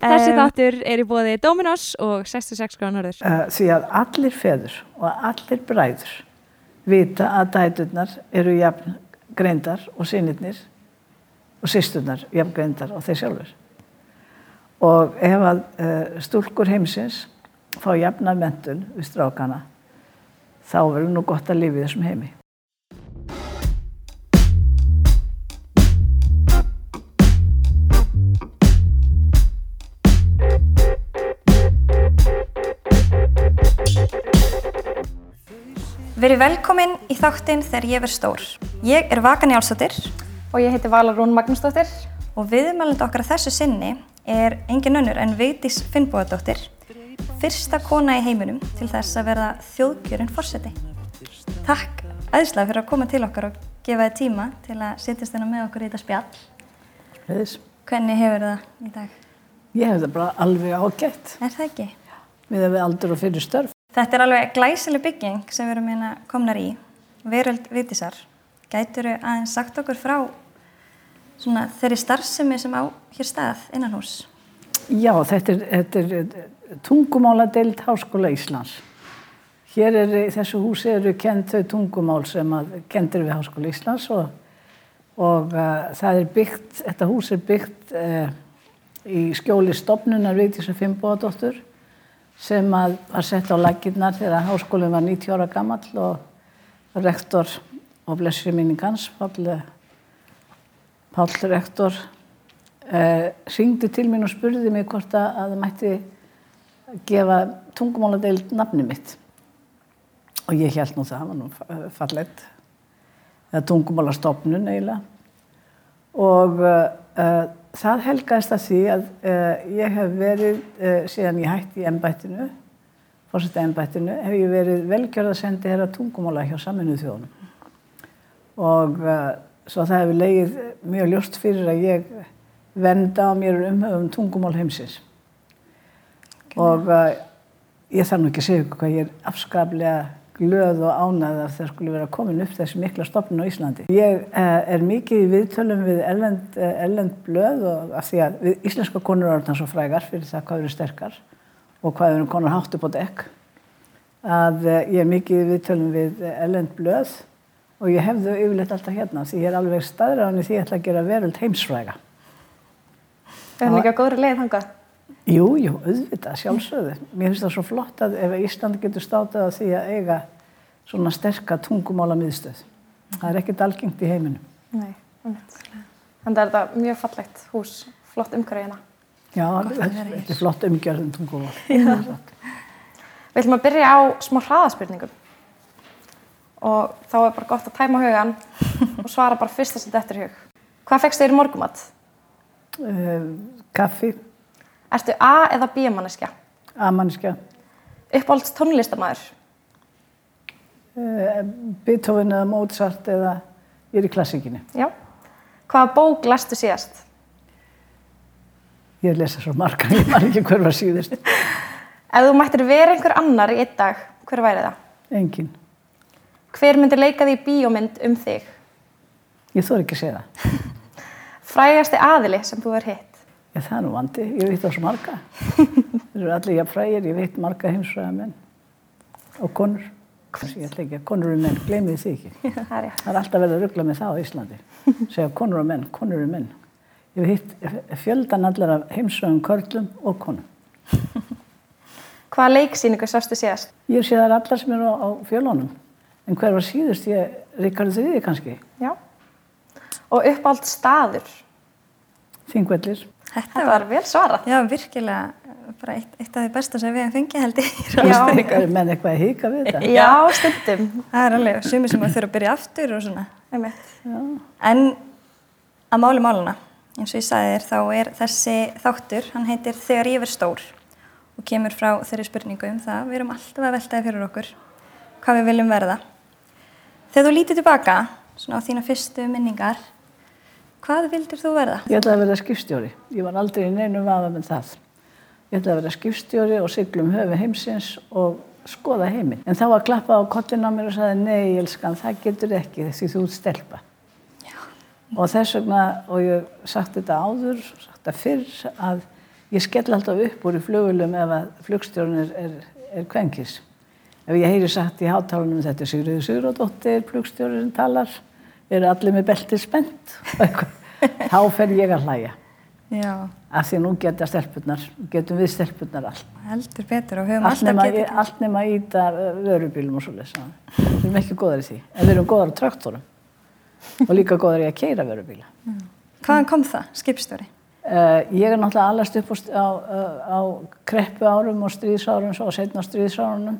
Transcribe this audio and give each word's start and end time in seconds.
Þessi 0.00 0.32
Em, 0.32 0.38
þáttur 0.38 0.80
er 0.88 1.02
í 1.02 1.04
bóði 1.04 1.36
Dominos 1.42 1.92
og 2.00 2.24
66 2.28 2.78
gránorður. 2.80 3.20
Uh, 3.20 3.44
því 3.52 3.68
að 3.74 3.86
allir 4.00 4.34
feður 4.34 4.76
og 4.96 5.24
allir 5.30 5.62
bræður 5.68 6.14
vita 6.88 7.28
að 7.40 7.50
dæturnar 7.56 8.14
eru 8.32 8.56
jafn 8.56 8.96
greindar 9.36 9.84
og 9.96 10.08
sinirnir 10.08 10.56
og 11.60 11.68
sýsturnar 11.68 12.24
jafn 12.32 12.54
greindar 12.56 12.94
og 12.96 13.04
þeir 13.04 13.20
sjálfur. 13.22 13.52
Og 14.80 15.20
ef 15.20 15.46
að 15.52 15.60
uh, 15.60 16.20
stúlkur 16.24 16.72
heimsins 16.72 17.26
fá 17.76 17.92
jafnar 18.00 18.40
mentun 18.40 18.86
við 18.96 19.10
strákana 19.12 19.66
þá 20.64 20.80
verður 20.94 21.12
nú 21.12 21.26
gott 21.28 21.52
að 21.52 21.66
lifa 21.66 21.82
í 21.82 21.84
þessum 21.84 22.08
heimi. 22.08 22.39
Verið 36.20 36.40
velkomin 36.42 36.96
í 37.10 37.16
þáttinn 37.16 37.62
þegar 37.64 37.86
ég 37.88 38.02
verð 38.04 38.12
stór. 38.14 38.42
Ég 38.84 39.08
er 39.12 39.22
Vakan 39.24 39.52
Jálsdóttir 39.54 39.94
Og 40.52 40.58
ég 40.60 40.72
heiti 40.74 40.90
Vala 40.90 41.14
Rún 41.16 41.32
Magnúsdóttir. 41.36 41.88
og 42.38 42.46
viðmælandi 42.50 43.02
okkar 43.02 43.24
að 43.24 43.30
þessu 43.32 43.50
sinni 43.50 43.88
er 44.24 44.54
engin 44.70 44.96
önnur 44.96 45.18
en 45.18 45.32
Vigdís 45.36 45.80
Finnbóðadóttir, 45.92 46.60
fyrsta 47.42 47.80
kona 47.82 48.14
í 48.18 48.22
heiminum 48.22 48.60
til 48.78 48.86
þess 48.88 49.16
að 49.18 49.26
verða 49.26 49.48
þjóðkjörinn 49.74 50.30
fórseti. 50.30 50.70
Takk 51.66 52.04
æðislega 52.30 52.68
fyrir 52.70 52.80
að 52.82 52.86
koma 52.92 53.06
til 53.10 53.24
okkar 53.26 53.48
og 53.50 53.58
gefa 53.84 54.06
þið 54.06 54.16
tíma 54.20 54.46
til 54.66 54.78
að 54.78 55.02
sittast 55.02 55.34
hérna 55.34 55.50
með 55.50 55.64
okkur 55.66 55.82
í 55.82 55.88
þetta 55.90 56.02
spjall. 56.04 56.38
Leðis. 57.28 57.56
Hvernig 57.90 58.22
hefur 58.22 58.46
það 58.46 58.86
í 58.86 58.94
dag? 58.94 59.10
Ég 59.74 59.90
hef 59.90 60.00
það 60.06 60.14
bara 60.14 60.30
alveg 60.46 60.72
ágætt 60.78 61.36
Er 61.42 61.50
það 61.58 61.66
ekki? 61.66 61.88
við 62.50 62.66
við 62.70 62.82
aldur 62.86 63.12
og 63.16 63.18
fyrir 63.26 63.42
störf. 63.42 63.74
Þetta 63.90 64.16
er 64.16 64.22
alveg 64.22 64.52
glæsileg 64.54 65.02
bygging 65.02 65.48
sem 65.50 65.66
við 65.66 65.74
erum 65.74 65.88
hérna 65.90 66.10
komnar 66.30 66.58
í, 66.60 66.68
veröld 67.26 67.64
Vigdísar. 67.74 68.14
Gætur 68.70 69.08
aðeins 69.16 69.54
sagt 69.56 69.78
okkur 69.82 69.98
frá 69.98 70.14
svona, 71.40 71.64
þeirri 71.80 71.96
starfsemi 71.98 72.58
sem 72.62 72.76
á 72.78 72.86
hér 73.16 73.26
stað 73.26 73.64
innan 73.74 73.96
hús? 73.96 74.20
Já, 74.90 75.10
þetta 75.26 75.56
er, 75.56 75.64
þetta 75.72 76.02
er 76.04 76.78
tungumáladeild 76.86 77.82
Háskóla 77.82 78.30
Íslands. 78.30 78.76
Hér 79.74 79.98
er 80.04 80.14
þessu 80.34 80.60
húsi 80.62 80.92
eru 80.92 81.14
kent 81.18 81.50
þau 81.50 81.64
tungumál 81.72 82.22
sem 82.30 82.54
að 82.54 82.76
kendir 82.90 83.24
við 83.24 83.34
Háskóla 83.34 83.72
Íslands 83.72 84.06
og, 84.14 84.28
og 85.18 85.50
uh, 85.50 85.90
það 85.98 86.22
er 86.22 86.30
byggt, 86.38 86.70
þetta 86.84 87.10
hús 87.10 87.32
er 87.34 87.42
byggt 87.50 87.96
uh, 87.98 88.30
í 89.10 89.26
skjóli 89.34 89.74
stopnunar 89.74 90.38
Vigdísar 90.38 90.78
Fimboðadóttur 90.78 91.58
sem 92.40 92.70
að 92.74 92.96
var 93.10 93.26
sett 93.26 93.50
á 93.52 93.56
laginnar 93.60 94.16
þegar 94.16 94.46
háskólinn 94.48 94.94
var 94.94 95.04
90 95.04 95.34
ára 95.34 95.48
gamall 95.50 96.00
og 96.00 97.02
rektor 97.04 97.48
og 98.08 98.16
blessið 98.18 98.56
minningans, 98.56 99.10
Páll, 99.18 99.60
Páll 101.14 101.34
rektor 101.50 101.94
uh, 102.90 103.26
syngdi 103.50 103.90
til 103.92 104.08
mín 104.10 104.24
og 104.26 104.32
spurði 104.32 104.72
mig 104.72 104.88
hvort 104.90 105.14
að 105.14 105.28
að 105.42 105.52
það 105.52 105.60
mætti 105.64 105.92
gefa 107.06 107.36
tungumáladeild 107.78 108.50
nafni 108.56 108.86
mitt. 108.86 109.14
Og 110.48 110.56
ég 110.58 110.74
held 110.74 110.96
nú 110.96 111.04
það, 111.06 111.20
það 111.20 111.28
var 111.28 111.38
nú 111.38 111.50
fa- 111.54 111.90
fallegt. 112.00 112.42
Eða 113.52 113.62
tungumálastofnun 113.70 114.66
eiginlega. 114.70 115.00
Og 116.18 116.58
uh, 116.64 117.44
það 117.78 118.06
helgaðist 118.06 118.56
að 118.56 118.64
því 118.66 118.80
að 118.94 119.04
uh, 119.04 119.68
ég 119.76 119.98
hef 119.98 120.16
verið 120.18 120.56
uh, 120.58 120.98
síðan 121.10 121.44
ég 121.44 121.52
hætti 121.54 121.84
í 121.84 121.88
embættinu 121.90 122.48
fórsetta 123.30 123.62
embættinu, 123.62 124.16
hef 124.24 124.34
ég 124.34 124.50
verið 124.50 124.88
velgjörð 124.90 125.30
að 125.30 125.38
sendi 125.38 125.70
herra 125.70 125.86
tungumála 125.94 126.42
hjá 126.48 126.56
saminuð 126.58 127.04
þjóðunum. 127.04 127.50
Og 128.60 128.96
uh, 129.04 129.28
svo 129.70 129.86
það 129.86 130.02
hefur 130.02 130.18
legið 130.18 130.56
mjög 130.94 131.10
ljóst 131.12 131.38
fyrir 131.40 131.70
að 131.70 131.84
ég 131.86 132.08
venda 132.74 133.28
á 133.30 133.32
mér 133.38 133.60
umhöfum 133.68 134.08
tungumál 134.16 134.56
heimsins. 134.56 134.98
Og 136.58 136.90
uh, 136.90 137.12
ég 137.94 138.08
þarf 138.08 138.24
nú 138.24 138.32
ekki 138.32 138.42
að 138.42 138.48
segja 138.48 138.66
hvað 138.74 138.96
ég 138.96 139.06
er 139.06 139.30
afskaplega 139.30 139.94
glöð 140.38 140.82
og 140.86 141.00
ánæð 141.04 141.40
að 141.44 141.56
það 141.56 141.70
skulle 141.72 141.94
vera 141.94 142.10
komin 142.12 142.42
upp 142.44 142.52
þessi 142.56 142.80
mikla 142.80 143.06
stopnun 143.08 143.42
á 143.42 143.50
Íslandi. 143.50 143.86
Ég 143.92 144.22
uh, 144.30 144.60
er 144.74 144.84
mikið 144.84 145.24
í 145.24 145.30
viðtölum 145.34 145.82
við 145.86 146.00
ellend, 146.06 146.56
uh, 146.56 146.70
ellend 146.86 147.18
blöð 147.26 147.66
og 147.70 147.94
af 148.00 148.08
því 148.08 148.22
að 148.26 148.38
íslenska 148.56 149.02
konur 149.04 149.28
eru 149.28 149.40
orðan 149.40 149.58
svo 149.60 149.68
frægar 149.70 150.06
fyrir 150.06 150.28
það 150.28 150.46
hvað 150.48 150.64
eru 150.64 150.72
sterkar 150.74 151.18
og 151.80 151.96
hvað 151.96 152.16
eru 152.16 152.30
konar 152.30 152.54
hátt 152.56 152.76
upp 152.76 152.86
á 152.88 152.90
dekk 152.98 153.26
að 154.20 154.66
uh, 154.66 154.78
ég 154.84 155.00
er 155.02 155.10
mikið 155.10 155.42
í 155.42 155.48
viðtölum 155.54 155.92
við 155.96 156.24
ellend 156.34 156.74
blöð 156.78 157.16
og 157.80 157.88
ég 157.88 158.04
hef 158.04 158.20
þau 158.24 158.34
yfirleitt 158.34 158.74
alltaf 158.76 158.96
hérna 158.96 159.24
því 159.28 159.40
ég 159.40 159.50
er 159.50 159.60
alveg 159.60 159.86
staðræðan 159.86 160.40
í 160.40 160.44
því 160.46 160.56
ég 160.56 160.66
ætla 160.66 160.80
að 160.80 160.86
gera 160.88 161.06
veröld 161.06 161.40
heimsfræga. 161.40 161.96
Erum 163.60 163.80
ekki 163.80 163.92
á 163.92 164.00
góðri 164.00 164.20
leið 164.20 164.38
þangað. 164.44 164.68
Jú, 165.30 165.46
jú, 165.60 165.76
auðvitað, 165.84 166.38
sjálfsögðu. 166.40 166.96
Mér 167.12 167.30
finnst 167.30 167.44
það 167.44 167.54
svo 167.54 167.64
flott 167.66 168.02
að 168.04 168.16
ef 168.18 168.34
Ísland 168.40 168.80
getur 168.82 169.04
státað 169.04 169.46
að 169.46 169.56
því 169.58 169.70
að 169.78 169.90
eiga 169.94 170.18
svona 170.90 171.12
sterka 171.14 171.58
tungumála 171.62 172.16
miðstöð. 172.18 172.64
Það 173.16 173.28
er 173.30 173.38
ekkert 173.42 173.64
algengt 173.66 174.02
í 174.02 174.10
heiminum. 174.10 174.42
Nei, 174.74 174.92
einmitt. 175.24 175.58
Þannig 176.24 176.42
er 176.42 176.50
þetta 176.50 176.82
mjög 176.82 176.98
fallegt 177.00 177.44
hús, 177.52 177.74
flott 178.12 178.34
umhverju 178.36 178.66
hérna. 178.66 178.80
Já, 179.30 179.46
þetta 179.70 180.34
er 180.34 180.38
flott 180.40 180.66
umgjörðum 180.66 181.12
tungumál. 181.14 181.52
Við 183.30 183.40
ætlum 183.44 183.56
að 183.56 183.64
byrja 183.68 183.90
á 183.94 183.98
smá 184.26 184.40
hraðaspurningum. 184.42 185.12
Og 186.66 186.96
þá 187.08 187.16
er 187.20 187.36
bara 187.36 187.48
gott 187.48 187.68
að 187.70 187.76
tæma 187.78 188.02
hugan 188.02 188.34
og 189.04 189.08
svara 189.08 189.38
bara 189.38 189.54
fyrsta 189.54 189.80
sem 189.80 189.92
þetta 189.94 190.16
er 190.16 190.22
hug. 190.24 190.40
Hvað 190.90 191.04
fegst 191.06 191.22
þér 191.22 191.32
í 191.32 191.38
morgumat? 191.38 191.84
Uh, 192.80 193.30
kaffi, 193.76 194.10
Ertu 194.92 195.14
A 195.20 195.48
eða 195.54 195.68
B 195.74 195.90
manneskja? 195.90 196.28
amanniska, 196.80 197.34
Uppáhalds 198.14 198.52
tónlistamæður? 198.56 199.20
uh, 200.96 201.44
Beethoven 201.84 202.32
eða 202.32 202.46
Mozart 202.48 203.08
eða 203.08 203.36
ég 203.92 204.00
er 204.00 204.08
í 204.08 204.12
klassikinni. 204.12 204.60
Já. 204.74 204.88
Hvaða 205.70 205.92
bók 205.94 206.24
lestu 206.26 206.56
síðast? 206.58 207.02
Ég 209.04 209.16
lesa 209.16 209.40
svo 209.40 209.52
margar, 209.56 209.92
ég 209.94 210.08
man 210.10 210.26
ekki 210.28 210.42
hver 210.44 210.64
var 210.64 210.74
síðust. 210.76 211.14
Ef 212.14 212.26
þú 212.26 212.32
mættir 212.36 212.64
vera 212.66 212.94
einhver 212.96 213.14
annar 213.16 213.52
í 213.54 213.60
einn 213.62 213.76
dag, 213.78 214.00
hver 214.26 214.42
væri 214.44 214.64
það? 214.66 214.80
Engin. 215.20 215.50
Hver 216.58 216.78
myndir 216.80 216.98
leika 216.98 217.26
því 217.28 217.36
bíómynd 217.46 218.00
um 218.06 218.16
þig? 218.18 218.48
Ég 219.54 219.66
þór 219.66 219.84
ekki 219.84 219.94
að 219.96 220.02
segja 220.02 220.18
það. 220.18 220.58
Frægasti 221.52 221.98
aðili 222.02 222.42
sem 222.46 222.60
þú 222.62 222.74
er 222.78 222.88
hitt? 222.90 223.09
Ég, 223.60 223.66
það 223.68 223.76
er 223.76 223.82
nú 223.84 223.90
vandi, 223.92 224.26
ég 224.40 224.48
veit 224.48 224.62
það 224.62 224.72
svo 224.72 224.82
marga. 224.86 225.14
Þeir 226.10 226.20
eru 226.22 226.30
allir 226.32 226.54
jafnfrægir, 226.56 227.08
ég 227.10 227.16
veit 227.18 227.34
marga 227.40 227.72
heimsfræða 227.74 228.12
menn 228.16 228.30
og 229.40 229.50
konur. 229.56 229.82
Ég 230.54 230.64
ætla 230.68 230.84
ekki 230.86 230.96
að 230.96 231.04
konur 231.10 231.34
og 231.34 231.42
menn, 231.42 231.58
gleymið 231.66 231.98
því 232.00 232.12
ekki. 232.14 232.30
það 232.54 232.72
er. 232.78 232.94
Það 233.02 233.10
er 233.12 233.18
alltaf 233.20 233.42
verið 233.42 233.54
að 233.56 233.64
ruggla 233.66 233.84
með 233.88 234.00
það 234.00 234.16
á 234.16 234.20
Íslandi. 234.22 234.60
Segja 235.12 235.28
konur 235.42 235.60
og 235.60 235.68
menn, 235.68 235.84
konur 235.92 236.24
og 236.24 236.32
menn. 236.32 236.48
Ég 237.18 237.28
hitt 237.34 238.00
fjöldan 238.00 238.48
allar 238.48 238.74
af 238.78 238.96
heimsfræðum 238.96 239.42
körlum 239.44 239.90
og 240.00 240.18
konum. 240.24 240.48
Hvaða 242.32 242.54
leiksýningu 242.54 243.10
sástu 243.10 243.36
síðast? 243.36 243.76
Ég 243.92 244.06
sé 244.06 244.16
það 244.16 244.38
allar 244.38 244.64
sem 244.64 244.74
eru 244.78 244.88
á, 244.88 244.94
á 244.96 245.08
fjölunum. 245.28 245.68
En 246.30 246.38
hver 246.38 246.56
var 246.56 246.64
síðust? 246.64 247.10
Ég, 247.10 247.36
Ríkardur 247.60 247.98
þriði 247.98 248.24
kannski. 248.24 248.58
Já. 248.80 248.94
Og 250.08 250.24
uppáhald 250.30 250.64
staður? 250.70 251.32
Þingvellir. 252.50 253.02
Þetta 253.30 253.66
var 253.68 253.84
vel 253.90 254.02
svarað. 254.08 254.48
Já, 254.50 254.58
virkilega 254.70 255.50
bara 255.80 255.96
eitt, 255.96 256.16
eitt 256.20 256.34
af 256.34 256.44
því 256.44 256.50
besta 256.54 256.80
sem 256.82 256.94
við 256.94 257.04
hefum 257.06 257.12
fengið 257.14 257.44
held 257.44 257.60
ég. 257.60 257.68
í 257.70 258.08
Já. 258.10 258.16
Er 258.60 258.72
menn 258.72 258.90
eitthvað 258.92 259.12
að 259.12 259.22
hika 259.22 259.50
við 259.52 259.68
þetta? 259.68 259.92
Já, 259.94 260.08
stundum. 260.40 260.88
Það 261.12 261.26
er 261.28 261.36
alveg 261.36 261.68
sumir 261.68 261.92
sem 261.92 262.02
að 262.04 262.16
þurfa 262.16 262.28
að 262.28 262.34
byrja 262.34 262.56
aftur 262.56 262.96
og 262.96 263.04
svona. 263.06 263.24
En 264.70 264.82
að 265.90 266.02
máli 266.04 266.24
máluna, 266.24 266.56
eins 266.98 267.14
og 267.14 267.20
ég 267.20 267.26
sagði 267.26 267.54
þér, 267.54 267.66
þá 267.70 267.78
er 268.00 268.12
þessi 268.18 268.56
þáttur, 268.82 269.30
hann 269.34 269.48
heitir 269.48 269.78
Þegar 269.78 270.10
ég 270.10 270.24
verð 270.24 270.34
stór 270.34 270.66
og 271.40 271.46
kemur 271.48 271.74
frá 271.74 271.90
þeirri 272.04 272.26
spurningu 272.28 272.68
um 272.68 272.82
það. 272.84 273.08
Við 273.08 273.20
erum 273.20 273.32
alltaf 273.34 273.64
að 273.64 273.76
veltaði 273.78 274.06
fyrir 274.08 274.26
okkur 274.26 274.50
hvað 275.24 275.40
við 275.40 275.48
viljum 275.50 275.72
verða. 275.72 275.96
Þegar 277.10 277.26
þú 277.26 277.32
lítið 277.36 277.60
tilbaka, 277.60 277.96
svona 278.38 278.60
á 278.60 278.66
þína 278.66 278.84
fyrstu 278.86 279.26
minningar, 279.30 279.80
hvað 280.90 281.10
vildir 281.12 281.38
þú 281.38 281.50
verða? 281.54 281.80
Ég 281.90 282.00
ætlaði 282.00 282.16
að 282.16 282.22
vera 282.24 282.38
skipstjóri. 282.40 282.88
Ég 283.14 283.26
var 283.26 283.36
aldrei 283.38 283.66
í 283.68 283.72
neinum 283.74 284.06
vafa 284.08 284.30
með 284.32 284.46
það. 284.48 284.70
Ég 285.50 285.60
ætlaði 285.60 285.72
að 285.72 285.80
vera 285.80 285.92
skipstjóri 285.94 286.56
og 286.58 286.70
siglum 286.72 287.12
höfu 287.14 287.38
heimsins 287.38 287.90
og 288.10 288.40
skoða 288.68 289.10
heiminn. 289.10 289.44
En 289.46 289.58
þá 289.58 289.64
var 289.70 289.84
klappað 289.86 290.26
á 290.26 290.32
kollin 290.32 290.66
á 290.66 290.70
mér 290.74 290.90
og 290.90 290.96
sagði, 290.96 291.20
nei, 291.22 291.58
elskan, 291.60 291.98
það 291.98 292.18
getur 292.24 292.56
ekki 292.58 292.88
því 292.96 293.10
þú 293.14 293.22
ert 293.22 293.36
stelpa. 293.36 293.80
Já. 294.46 294.58
Og 295.16 295.30
þess 295.32 295.56
vegna, 295.58 295.84
og 296.10 296.24
ég 296.26 296.68
sagt 296.74 296.98
þetta 296.98 297.20
áður, 297.22 297.62
sagt 297.70 297.96
þetta 298.00 298.16
fyrr, 298.24 298.58
að 298.90 299.04
ég 299.54 299.66
skell 299.66 299.86
alltaf 299.94 300.24
upp 300.26 300.46
úr 300.46 300.58
í 300.58 300.64
flugulum 300.66 301.16
ef 301.18 301.36
að 301.38 301.52
flugstjórn 301.68 302.18
er, 302.24 302.34
er, 302.44 302.58
er 302.98 303.06
kvenkis. 303.10 303.60
Ef 304.26 304.36
ég 304.38 304.52
heyri 304.52 304.68
sagt 304.70 305.00
í 305.02 305.08
hátalunum 305.10 305.62
þetta 305.64 305.88
Sigriður 305.88 306.26
Sigurðardóttir, 306.26 307.06
flugstjórn 307.08 307.72
talar, 307.74 308.12
eru 308.70 308.86
allir 308.90 309.16
með 309.16 309.32
beltið 309.32 309.64
spennt, 309.64 310.18
þá 311.00 311.38
fer 311.56 311.74
ég 311.78 311.92
að 311.96 312.06
hlæja. 312.06 312.32
Já, 312.90 313.12
Af 313.50 313.68
því 313.68 313.78
nú 313.82 313.90
geta 314.02 314.26
stelpunar, 314.26 314.82
getum 315.10 315.38
við 315.38 315.48
stelpunar 315.52 316.08
allt. 316.10 316.26
heldur 316.48 316.86
betur 316.90 317.20
og 317.22 317.28
höfum 317.30 317.46
Allt 317.46 317.62
alltaf 317.62 317.86
getið. 317.86 318.10
allt 318.22 318.40
nema 318.42 318.64
íta 318.66 319.04
vörubílum 319.44 319.96
og 319.98 320.02
svoleiðis. 320.02 320.34
Við 320.78 321.04
erum 321.04 321.16
ekki 321.20 321.36
góðar 321.38 321.62
í 321.62 321.66
því. 321.68 321.78
En 321.94 322.06
við 322.06 322.12
erum 322.16 322.26
góðar 322.30 322.50
á 322.50 322.58
traktorum. 322.60 323.02
Og 324.08 324.12
líka 324.14 324.38
góðar 324.38 324.64
í 324.64 324.68
að 324.68 324.76
keira 324.82 325.06
vörubíla. 325.06 325.46
Hvaðan 326.26 326.50
kom 326.50 326.66
það, 326.66 326.90
skipstjóri? 327.00 327.46
Uh, 327.80 328.20
ég 328.36 328.50
er 328.50 328.58
náttúrulega 328.60 328.90
allast 328.92 329.16
upp 329.16 329.30
á, 329.32 329.38
á, 329.56 329.66
á 330.26 330.38
kreppu 330.84 331.24
árum 331.26 331.62
og 331.64 331.72
stríðsárum 331.72 332.34
svo 332.36 332.50
setna 332.52 332.82
stríðsárunum 332.84 333.56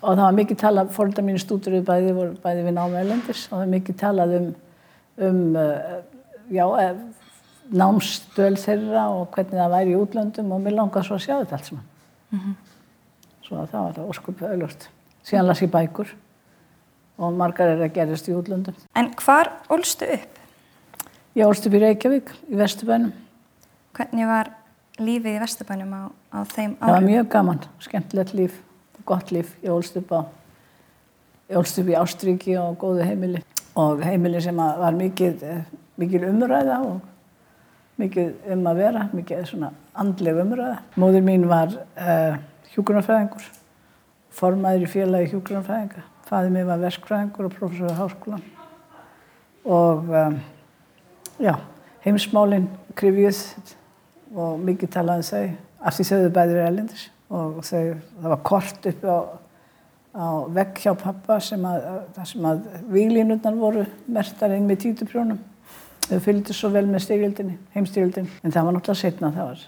og 0.00 0.14
það 0.16 0.22
var 0.22 0.36
mikið 0.38 0.58
talað, 0.62 0.92
fóröldar 0.96 1.26
mínu 1.26 1.38
stútur 1.42 1.76
bæði, 1.84 2.14
bæði 2.42 2.64
við 2.64 2.74
námi 2.78 2.96
elendis 3.02 3.42
og 3.50 3.58
það 3.58 3.60
var 3.60 3.70
mikið 3.74 3.98
talað 4.00 4.34
um, 4.38 4.48
um 5.28 5.42
uh, 5.60 5.98
já, 6.50 6.64
eh, 6.80 6.94
námstöl 7.72 8.54
þeirra 8.62 9.06
og 9.10 9.30
hvernig 9.34 9.58
það 9.58 9.72
væri 9.74 9.94
í 9.94 9.98
útlöndum 10.00 10.52
og 10.52 10.60
mér 10.62 10.76
langaði 10.78 11.08
svo 11.08 11.16
að 11.18 11.24
sjá 11.26 11.34
þetta 11.40 11.56
allt 11.58 11.70
saman. 11.70 12.56
Svo 13.46 13.56
að 13.62 13.68
það 13.72 13.82
var 13.86 13.92
það 13.96 14.10
óskupu 14.12 14.46
auðlust. 14.50 14.88
Síðan 15.26 15.46
las 15.46 15.62
ég 15.62 15.70
bækur 15.70 16.12
og 17.18 17.32
margar 17.34 17.68
er 17.72 17.82
að 17.86 17.92
gerist 17.94 18.28
í 18.28 18.34
útlöndum. 18.36 18.74
En 18.94 19.10
hvar 19.22 19.50
ólstu 19.72 20.06
upp? 20.14 20.38
Ég 21.36 21.46
ólst 21.46 21.66
upp 21.68 21.74
í 21.76 21.80
Reykjavík, 21.82 22.30
í 22.50 22.56
Vesturbænum. 22.56 23.12
Hvernig 23.96 24.26
var 24.28 24.50
lífið 24.98 25.36
í 25.36 25.40
Vesturbænum 25.42 25.92
á, 25.92 26.02
á 26.32 26.38
þeim 26.44 26.76
Það 26.78 26.88
var 26.88 26.96
árum? 27.00 27.08
mjög 27.10 27.28
gaman, 27.34 27.60
skemmtilegt 27.80 28.34
líf, 28.34 28.60
gott 29.04 29.30
líf. 29.34 29.54
Ég 29.62 29.70
ólst 29.74 29.96
upp, 30.00 30.12
á, 30.16 30.20
ég 31.50 31.58
ólst 31.60 31.78
upp 31.82 31.90
í 31.92 31.98
Ástríki 31.98 32.56
og 32.60 32.78
góðu 32.80 33.04
heimili. 33.04 33.42
Og 33.76 34.00
heimili 34.00 34.40
sem 34.40 34.56
var 34.56 34.96
mikið, 34.96 35.44
eh, 35.96 36.00
mikið 36.00 36.26
umræða 36.30 36.80
og 36.84 37.00
mikið 38.00 38.50
um 38.52 38.66
að 38.68 38.80
vera, 38.82 39.06
mikið 39.16 39.46
svona 39.48 39.70
andleg 39.96 40.40
umræða. 40.42 40.80
Móður 41.00 41.24
mín 41.24 41.46
var 41.48 41.72
uh, 41.72 42.36
hjúgrunarfræðingur, 42.74 43.46
formaður 44.36 44.84
í 44.84 44.90
félagi 44.92 45.30
hjúgrunarfræðinga. 45.32 46.04
Fæði 46.26 46.52
mér 46.52 46.68
var 46.68 46.82
verskfræðingur 46.82 47.48
og 47.48 47.56
professor 47.56 47.94
á 47.96 48.00
háskólan. 48.02 48.44
Og 49.64 50.12
um, 50.12 50.36
já, 51.40 51.54
heimsmálinn 52.04 52.68
krifjuð 52.98 53.40
og 54.36 54.60
mikið 54.66 54.92
talaði 54.92 55.26
þau 55.30 55.46
af 55.86 55.96
því 55.96 56.06
eru 56.18 56.30
bæði 56.34 56.54
verið 56.56 56.68
erlendis 56.68 57.08
og 57.26 57.58
þau, 57.66 57.82
það 58.20 58.30
var 58.32 58.40
kort 58.46 58.88
uppi 58.90 59.10
á, 59.10 59.20
á 60.16 60.26
vegg 60.56 60.80
hjá 60.82 60.92
pappa 60.98 61.38
sem 61.42 61.64
að, 61.66 61.86
sem 62.28 62.46
að 62.46 62.64
víglínurnar 62.92 63.58
voru 63.58 63.84
mertar 64.06 64.54
inn 64.56 64.68
með 64.68 64.84
títuprjónum 64.84 65.40
þau 66.06 66.18
fylgdu 66.22 66.54
svo 66.56 66.70
vel 66.74 66.86
með 66.88 67.06
styrjöldinni, 67.06 67.56
heimstyrjöldinni. 67.74 68.42
En 68.42 68.54
það 68.54 68.68
var 68.68 68.76
náttúrulega 68.76 69.02
setna 69.02 69.32
það 69.34 69.48
var, 69.52 69.64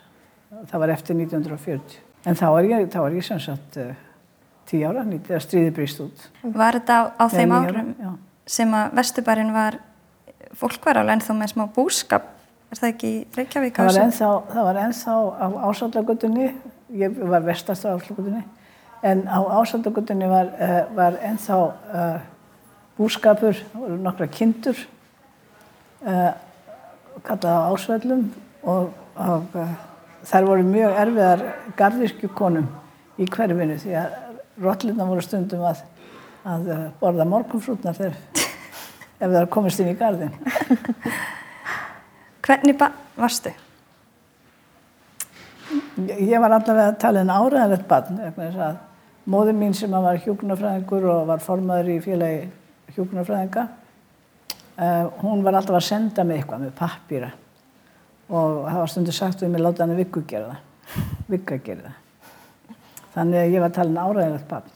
það 0.70 0.84
var 0.84 0.94
eftir 0.94 1.18
1940 1.18 2.04
en 2.26 2.38
þá 2.38 2.46
var 2.54 2.68
ég, 2.68 2.86
þá 2.92 2.98
var 3.02 3.16
ég 3.16 3.26
sem 3.26 3.40
sagt 3.42 3.78
uh, 3.80 3.92
tíu 4.68 4.88
ára, 4.88 5.04
nýtt 5.06 5.28
þegar 5.28 5.44
stríði 5.44 5.74
brýst 5.76 6.02
út. 6.04 6.24
Var 6.42 6.80
þetta 6.80 6.98
á, 6.98 7.02
á 7.16 7.24
þeim 7.32 7.54
ára, 7.54 7.68
árum 7.68 7.92
já. 7.94 8.10
sem 8.58 8.74
að 8.76 8.98
Vesturbærin 8.98 9.54
var, 9.54 9.78
fólk 10.58 10.84
var 10.84 11.02
alveg 11.02 11.18
ennþá 11.18 11.38
með 11.38 11.54
smá 11.54 11.64
búskap, 11.76 12.28
er 12.68 12.82
það 12.82 12.90
ekki 12.92 13.12
Reykjavík? 13.38 13.78
á 13.78 13.80
Það 13.80 13.90
var 13.90 14.02
ennþá, 14.04 14.30
það 14.52 14.68
var 14.68 14.80
ennþá 14.84 15.16
á 15.16 15.46
ásaldagötunni, 15.70 16.50
ég 17.04 17.22
var 17.32 17.46
vestast 17.46 17.86
á 17.86 17.94
ásaldagötunni, 17.94 18.44
en 19.08 19.24
á 19.30 19.38
ásaldagötunni 19.60 20.30
var, 20.30 20.52
uh, 20.58 20.78
var 20.98 21.18
ennþá 21.30 21.58
uh, 21.64 22.20
búskapur, 22.98 23.64
nokkra 24.02 24.28
kindur, 24.28 24.76
kallað 26.02 27.54
á 27.58 27.68
ásvöllum 27.72 28.24
og, 28.62 28.90
og 29.18 29.56
uh, 29.58 29.76
þær 30.28 30.48
voru 30.48 30.66
mjög 30.66 30.98
erfiðar 31.02 31.44
garðirkjukonum 31.78 32.68
í 33.18 33.26
hverfinu 33.26 33.78
því 33.82 33.94
að 33.98 34.18
rollirna 34.62 35.06
voru 35.08 35.24
stundum 35.24 35.64
að, 35.68 35.84
að 36.46 36.68
uh, 36.74 36.84
borða 37.00 37.28
morgunfrútnar 37.28 37.98
þegar 37.98 38.18
ef 39.22 39.32
það 39.32 39.48
komist 39.54 39.82
inn 39.82 39.92
í 39.92 39.96
garðin. 39.98 40.34
Hvernig 42.48 42.78
varstu? 43.18 43.52
Ég 46.08 46.38
var 46.40 46.54
allavega 46.54 46.92
að 46.94 47.00
tala 47.02 47.20
en 47.24 47.32
áræðanlegt 47.34 47.88
barn, 47.90 48.20
móður 49.28 49.56
mín 49.58 49.74
sem 49.76 49.92
var 49.92 50.16
hjúkunarfræðingur 50.24 51.04
og 51.12 51.26
var 51.28 51.42
formaður 51.44 51.90
í 51.92 51.98
félagi 52.00 52.46
hjúkunarfræðinga, 52.94 53.66
uh, 54.78 55.04
hún 55.22 55.44
var 55.44 55.58
alltaf 55.58 55.78
að 55.78 55.86
senda 55.88 56.24
mig 56.24 56.40
eitthvað 56.40 56.64
með 56.66 56.74
pappýra 56.78 57.30
og 58.28 58.66
það 58.68 58.80
var 58.80 58.92
stundu 58.92 59.14
sagt 59.16 59.42
við 59.42 59.52
mig 59.54 59.64
láta 59.64 59.84
hann 59.84 59.96
Viggu 59.96 60.22
gera 60.28 60.52
það, 60.52 60.90
Vigga 61.32 61.58
gera 61.64 61.86
það. 61.86 62.76
Þannig 63.14 63.40
að 63.40 63.54
ég 63.54 63.62
var 63.62 63.70
að 63.70 63.78
tala 63.78 63.90
en 63.90 64.00
áræðanlegt 64.04 64.48
barn. 64.50 64.74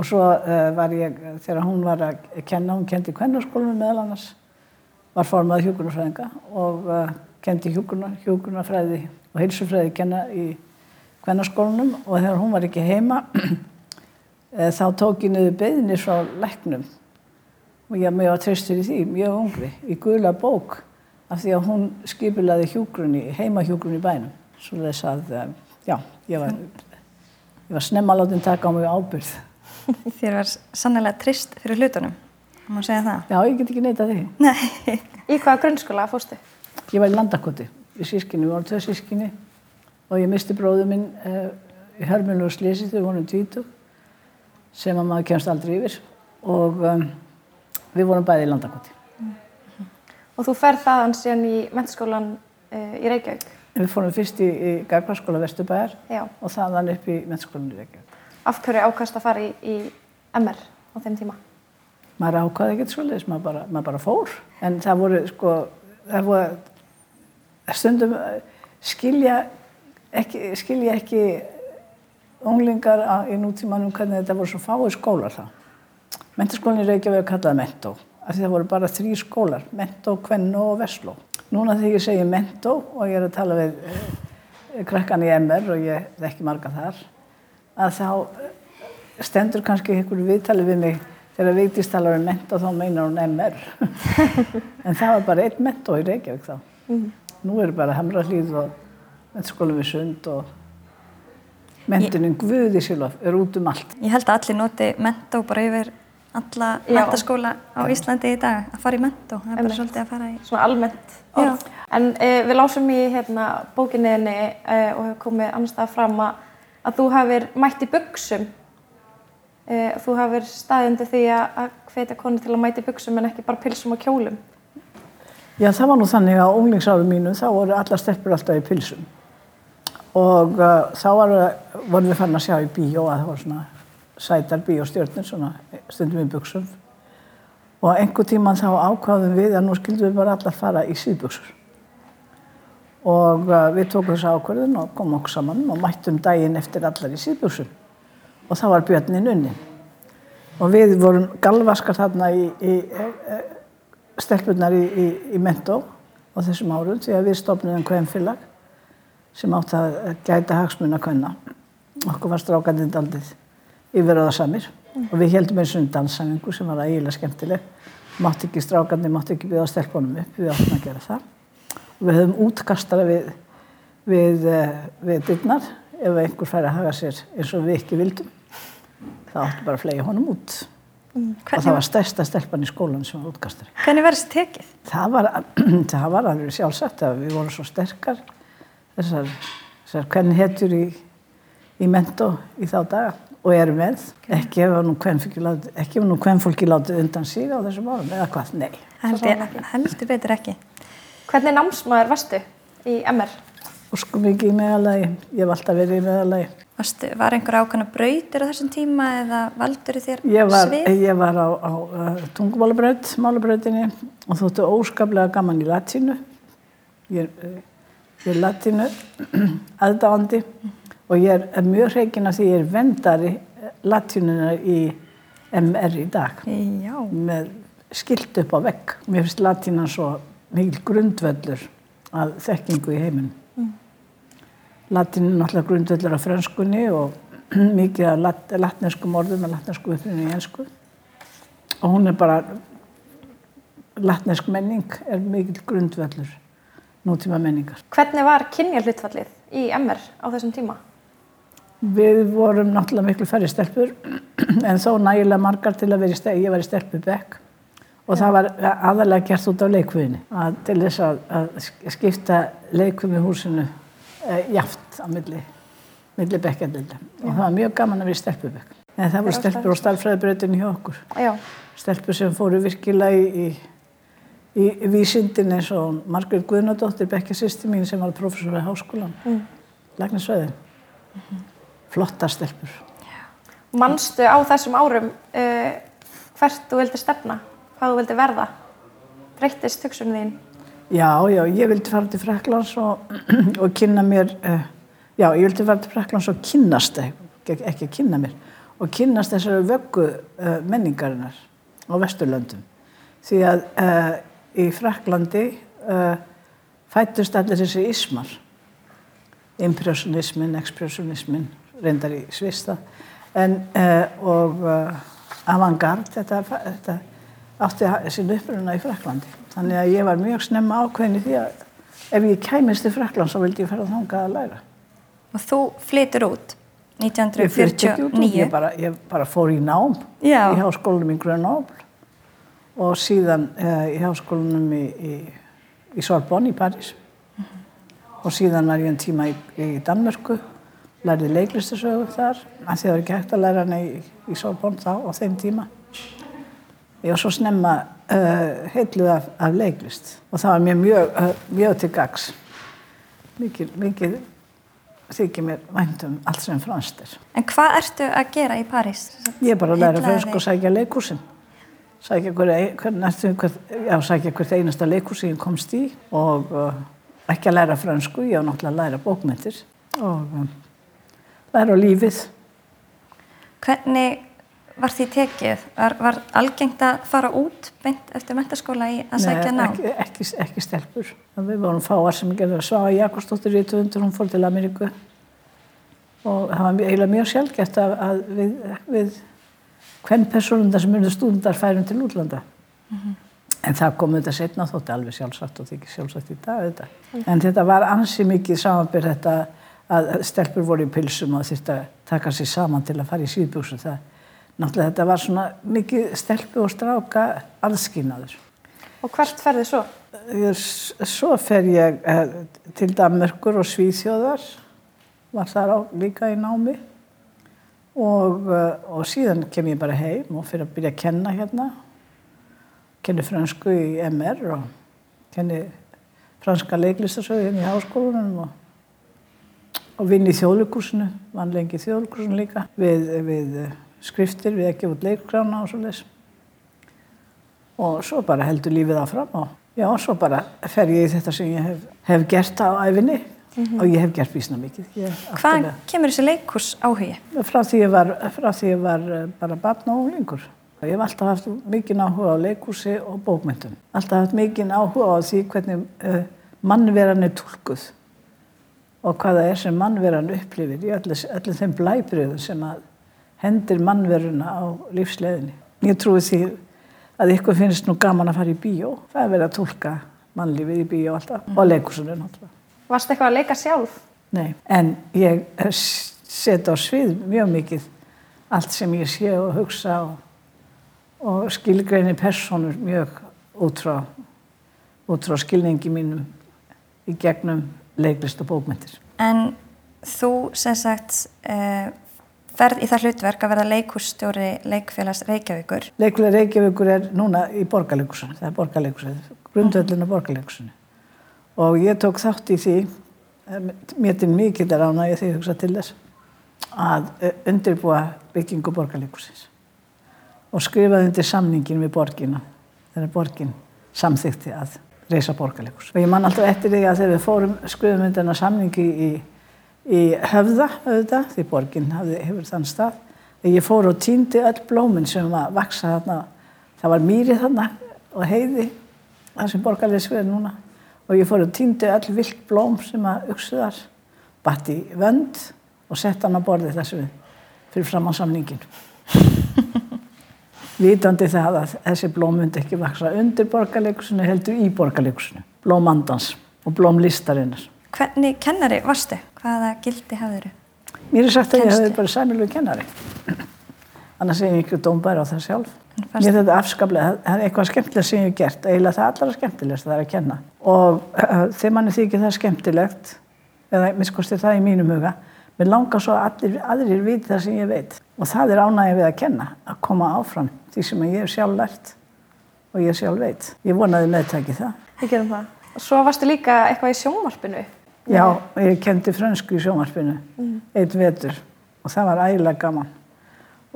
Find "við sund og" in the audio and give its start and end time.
99.84-100.56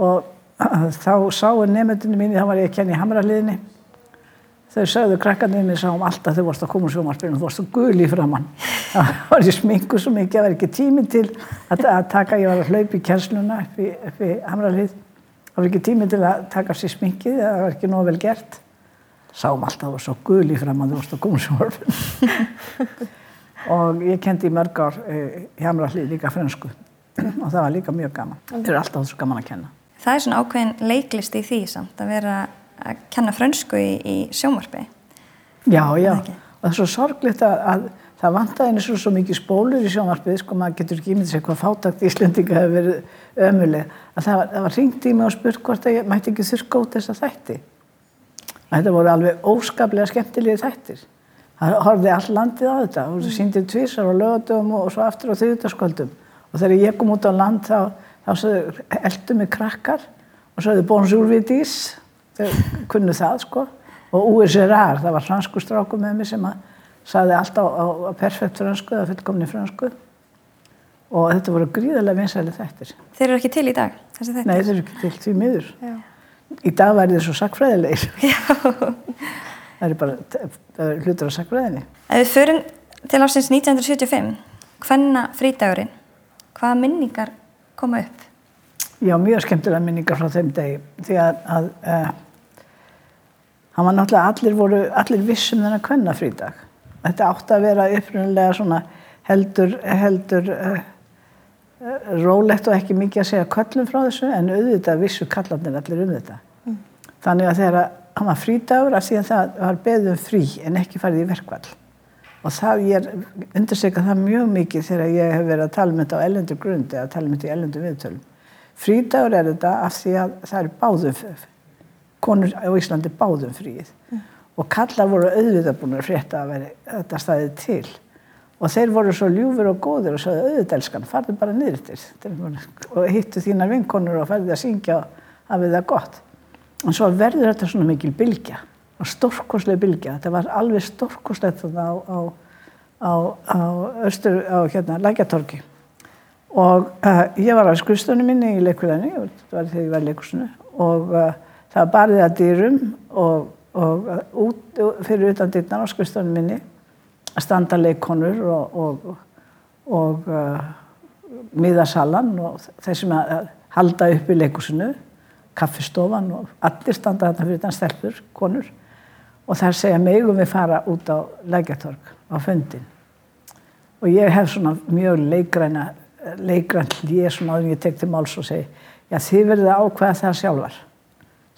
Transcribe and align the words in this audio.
og 0.01 0.25
þá 1.05 1.13
sáu 1.35 1.63
nefndinu 1.69 2.19
mín, 2.19 2.35
þá 2.35 2.49
var 2.49 2.61
ég 2.63 2.71
að 2.71 2.77
kenna 2.79 2.95
í 2.95 2.99
hamraliðinni 2.99 3.59
þau 4.75 4.87
sögðu 4.91 5.19
krakkarnir 5.23 5.63
mér 5.67 5.79
sáum 5.79 6.03
alltaf 6.03 6.35
þau 6.35 6.49
vorst 6.49 6.65
að 6.67 6.73
koma 6.73 6.89
úr 6.89 6.95
sjónvarpinu 6.97 7.37
þú 7.37 7.45
vorst 7.45 7.63
að 7.63 7.71
guli 7.77 8.09
framann 8.11 8.49
það 8.95 9.13
var 9.31 9.47
ég 9.47 9.59
smingu 9.59 10.01
svo 10.03 10.15
mikið, 10.17 10.39
það 10.39 10.49
var 10.49 10.57
ekki 10.57 10.71
tími 10.81 11.07
til 11.15 11.25
að, 11.29 11.85
að 11.85 12.05
taka, 12.17 12.41
ég 12.41 12.51
var 12.51 12.65
að 12.65 12.73
hlaupa 12.73 12.99
í 12.99 13.05
kjensluna 13.11 13.61
upp 13.63 13.79
í, 13.85 13.91
í 14.25 14.33
hamralið 14.49 14.97
það 15.55 15.63
var 15.63 15.71
ekki 15.71 15.83
tími 15.89 16.11
til 16.11 16.23
að 16.27 16.47
taka 16.53 16.77
sér 16.79 16.95
sminkið 16.97 17.41
það 17.41 17.61
var 17.63 17.77
ekki 17.77 17.91
nóg 17.91 18.09
vel 18.11 18.17
gert 18.23 18.61
sáum 19.35 19.67
alltaf 19.67 19.89
þú 19.89 19.93
vorst 19.97 20.13
að 20.13 20.25
guli 20.27 20.59
þú 20.59 20.75
vorst 20.95 21.15
að 21.15 21.23
koma 21.23 21.39
úr 21.39 21.45
sjónvarpinu 21.47 23.13
og 23.75 24.03
ég 24.05 24.21
kendi 24.23 24.51
í 24.51 24.55
mörg 24.55 24.81
ár 24.83 24.99
eh, 25.09 25.47
í 25.57 25.65
Hamrallið 25.65 26.11
líka 26.13 26.33
frönsku 26.33 26.71
og 27.23 27.49
það 27.53 27.61
var 27.61 27.73
líka 27.75 27.95
mjög 27.95 28.13
gaman. 28.15 28.39
Það 28.51 28.71
er 28.71 28.79
alltaf 28.81 29.09
svo 29.09 29.19
gaman 29.21 29.41
að 29.41 29.49
kenna. 29.51 29.71
Það 30.05 30.15
er 30.17 30.25
svona 30.25 30.41
ákveðin 30.43 30.73
leiklist 30.91 31.37
í 31.39 31.43
því 31.47 31.61
samt 31.71 32.01
að 32.03 32.13
vera 32.13 32.39
að 32.85 33.05
kenna 33.15 33.35
frönsku 33.35 33.81
í, 33.81 33.93
í 34.03 34.17
sjónvarpi. 34.35 34.85
Já, 35.71 35.85
já, 35.97 36.13
og 36.19 36.65
það 36.65 36.71
er 36.71 36.77
svo 36.81 36.89
sorglegt 36.91 37.45
að, 37.47 37.63
að 37.73 37.87
það 38.25 38.37
vantaði 38.39 38.73
eins 38.73 38.87
og 38.89 39.01
svo 39.01 39.11
mikið 39.13 39.37
spólur 39.37 39.85
í 39.85 39.91
sjónvarpið, 39.93 40.39
sko 40.41 40.57
maður 40.57 40.79
getur 40.79 41.01
ekki 41.01 41.13
ímyndið 41.13 41.33
sér 41.35 41.43
hvað 41.45 41.59
fátakt 41.61 42.05
Íslendinga 42.09 42.57
hefur 42.57 42.75
verið 42.79 43.45
ömuleg, 43.49 43.91
að 44.15 44.27
það 44.27 44.43
það 44.55 44.65
var 44.65 44.77
ringt 44.79 45.09
í 45.09 45.13
mig 45.13 45.27
og 45.27 45.35
spurt 45.35 45.61
hvort 45.67 45.89
að 45.89 45.97
ég 45.99 46.09
mætti 46.09 46.33
ekki 46.33 46.47
þurrka 46.49 46.81
út 46.81 46.97
þessa 46.97 47.17
þætti. 47.19 47.59
Og 48.65 48.73
þetta 48.73 48.95
voru 48.97 49.13
alveg 49.13 49.49
óskaplega 49.53 50.09
skemmtilegi 50.09 50.63
þættir. 50.65 51.05
Það 51.61 51.77
horfði 51.85 52.13
all 52.15 52.35
landið 52.39 52.73
á 52.73 52.75
þetta 52.81 53.07
og 53.13 53.29
síndið 53.37 53.69
tvísar 53.75 54.09
og 54.11 54.19
lögatum 54.23 54.75
og 54.79 54.91
svo 54.95 55.05
aftur 55.05 55.35
á 55.37 55.39
þriðutaskvöldum. 55.39 56.11
Og 56.51 56.63
þegar 56.63 56.81
ég 56.81 56.99
kom 56.99 57.13
út 57.15 57.29
á 57.29 57.33
land 57.35 57.69
þá, 57.69 57.93
þá 58.25 58.33
eldu 59.05 59.37
mig 59.39 59.53
krakkar 59.53 60.03
og 60.55 60.65
sagði 60.65 60.87
bonjour 60.89 61.29
vidís, 61.29 61.95
þau 62.39 62.49
kunnu 62.91 63.15
það 63.15 63.45
sko. 63.45 63.67
Og 64.15 64.45
Gerard, 64.47 65.03
það 65.03 65.17
var 65.17 65.27
fransku 65.27 65.63
stráku 65.63 65.99
með 65.99 66.21
mig 66.21 66.31
sem 66.31 66.45
að 66.47 66.63
sagði 67.09 67.37
alltaf 67.39 67.69
á, 67.77 67.85
á 68.09 68.13
perfekt 68.19 68.61
fransku 68.63 68.97
eða 68.97 69.11
fullkomni 69.13 69.49
fransku. 69.51 69.91
Og 71.15 71.31
þetta 71.31 71.55
voru 71.55 71.69
gríðarlega 71.71 72.19
vinsæli 72.19 72.55
þættir. 72.55 72.95
Þeir 73.15 73.29
eru 73.29 73.39
ekki 73.39 73.53
til 73.55 73.67
í 73.71 73.75
dag? 73.77 73.95
Nei, 74.25 74.57
þeir 74.57 74.73
eru 74.73 74.83
ekki 74.83 75.01
til 75.03 75.13
því 75.27 75.35
miður. 75.39 75.69
Já. 75.85 75.95
Í 76.65 76.73
dag 76.77 76.95
væri 76.97 77.17
þeir 77.17 77.27
svo 77.27 77.35
sakfræðilegir. 77.39 78.07
það 79.79 79.87
eru 79.89 79.99
bara 80.01 80.17
hlutur 81.05 81.31
á 81.31 81.33
sakfræðinni. 81.37 81.85
Ef 82.09 82.21
við 82.23 82.33
förum 82.33 82.61
til 83.11 83.21
ásins 83.25 83.51
1975, 83.53 84.35
hvenna 84.85 85.25
frítagurinn, 85.37 85.91
hvaða 86.57 86.81
minningar 86.81 87.33
koma 87.79 88.05
upp? 88.05 88.29
Já, 89.05 89.17
mjög 89.21 89.45
skemmtilega 89.45 89.83
minningar 89.85 90.17
frá 90.21 90.31
þeim 90.33 90.53
degi. 90.57 90.79
Því 91.05 91.19
að, 91.21 91.41
að 91.57 91.67
uh, 91.85 92.13
hann 93.77 93.89
var 93.91 93.99
náttúrulega, 93.99 94.31
allir 94.31 94.57
voru, 94.57 94.81
allir 95.03 95.27
vissum 95.27 95.65
þennan 95.65 95.85
kvenna 95.85 96.15
frídag. 96.17 96.64
Þetta 97.05 97.31
átti 97.31 97.55
að 97.55 97.67
vera 97.69 97.87
upprunnilega 97.99 98.57
svona 98.57 98.81
heldur, 99.29 99.77
heldur 99.85 100.51
uh, 100.55 100.81
uh, 101.85 102.11
rólegt 102.25 102.69
og 102.69 102.77
ekki 102.79 102.97
mikið 102.97 103.23
að 103.23 103.31
segja 103.31 103.53
köllum 103.53 103.89
frá 103.91 104.01
þessu, 104.07 104.31
en 104.33 104.51
auðvitað 104.53 105.05
vissu 105.05 105.29
kallarnir 105.31 105.79
allir 105.81 106.05
um 106.07 106.13
þetta. 106.17 106.41
Þannig 107.25 107.49
að 107.49 107.61
þegar 107.63 107.81
hann 108.15 108.29
var 108.29 108.41
frídagur, 108.41 108.95
að 108.97 109.09
því 109.09 109.17
að 109.21 109.31
það 109.31 109.57
var 109.63 109.81
beðum 109.87 110.21
frí 110.21 110.43
en 110.65 110.77
ekki 110.81 111.01
farið 111.03 111.25
í 111.25 111.31
verkvall. 111.33 111.65
Og 112.45 112.53
það 112.53 112.85
ég 112.91 113.07
undirstryka 113.57 114.05
það 114.05 114.21
mjög 114.21 114.51
mikið 114.53 114.87
þegar 114.91 115.15
ég 115.15 115.33
hef 115.33 115.47
verið 115.49 115.65
að 115.65 115.75
tala 115.79 115.95
um 115.95 116.01
þetta 116.03 116.21
á 116.21 116.25
ellendur 116.27 116.61
grundi, 116.61 116.99
að 117.01 117.11
tala 117.15 117.31
um 117.31 117.37
þetta 117.37 117.49
í 117.49 117.53
ellendur 117.55 117.87
viðtölum. 117.87 118.21
Frídagur 118.85 119.37
er 119.39 119.49
þetta 119.49 119.73
af 119.87 119.97
því 119.97 120.15
að 120.21 120.35
það 120.51 120.61
er 120.61 120.71
báðum, 120.83 121.43
konur 122.25 122.55
á 122.61 122.71
Íslandi 122.77 123.13
báðum 123.17 123.57
fríið. 123.57 123.93
Og 124.55 124.69
kallar 124.71 125.09
voru 125.11 125.31
auðvitað 125.33 125.79
búin 125.81 125.97
að 125.99 126.07
frétta 126.07 126.43
að 126.45 126.53
veri, 126.55 126.69
þetta 126.87 127.21
staðið 127.25 127.55
til. 127.59 127.87
Og 128.63 128.71
þeir 128.71 128.93
voru 128.95 129.15
svo 129.17 129.29
ljúfur 129.33 129.71
og 129.73 129.81
góður 129.83 130.15
og 130.17 130.23
sagði 130.23 130.45
auðvitaðelskan, 130.53 131.09
farðu 131.11 131.35
bara 131.41 131.57
niður 131.57 131.81
til. 131.89 131.99
Og 132.95 133.09
hittu 133.11 133.43
þínar 133.43 133.73
vinkonur 133.73 134.21
og 134.23 134.31
farðu 134.31 134.55
að 134.55 134.63
syngja 134.63 135.01
og 135.01 135.19
hafið 135.51 135.75
það 135.75 135.91
gott. 135.91 136.23
En 136.85 136.97
svo 136.97 137.11
verður 137.19 137.51
þetta 137.51 137.69
svona 137.73 137.89
mikil 137.89 138.13
bylgja 138.15 138.63
og 139.03 139.11
stórkoslega 139.11 139.81
bylgja. 139.83 140.17
Þetta 140.19 140.35
var 140.37 140.51
alveg 140.61 140.87
stórkoslegt 140.87 141.65
á, 141.75 141.91
á, 142.07 142.19
á, 143.03 143.13
á 143.51 143.61
Östur, 144.07 144.39
á 144.47 144.63
hérna, 144.71 145.01
Lækjatorki. 145.03 145.65
Og 146.55 146.87
uh, 147.03 147.25
ég 147.35 147.57
var 147.59 147.67
á 147.67 147.75
skrifstunni 147.75 148.23
minni 148.23 148.53
í 148.55 148.63
leikvöðinni, 148.63 149.11
þetta 149.11 149.57
var 149.57 149.71
þegar 149.73 149.83
ég 149.83 149.91
var 149.91 150.05
í 150.05 150.09
leikursinu, 150.09 150.45
og 150.79 151.11
uh, 151.11 151.33
það 151.75 151.81
var 151.81 151.93
barið 151.97 152.21
að 152.23 152.37
dýrum 152.39 152.77
og, 153.11 153.49
og 153.75 154.07
uh, 154.09 154.21
út, 154.47 154.81
fyrir 155.07 155.35
utan 155.35 155.51
dýrnar 155.51 155.85
á 155.85 155.87
skrifstunni 155.91 156.35
minni 156.35 156.61
að 157.35 157.43
standa 157.43 157.79
leikonur 157.81 158.41
og, 158.55 158.77
og, 158.85 159.17
og 159.91 160.31
miðasalan 161.59 162.31
og 162.39 162.63
þeir 162.85 163.01
sem 163.01 163.15
að 163.17 163.49
halda 163.75 164.09
upp 164.15 164.31
í 164.31 164.37
leikursinu, 164.39 164.93
kaffistofan 165.59 166.31
og 166.37 166.53
allir 166.63 166.95
standa 166.95 167.33
þarna 167.33 167.49
fyrir 167.49 167.63
þann 167.65 167.75
stelpur, 167.75 168.23
konur. 168.39 168.71
Og 169.45 169.59
þar 169.59 169.77
segja 169.77 169.99
megum 170.01 170.39
við 170.39 170.53
fara 170.55 170.85
út 170.89 171.11
á 171.11 171.27
Lækjatorg 171.51 172.15
á 172.31 172.39
fundin 172.39 172.87
og 174.05 174.11
ég 174.13 174.29
hef 174.29 174.51
svona 174.53 174.75
mjög 174.93 175.23
leikræna 175.31 175.85
leikræn 176.37 176.89
hlýja 177.01 177.31
svona 177.33 177.59
en 177.59 177.71
ég 177.73 177.81
tek 177.81 177.97
til 177.99 178.09
máls 178.13 178.37
og 178.39 178.45
segi 178.45 178.67
já 179.11 179.19
þið 179.19 179.47
verðið 179.51 179.71
að 179.73 179.85
ákveða 179.85 180.19
það 180.21 180.37
sjálfar 180.41 180.77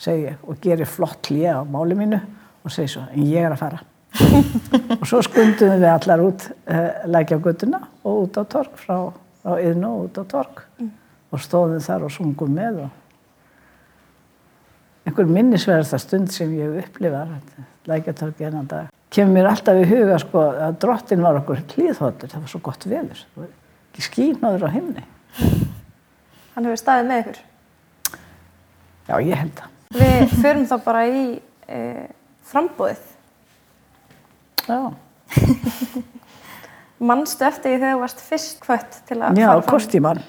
segi 0.00 0.26
ég 0.28 0.46
og 0.46 0.58
gerir 0.62 0.88
flott 0.88 1.30
hlýja 1.30 1.60
á 1.60 1.62
máli 1.64 1.96
mínu 1.98 2.20
og 2.64 2.72
segi 2.72 2.94
svo 2.96 3.06
en 3.10 3.26
ég 3.26 3.46
er 3.46 3.54
að 3.54 3.62
fara. 3.62 3.82
Og 5.00 5.02
svo 5.04 5.18
skundum 5.20 5.74
við 5.76 5.90
allar 5.90 6.22
út 6.24 6.46
uh, 6.48 7.04
Lækjagötuna 7.04 7.82
og 8.00 8.22
út 8.22 8.38
á 8.40 8.42
torg 8.48 8.78
frá, 8.80 9.12
frá 9.42 9.58
yðnu 9.60 9.90
og 9.90 10.06
út 10.06 10.20
á 10.20 10.24
torg. 10.24 10.62
Mm. 10.80 10.94
og 11.34 11.42
stóðum 11.42 11.82
þar 11.82 12.06
og 12.06 12.12
sungum 12.14 12.52
með 12.56 12.78
og 12.86 12.90
einhver 15.06 15.28
minnisverðasta 15.30 15.98
stund 16.00 16.32
sem 16.32 16.54
ég 16.56 16.70
hef 16.70 16.86
upplifað 16.86 17.34
lækjartorgi 17.90 18.46
ennan 18.48 18.70
dag 18.70 18.92
kemur 19.12 19.36
mér 19.36 19.50
alltaf 19.50 19.78
í 19.80 19.86
huga 19.90 20.18
sko 20.22 20.42
að 20.66 20.80
drottin 20.82 21.22
var 21.24 21.38
okkur 21.40 21.62
hlýðhóttur, 21.74 22.32
það 22.32 22.42
var 22.42 22.50
svo 22.52 22.60
gott 22.66 22.88
veður. 22.90 23.22
Ekki 23.92 24.04
skýrnáður 24.04 24.66
á 24.66 24.70
himni. 24.74 25.04
Hann 26.56 26.66
hefur 26.66 26.80
staðið 26.80 27.08
með 27.10 27.22
ykkur? 27.22 27.40
Já, 29.06 29.14
ég 29.22 29.40
held 29.40 29.56
það 29.60 29.75
Við 29.96 30.36
förum 30.42 30.66
þá 30.68 30.76
bara 30.84 31.02
í 31.08 31.24
e, 31.68 31.80
frambóðið 32.50 33.12
Já. 34.66 34.80
Manstu 37.08 37.44
eftir 37.46 37.74
því 37.74 37.76
þegar 37.76 37.92
þú 37.94 38.00
varst 38.02 38.24
fyrst 38.24 38.64
kvött 38.64 38.98
til 39.08 39.20
að 39.20 39.38
Já, 39.38 39.46
fara 39.50 39.60
fram? 39.60 39.70
kostíman 39.74 40.24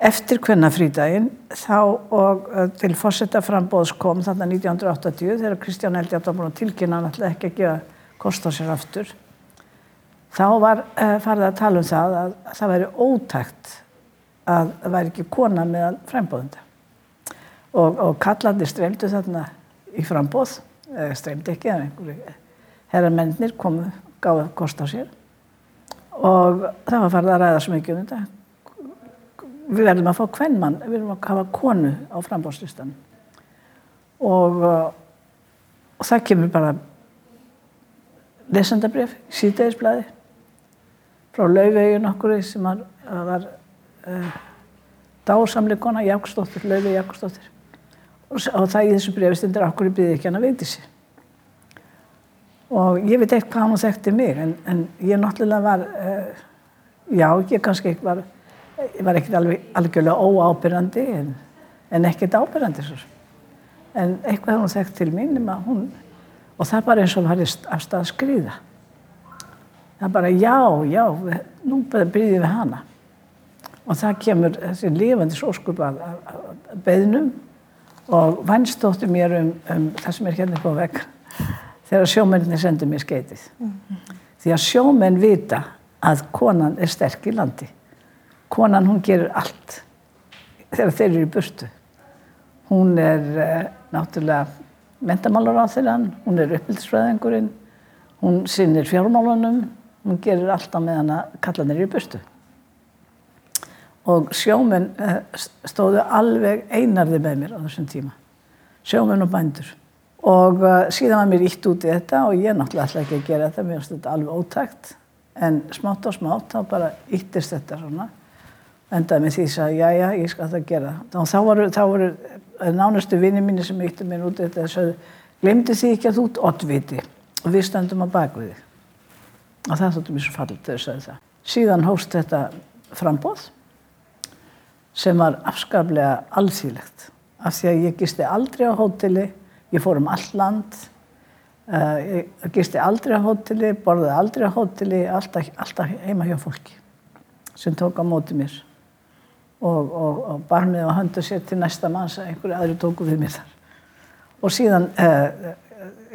eftir 0.00 0.40
hvenna 0.40 0.70
frídaginn 0.72 1.28
þá 1.52 1.78
og 2.16 2.46
til 2.80 2.92
fórsetta 2.96 3.42
frambóðs 3.44 3.92
kom 4.00 4.22
þarna 4.24 4.48
1980 4.48 5.42
þegar 5.42 5.58
Kristján 5.60 5.98
Eldjátt 6.00 6.30
var 6.30 6.38
búin 6.38 6.48
að 6.48 6.56
tilkynna 6.62 7.00
hann 7.00 7.10
alltaf 7.10 7.34
ekki 7.34 7.50
að 7.50 7.58
gefa 7.58 7.98
kost 8.20 8.48
á 8.48 8.50
sér 8.52 8.72
aftur. 8.72 9.12
Þá 10.30 10.46
var 10.62 10.82
uh, 10.86 11.16
farið 11.20 11.46
að 11.48 11.60
tala 11.60 11.82
um 11.82 11.88
það 11.90 12.16
að, 12.20 12.34
að 12.46 12.58
það 12.58 12.72
væri 12.72 12.88
ótækt 13.06 13.70
að 14.50 14.74
það 14.82 14.96
væri 14.96 15.12
ekki 15.12 15.28
kona 15.36 15.64
meðal 15.68 15.96
frambóðunda 16.08 16.66
og, 17.72 17.98
og 17.98 18.18
kallandi 18.22 18.66
streymdu 18.68 19.08
þarna 19.10 19.46
í 19.96 20.04
frambóð 20.06 20.58
eða 20.90 21.16
streymdi 21.18 21.54
ekki 21.54 21.70
en 21.70 21.86
einhverju 21.86 22.34
herramennir 22.90 23.54
komu 23.58 23.86
gáðu 24.22 24.48
kost 24.58 24.80
á 24.82 24.86
sér. 24.90 25.08
Og 26.20 26.66
það 26.88 27.04
var 27.04 27.12
farið 27.14 27.34
að 27.34 27.42
ræða 27.44 27.60
svo 27.64 27.74
mikið 27.76 27.94
um 27.94 28.00
þetta. 28.02 28.20
Við 29.70 29.86
verðum 29.86 30.10
að 30.10 30.18
fá 30.18 30.24
kvennmann, 30.34 30.80
við 30.82 30.96
verðum 30.96 31.12
að 31.14 31.28
hafa 31.30 31.44
konu 31.54 31.92
á 32.10 32.18
frambóðslistan 32.26 32.90
og, 34.20 34.64
og 34.66 36.04
það 36.04 36.24
kemur 36.26 36.50
bara 36.52 36.72
lesendabref 38.50 39.14
síðdegisblæði 39.32 40.02
frá 41.30 41.46
Laufeyjun 41.46 42.10
okkur 42.10 42.34
sem 42.44 42.66
var, 42.66 42.82
var 43.06 43.46
uh, 44.10 44.34
dásamlega 45.30 45.80
kona, 45.80 46.02
Jáksdóttir, 46.04 46.66
Laufey 46.66 46.98
Jáksdóttir 46.98 47.46
og, 48.30 48.70
það 48.70 48.86
í 48.86 48.94
þessu 48.94 49.14
brefi 49.16 49.38
stundir 49.40 49.66
okkur 49.66 49.90
í 49.90 49.94
byggði 49.98 50.16
ekki 50.16 50.30
hann 50.30 50.40
að 50.40 50.46
veiti 50.48 50.68
sér 50.70 50.88
og 52.70 53.00
ég 53.10 53.18
veit 53.18 53.32
eitthvað 53.32 53.52
hvað 53.52 53.64
hann 53.66 53.82
þekkti 53.84 54.14
mig 54.14 54.42
en, 54.44 54.56
en 54.70 54.82
ég 55.02 55.20
náttúrulega 55.20 55.64
var 55.64 55.86
uh, 55.86 56.42
já, 57.10 57.28
ég 57.50 57.64
kannski 57.64 57.94
ekki 57.94 58.06
var 58.06 58.22
ég 58.80 59.02
var 59.04 59.18
ekkert 59.18 59.38
alveg 59.40 59.70
algjörlega 59.76 60.28
óábyrrandi 60.30 61.06
en, 61.18 61.34
en 61.90 62.08
ekkert 62.08 62.38
ábyrrandi 62.38 62.86
svo. 62.86 62.98
en 63.94 64.18
eitthvað 64.24 64.62
hún 64.62 64.74
þekkt 64.76 64.98
til 65.02 65.10
mín 65.12 65.38
hún, 65.66 65.86
og 66.56 66.66
það 66.66 66.84
bara 66.86 67.04
eins 67.04 67.16
og 67.18 67.26
var 67.26 67.42
af 67.42 67.82
stað 67.82 68.04
að 68.04 68.12
skriða 68.14 68.58
það 70.00 70.12
bara 70.12 70.30
já, 70.32 70.58
já 70.88 71.04
nú 71.64 71.82
byrjum 71.90 72.40
við 72.40 72.48
hana. 72.48 72.82
Og 73.84 73.98
það 73.98 74.18
kemur 74.24 74.56
þessi 74.56 74.90
lifandi 74.94 75.36
sóskup 75.36 75.80
af 75.82 75.98
beðnum 76.84 77.30
og 78.10 78.40
vænstóttu 78.48 79.08
mér 79.10 79.36
um, 79.40 79.50
um 79.70 79.90
það 80.00 80.16
sem 80.16 80.30
er 80.30 80.38
hérna 80.38 80.58
upp 80.58 80.70
á 80.70 80.72
vegg 80.80 81.02
þegar 81.90 82.12
sjómenninni 82.12 82.58
sendur 82.60 82.90
mér 82.90 83.04
skeitið. 83.04 83.44
Mm. 83.58 83.74
því 84.40 84.54
að 84.54 84.64
sjómenn 84.64 85.20
vita 85.20 85.60
að 86.00 86.24
konan 86.32 86.78
er 86.80 86.88
sterk 86.88 87.26
í 87.28 87.34
landi. 87.36 87.68
Konan 88.48 88.88
hún 88.88 89.02
gerir 89.04 89.28
allt 89.36 89.82
þegar 90.70 90.96
þeir 90.96 91.10
eru 91.10 91.26
í 91.26 91.30
burtu. 91.34 91.68
Hún 92.70 92.98
er 92.98 93.26
uh, 93.34 93.62
náttúrulega 93.94 94.46
mentamálar 95.00 95.64
á 95.64 95.66
þeirra 95.70 95.96
hún 96.26 96.40
er 96.40 96.54
uppbyldisfræðingurinn 96.58 97.48
hún 98.20 98.42
sinnir 98.50 98.88
fjármálunum 98.88 99.62
hún 100.04 100.20
gerir 100.22 100.50
allt 100.52 100.74
á 100.76 100.80
meðan 100.80 101.14
að 101.14 101.38
kallanir 101.44 101.80
eru 101.80 101.88
í 101.88 101.92
burtu 101.94 102.20
og 104.08 104.30
sjómenn 104.36 104.90
uh, 105.00 105.18
stóðu 105.68 106.04
alveg 106.04 106.64
einarði 106.70 107.20
með 107.20 107.42
mér 107.42 107.56
á 107.56 107.58
þessum 107.66 107.90
tíma 107.90 108.14
sjómenn 108.86 109.26
og 109.26 109.32
bændur 109.32 109.74
og 110.20 110.62
uh, 110.62 110.86
síðan 110.92 111.24
var 111.24 111.34
mér 111.34 111.44
ítt 111.48 111.68
út 111.68 111.84
í 111.84 111.92
þetta 111.92 112.24
og 112.28 112.40
ég 112.40 112.56
náttúrulega 112.56 112.88
ætla 112.88 113.04
ekki 113.04 113.20
að 113.20 113.28
gera 113.28 113.50
þetta 113.50 113.66
mér 113.66 113.80
finnst 113.80 113.96
þetta 113.96 114.14
alveg 114.16 114.40
ótækt 114.40 114.94
en 115.40 115.60
smátt 115.74 116.08
og 116.08 116.16
smátt 116.16 116.56
þá 116.56 116.64
bara 116.68 116.94
íttist 117.12 117.54
þetta 117.56 117.80
svona 117.80 118.08
endaði 118.94 119.24
með 119.24 119.36
því 119.36 119.44
að 119.62 119.76
já, 119.76 119.86
já, 119.94 120.06
ég 120.18 120.32
skal 120.32 120.48
það 120.50 120.66
gera. 120.66 120.94
Og 121.14 121.28
þá 121.30 121.36
voru, 121.46 121.66
þá 121.74 121.80
voru 121.86 122.08
nánustu 122.76 123.20
vinni 123.20 123.42
mínu 123.44 123.64
sem 123.66 123.80
eittu 123.86 124.06
mér 124.08 124.26
út 124.26 124.42
þetta 124.42 124.64
að 124.64 124.72
sagðu, 124.74 124.96
glemdi 125.44 125.76
því 125.78 125.92
ekki 125.94 126.10
að 126.10 126.18
þú 126.18 126.26
ert 126.30 126.42
oddviti 126.50 126.98
og 127.44 127.54
við 127.54 127.66
stöndum 127.68 128.04
á 128.04 128.08
bakviði. 128.10 128.56
Og 129.68 129.76
það 129.76 129.96
þóttum 129.96 130.18
mér 130.18 130.26
svo 130.26 130.34
fallit 130.34 130.66
þegar 130.66 130.82
þau 130.82 130.86
sagði 130.86 131.06
það. 131.06 131.22
Síðan 131.54 131.86
hóst 131.86 132.16
þetta 132.16 132.42
frambóð 132.98 133.46
sem 135.00 135.18
var 135.20 135.38
afskaplega 135.48 136.24
alþýlegt. 136.36 137.08
Af 137.40 137.56
því 137.56 137.68
að 137.70 137.84
ég 137.86 138.00
gisti 138.00 138.24
aldrei 138.26 138.66
á 138.68 138.74
hóteli, 138.76 139.28
ég 139.72 139.82
fór 139.82 140.00
um 140.00 140.10
all 140.12 140.26
land, 140.36 140.76
uh, 141.72 141.96
ég 142.00 142.50
gisti 142.52 142.80
aldrei 142.80 143.16
á 143.16 143.24
hóteli, 143.24 143.72
borðið 143.86 144.12
aldrei 144.16 144.44
á 144.44 144.52
hóteli, 144.52 145.06
alltaf, 145.08 145.48
alltaf 145.56 145.94
heima 146.04 146.28
hjá 146.28 146.36
fólki 146.40 146.76
sem 147.60 147.74
tók 147.76 147.98
á 148.00 148.04
móti 148.06 148.32
mér 148.32 148.52
og, 149.60 149.90
og, 149.92 150.20
og 150.32 150.44
barmið 150.48 150.86
og 150.88 150.94
höndu 150.96 151.20
sér 151.20 151.42
til 151.44 151.58
næsta 151.60 151.90
manns 151.92 152.14
að 152.16 152.30
einhverju 152.30 152.56
aðri 152.56 152.76
tóku 152.80 153.04
við 153.04 153.18
mér 153.20 153.34
þar. 153.34 153.50
Og 154.40 154.54
síðan 154.56 154.86
uh, 154.96 155.50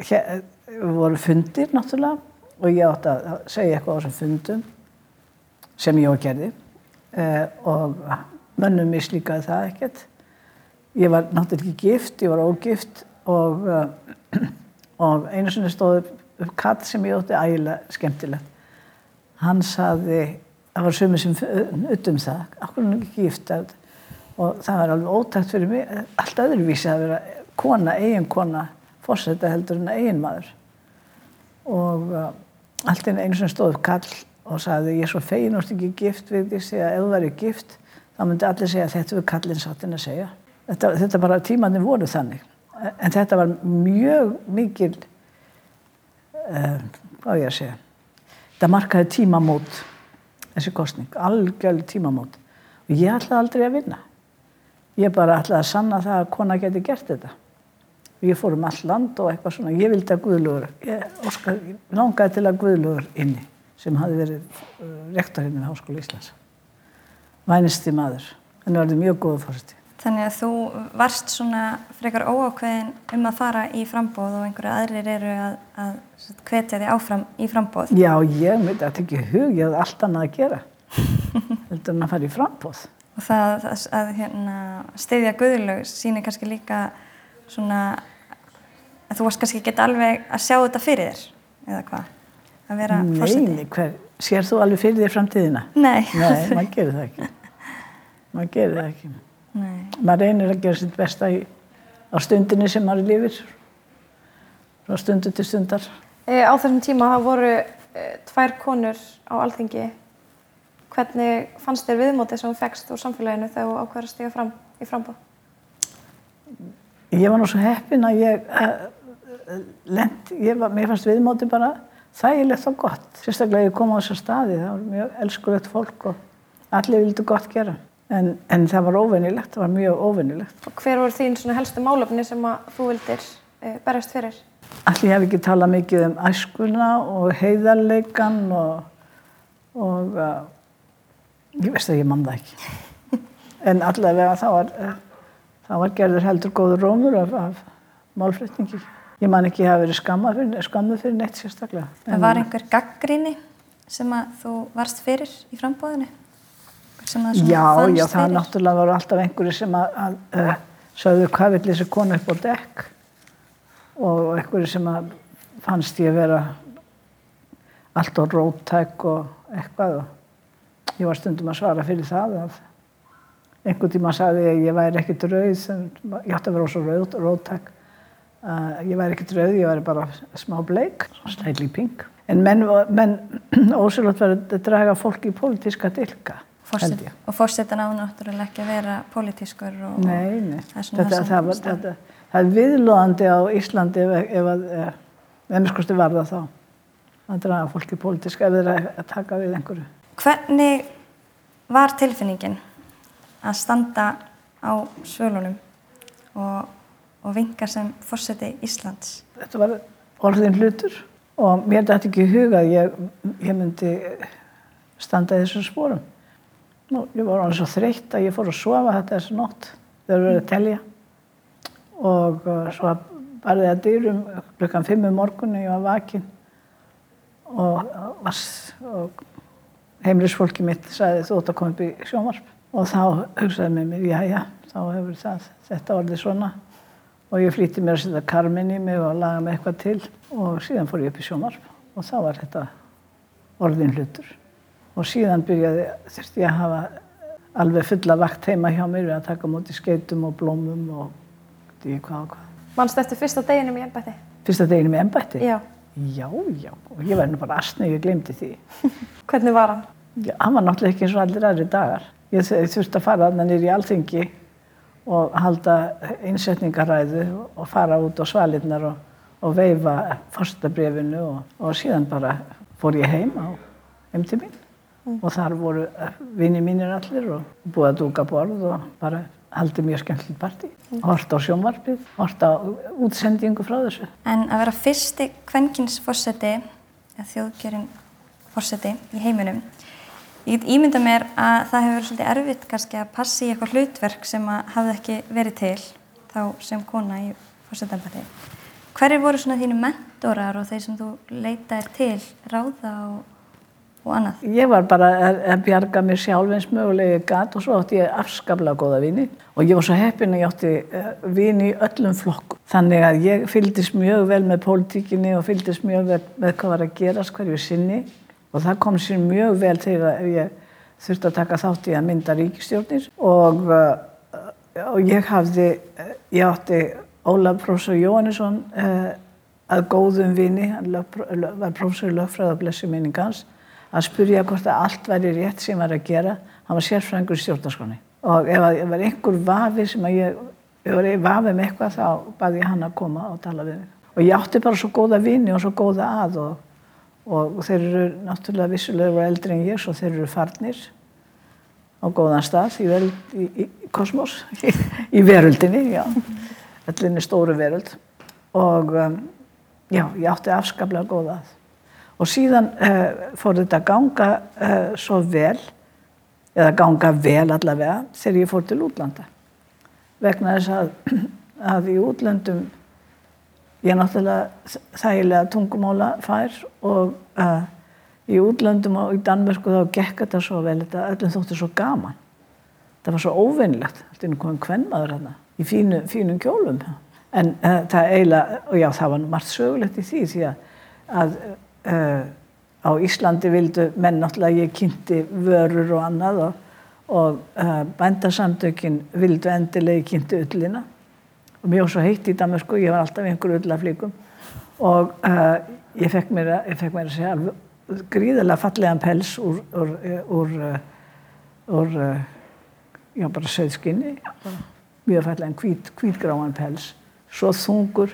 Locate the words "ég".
2.72-2.88, 6.02-6.10, 10.96-11.12, 12.24-12.32, 17.08-17.16, 34.98-35.06, 47.44-47.50, 52.96-53.12, 54.96-55.12, 58.24-58.40, 59.76-59.92, 60.88-61.04, 78.42-78.60, 79.56-79.64, 117.16-117.32, 118.20-118.46, 120.36-120.60, 123.70-123.76, 141.58-141.74, 141.98-142.06, 149.24-149.32, 166.02-166.16, 170.98-171.06, 174.44-174.52, 174.66-174.76, 176.26-176.34, 178.86-178.98, 179.58-179.70, 187.06-187.14, 212.72-213.00, 213.44-213.58, 217.18-217.26, 218.28-218.34, 225.64-225.72, 237.42-237.54, 241.02-241.10, 246.42-246.50, 257.08-257.16, 257.94-258.02, 262.34-262.44, 273.00-273.08, 290.46-290.58, 304.54-304.68, 307.98-308.18, 309.66-309.78, 310.42-310.52, 313.26-313.46, 320.30-320.54, 325.10-325.26, 326.32-326.46, 340.18-340.40, 342.62-342.70, 344.24-344.36, 349.66-349.80, 360.16-360.28, 368.40-368.50, 373.86-373.98, 394.66-394.74, 400.02-400.10, 402.82-402.94, 405.96-406.12, 406.72-406.80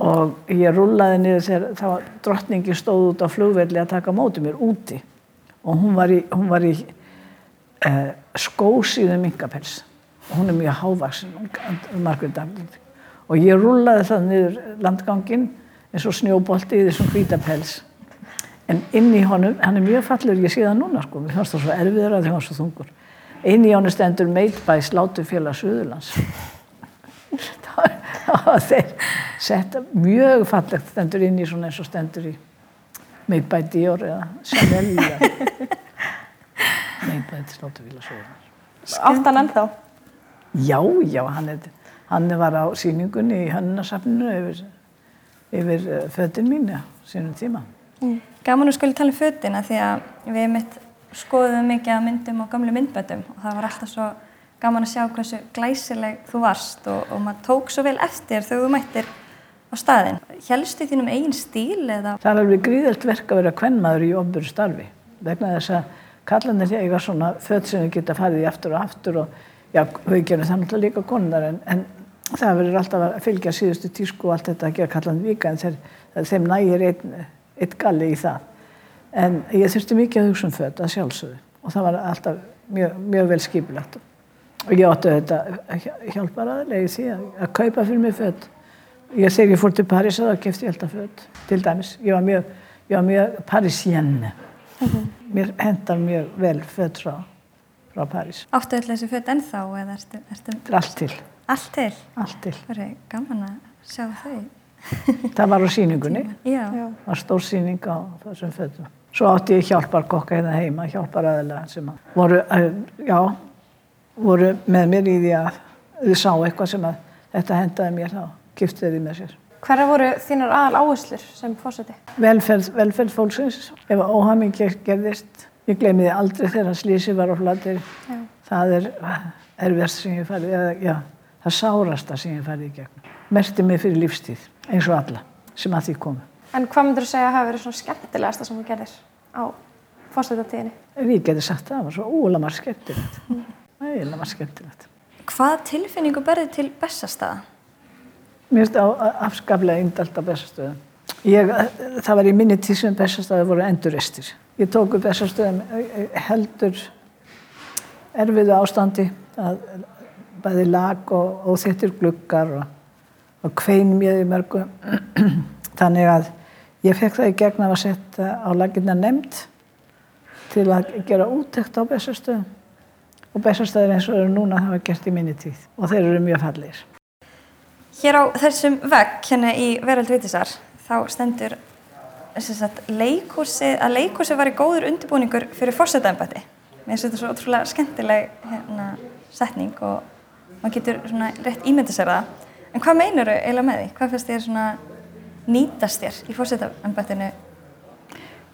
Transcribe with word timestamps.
og 0.00 0.50
ég 0.52 0.72
rullaði 0.74 1.20
niður 1.20 1.44
þegar 1.46 1.76
þá 1.76 2.10
drottningi 2.24 2.76
stóð 2.78 3.10
út 3.10 3.24
á 3.24 3.28
flugvelli 3.28 3.82
að 3.82 3.92
taka 3.92 4.14
mótið 4.16 4.48
mér 4.48 4.64
úti. 4.64 5.02
Og 5.60 5.76
hún 5.76 5.94
var 5.98 6.12
í, 6.12 6.22
hún 6.32 6.48
var 6.48 6.64
í 6.64 6.72
uh, 6.72 8.10
skósíðu 8.38 9.18
mingapels 9.20 9.80
hún 10.36 10.48
er 10.48 10.54
mjög 10.54 10.74
hávaksin 10.82 11.32
og 13.28 13.38
ég 13.38 13.58
rúlaði 13.58 14.04
það 14.08 14.26
niður 14.26 14.58
landgangin 14.82 15.46
eins 15.92 16.06
og 16.06 16.14
snjóbolti 16.14 16.80
í 16.80 16.86
þessum 16.88 17.10
hvítapels 17.14 17.80
en 18.70 18.82
inn 18.94 19.10
í 19.14 19.22
honum, 19.26 19.56
hann 19.62 19.78
er 19.78 19.86
mjög 19.86 20.06
fallur 20.06 20.38
ég 20.38 20.52
sé 20.52 20.62
það 20.62 20.78
núna 20.78 21.02
sko, 21.02 21.22
mér 21.24 21.38
fannst 21.38 21.56
það 21.56 21.64
svo 21.64 21.76
erfiður 21.76 22.16
að 22.16 22.26
það 22.28 22.36
var 22.36 22.46
svo 22.46 22.58
þungur. 22.60 22.90
Inn 23.50 23.64
í 23.66 23.74
honum 23.74 23.90
stendur 23.90 24.30
meitbæs 24.30 24.92
látufélag 24.94 25.56
Suðurlands. 25.58 26.12
það 26.14 26.46
var 26.46 26.59
þeir 28.70 28.94
sett 29.40 29.76
mjög 29.94 30.46
fallegt 30.50 30.90
stendur 30.90 31.24
inn 31.26 31.38
í 31.38 31.48
svona 31.48 31.70
eins 31.70 31.80
og 31.82 31.88
stendur 31.88 32.30
í 32.32 32.34
meitbæ 33.30 33.60
Dior 33.72 34.04
eða 34.06 34.26
Chanel 34.46 34.92
meitbæs 37.06 37.60
látufélag 37.62 38.02
Suðurlands 38.04 38.98
Áttan 38.98 39.36
ennþá? 39.36 39.68
Já, 40.54 40.80
já, 41.06 41.24
hann, 41.28 41.48
er, 41.48 41.58
hann 42.08 42.38
var 42.38 42.56
á 42.58 42.64
síningunni 42.74 43.44
í 43.46 43.50
hönnasafninu 43.52 44.30
yfir, 44.34 44.64
yfir 45.52 45.84
eh, 45.86 46.08
föttin 46.10 46.48
mín, 46.50 46.72
sínum 47.06 47.34
tíma. 47.38 47.62
Mm. 48.00 48.18
Gaman 48.44 48.72
að 48.72 48.78
skilja 48.78 48.98
tala 48.98 49.12
um 49.12 49.18
föttina 49.20 49.60
því 49.62 49.78
að 49.84 50.02
við 50.34 50.48
mitt 50.56 50.78
skoðum 51.20 51.70
mikið 51.70 51.94
að 51.94 52.04
myndum 52.06 52.42
og 52.42 52.50
gamlu 52.50 52.74
myndbötum 52.74 53.22
og 53.34 53.38
það 53.44 53.56
var 53.58 53.68
alltaf 53.68 53.92
svo 53.92 54.08
gaman 54.60 54.84
að 54.86 54.92
sjá 54.92 55.02
hversu 55.08 55.40
glæsileg 55.56 56.20
þú 56.30 56.42
varst 56.44 56.86
og, 56.90 57.08
og 57.10 57.22
maður 57.24 57.44
tók 57.46 57.72
svo 57.72 57.84
vel 57.86 57.96
eftir 58.04 58.44
þegar 58.46 58.64
þú 58.64 58.72
mættir 58.74 59.10
á 59.70 59.74
staðin. 59.78 60.18
Hjælstu 60.46 60.86
þínum 60.90 61.10
eigin 61.10 61.36
stíl 61.36 61.86
eða? 61.86 62.16
Það 62.22 62.32
er 62.32 62.42
alveg 62.42 62.64
gríðalt 62.66 63.06
verk 63.08 63.30
að 63.30 63.40
vera 63.42 63.54
kvennmaður 63.60 64.06
í 64.06 64.10
ofnbjörn 64.20 64.50
starfi 64.50 64.88
vegna 65.20 65.54
þess 65.56 65.74
að 65.76 65.96
kallanir 66.30 66.74
eiga 66.78 67.00
svona 67.02 67.30
föt 67.42 67.70
sem 67.70 67.88
geta 67.92 68.16
farið 68.16 68.44
í 68.44 68.48
aftur 68.50 68.76
og 68.76 68.84
aftur 68.84 69.22
og 69.22 69.40
já, 69.74 69.84
við 70.06 70.24
gerum 70.30 70.48
það 70.48 70.62
náttúrulega 70.62 70.86
líka 70.86 71.06
konunar 71.08 71.46
en, 71.48 71.60
en 71.66 71.84
það 72.30 72.60
verður 72.60 72.78
alltaf 72.80 73.06
að 73.06 73.16
fylgja 73.24 73.54
síðustu 73.54 73.90
tísku 73.94 74.28
og 74.28 74.36
allt 74.36 74.50
þetta 74.52 74.68
að 74.68 74.76
gera 74.78 74.92
kallan 74.94 75.22
vika 75.24 75.50
en 75.50 75.60
þeir, 75.60 75.78
þeim 76.18 76.48
nægir 76.50 76.86
einn 76.90 77.16
ein 77.60 77.74
galli 77.78 78.12
í 78.12 78.18
það. 78.18 78.46
En 79.10 79.40
ég 79.56 79.72
þurfti 79.72 79.96
mikið 79.98 80.22
að 80.22 80.30
hugsa 80.30 80.46
um 80.46 80.54
föt 80.54 80.80
að 80.80 80.92
sjálfsögðu 80.94 81.40
og 81.60 81.74
það 81.74 81.86
var 81.88 81.98
alltaf 82.12 82.38
mjög, 82.70 83.02
mjög 83.14 83.32
vel 83.34 83.40
skipilagt. 83.42 83.98
Og 84.70 84.78
ég 84.78 84.86
átti 84.86 85.10
þetta 85.16 85.38
hjálpar 86.14 86.52
aðlega 86.54 86.86
í 86.86 86.90
því 86.94 87.06
að, 87.10 87.26
að 87.40 87.52
kaupa 87.58 87.84
fyrir 87.84 88.02
mig 88.04 88.14
föt. 88.14 88.46
Ég 89.18 89.34
þegar 89.34 89.56
ég 89.56 89.60
fór 89.64 89.74
til 89.74 89.86
París 89.90 90.20
að 90.22 90.30
það 90.30 90.40
kefti 90.44 90.66
ég 90.66 90.74
alltaf 90.74 90.94
föt 90.94 91.24
til 91.48 91.60
dæmis. 91.64 91.96
Ég 92.06 92.14
var 92.14 92.22
mjög, 92.22 92.54
mjög 93.08 93.42
parisjenne. 93.50 94.32
Mm 94.80 94.88
-hmm. 94.88 95.08
Mér 95.34 95.52
hendar 95.58 95.98
mjög 95.98 96.26
vel 96.36 96.62
föt 96.62 96.98
frá 97.02 97.14
frá 97.94 98.06
París. 98.06 98.46
Áttu 98.52 98.78
öll 98.78 98.86
þessi 98.86 99.08
föt 99.10 99.28
ennþá 99.28 99.64
eða 99.80 99.96
ertu... 99.96 100.22
ertu... 100.30 100.56
Allt 100.72 100.96
til. 100.96 101.10
Allt 101.50 101.68
til? 101.74 101.90
Allt 102.14 102.38
til. 102.44 102.54
Það 102.68 102.82
er 102.84 102.94
gaman 103.10 103.44
að 103.48 103.58
sjá 103.90 104.06
þau. 104.22 104.40
það 105.36 105.52
var 105.52 105.66
á 105.66 105.68
síningunni. 105.74 106.24
Já. 106.54 106.64
Það 106.70 107.06
var 107.06 107.22
stór 107.24 107.44
síning 107.44 107.86
á 107.86 107.98
þessum 108.24 108.56
fötum. 108.56 108.90
Svo 109.10 109.26
átti 109.26 109.56
ég 109.58 109.66
hjálpar 109.66 110.06
kokka 110.06 110.36
hérna 110.38 110.52
heima, 110.54 110.86
hjálpar 110.86 111.26
aðeila 111.26 111.64
sem 111.66 111.88
að 111.90 112.12
voru, 112.14 112.36
já, 113.02 113.16
voru 114.22 114.54
með 114.66 114.88
mér 114.94 115.10
í 115.10 115.18
því 115.20 115.36
að 115.40 115.60
þau 116.00 116.16
sá 116.22 116.30
eitthvað 116.32 116.72
sem 116.74 116.88
að 116.88 116.98
þetta 117.34 117.60
hendaði 117.60 117.96
mér 117.98 118.16
þá, 118.16 118.24
giftið 118.60 118.96
því 118.96 119.04
með 119.04 119.20
sér. 119.20 119.36
Hverja 119.60 119.86
voru 119.90 120.08
þínar 120.24 120.52
aðal 120.56 120.80
áherslur 120.80 121.24
sem 121.36 121.54
fórseti? 121.60 121.94
Velferð, 122.16 122.70
velferð 122.78 123.12
fólksins. 123.12 123.58
Ef 123.92 124.00
óhaming 124.00 124.56
gerðist 124.56 125.50
Ég 125.70 125.78
gleymi 125.78 126.06
því 126.06 126.12
aldrei 126.14 126.48
þegar 126.50 126.76
slísi 126.78 127.12
var 127.14 127.30
á 127.30 127.36
flatir. 127.38 127.76
Það 128.48 128.72
er 128.78 128.86
erfiðast 129.60 130.02
sem 130.02 130.16
ég 130.16 130.26
farið, 130.26 130.54
eða 130.56 130.72
já, 130.82 130.94
það 131.44 131.56
sárasta 131.58 132.16
sem 132.18 132.34
ég 132.34 132.46
farið 132.46 132.66
í 132.66 132.72
gegn. 132.80 133.12
Merti 133.36 133.66
mig 133.66 133.78
fyrir 133.82 134.00
lífstíð, 134.02 134.48
eins 134.66 134.88
og 134.90 134.96
alla 134.96 135.22
sem 135.54 135.76
að 135.76 135.90
því 135.90 135.96
komu. 136.02 136.26
En 136.56 136.66
hvað 136.66 136.88
myndur 136.88 137.06
þú 137.06 137.12
segja 137.12 137.28
að 137.28 137.36
hafa 137.36 137.50
verið 137.52 137.64
svona 137.66 137.80
skemmtilegasta 137.84 138.48
sem 138.48 138.58
þú 138.58 138.66
gerðir 138.72 138.96
á 139.36 139.42
fórstöldatíðinni? 140.16 140.74
Ég 141.12 141.24
geti 141.28 141.46
sagt 141.46 141.68
það, 141.68 141.76
það 141.76 141.86
var 141.86 141.98
svo 141.98 142.10
ólega 142.10 142.44
marg 142.48 142.58
skemmtilegt. 142.58 143.58
Það 143.80 143.94
er 143.96 144.08
marg 144.12 144.28
skemmtilegt. 144.28 144.82
Hvað 145.30 145.52
tilfinningu 145.70 146.20
berði 146.20 146.50
til 146.52 146.66
bestastaða? 146.82 147.38
Mér 148.50 148.66
finnst 148.66 148.74
það 148.76 149.04
afskaplega 149.24 149.80
yndalt 149.80 150.18
á 150.20 150.22
bestastöðum. 150.26 150.74
Ég, 151.24 151.52
það 152.04 152.18
var 152.18 152.28
í 152.28 152.34
minni 152.36 152.58
tíð 152.60 152.76
sem 152.82 152.98
bestastaði 152.98 153.46
voru 153.48 153.64
enduristir. 153.64 154.28
Ég 154.60 154.68
tók 154.68 154.98
upp 154.98 155.06
þessar 155.06 155.32
stöðum 155.32 155.62
heldur 156.26 156.76
erfiðu 158.20 158.54
ástandi 158.58 159.08
að 159.40 159.64
bæði 160.44 160.68
lag 160.68 161.16
og, 161.16 161.48
og 161.48 161.58
þittir 161.64 161.96
glukkar 162.02 162.54
og, 162.60 162.68
og 163.48 163.56
kvein 163.64 163.96
mjög 163.96 164.20
í 164.26 164.30
mörgu. 164.34 164.64
Þannig 165.80 166.14
að 166.18 166.32
ég 166.84 167.00
fekk 167.00 167.16
það 167.22 167.32
í 167.32 167.36
gegn 167.46 167.68
að 167.70 167.76
setja 167.86 168.38
á 168.44 168.50
laginna 168.52 169.00
nefnd 169.06 169.44
til 170.52 170.68
að 170.68 170.96
gera 171.08 171.32
úttekt 171.32 171.80
á 171.80 171.82
bestarstöðum 171.88 172.48
og 173.34 173.42
bestastöður 173.44 173.94
eins 173.94 174.08
og 174.10 174.18
eru 174.18 174.30
núna 174.32 174.60
hafa 174.64 174.80
gert 174.84 175.06
í 175.06 175.14
minni 175.14 175.34
tíð 175.38 175.58
og 175.78 175.90
þeir 175.90 176.02
eru 176.02 176.22
mjög 176.24 176.42
fallir. 176.44 176.84
Hér 178.00 178.16
á 178.16 178.22
þessum 178.40 178.78
vegg 178.90 179.26
hérna 179.28 179.52
í 179.54 179.72
Veröld 179.84 180.10
Vitisar 180.10 180.48
þá 180.86 180.94
stendur 181.12 181.56
leikhúsi, 182.88 183.74
að 183.76 183.96
leikhúsi 183.98 184.36
var 184.38 184.48
í 184.48 184.54
góður 184.56 184.86
undirbúningur 184.88 185.48
fyrir 185.52 185.76
fórsetæðanbætti. 185.76 186.42
Mér 186.86 186.94
finnst 186.94 187.06
þetta 187.06 187.20
svo 187.20 187.32
ótrúlega 187.34 187.68
skemmtileg 187.68 188.30
hérna, 188.46 188.86
setning 189.34 189.74
og 189.82 190.00
maður 190.62 190.74
getur 190.78 191.02
svona 191.10 191.32
rétt 191.44 191.66
ímyndið 191.66 191.98
sér 191.98 192.10
það. 192.10 192.32
En 192.72 192.84
hvað 192.84 192.98
meinur 193.02 193.30
þau 193.30 193.36
eiginlega 193.36 193.66
með 193.66 193.80
því? 193.80 193.92
Hvað 193.98 194.14
finnst 194.14 194.30
þér 194.30 194.42
svona 194.46 194.66
nýtast 195.50 196.04
þér 196.04 196.20
í 196.30 196.38
fórsetæðanbættinu? 196.38 197.30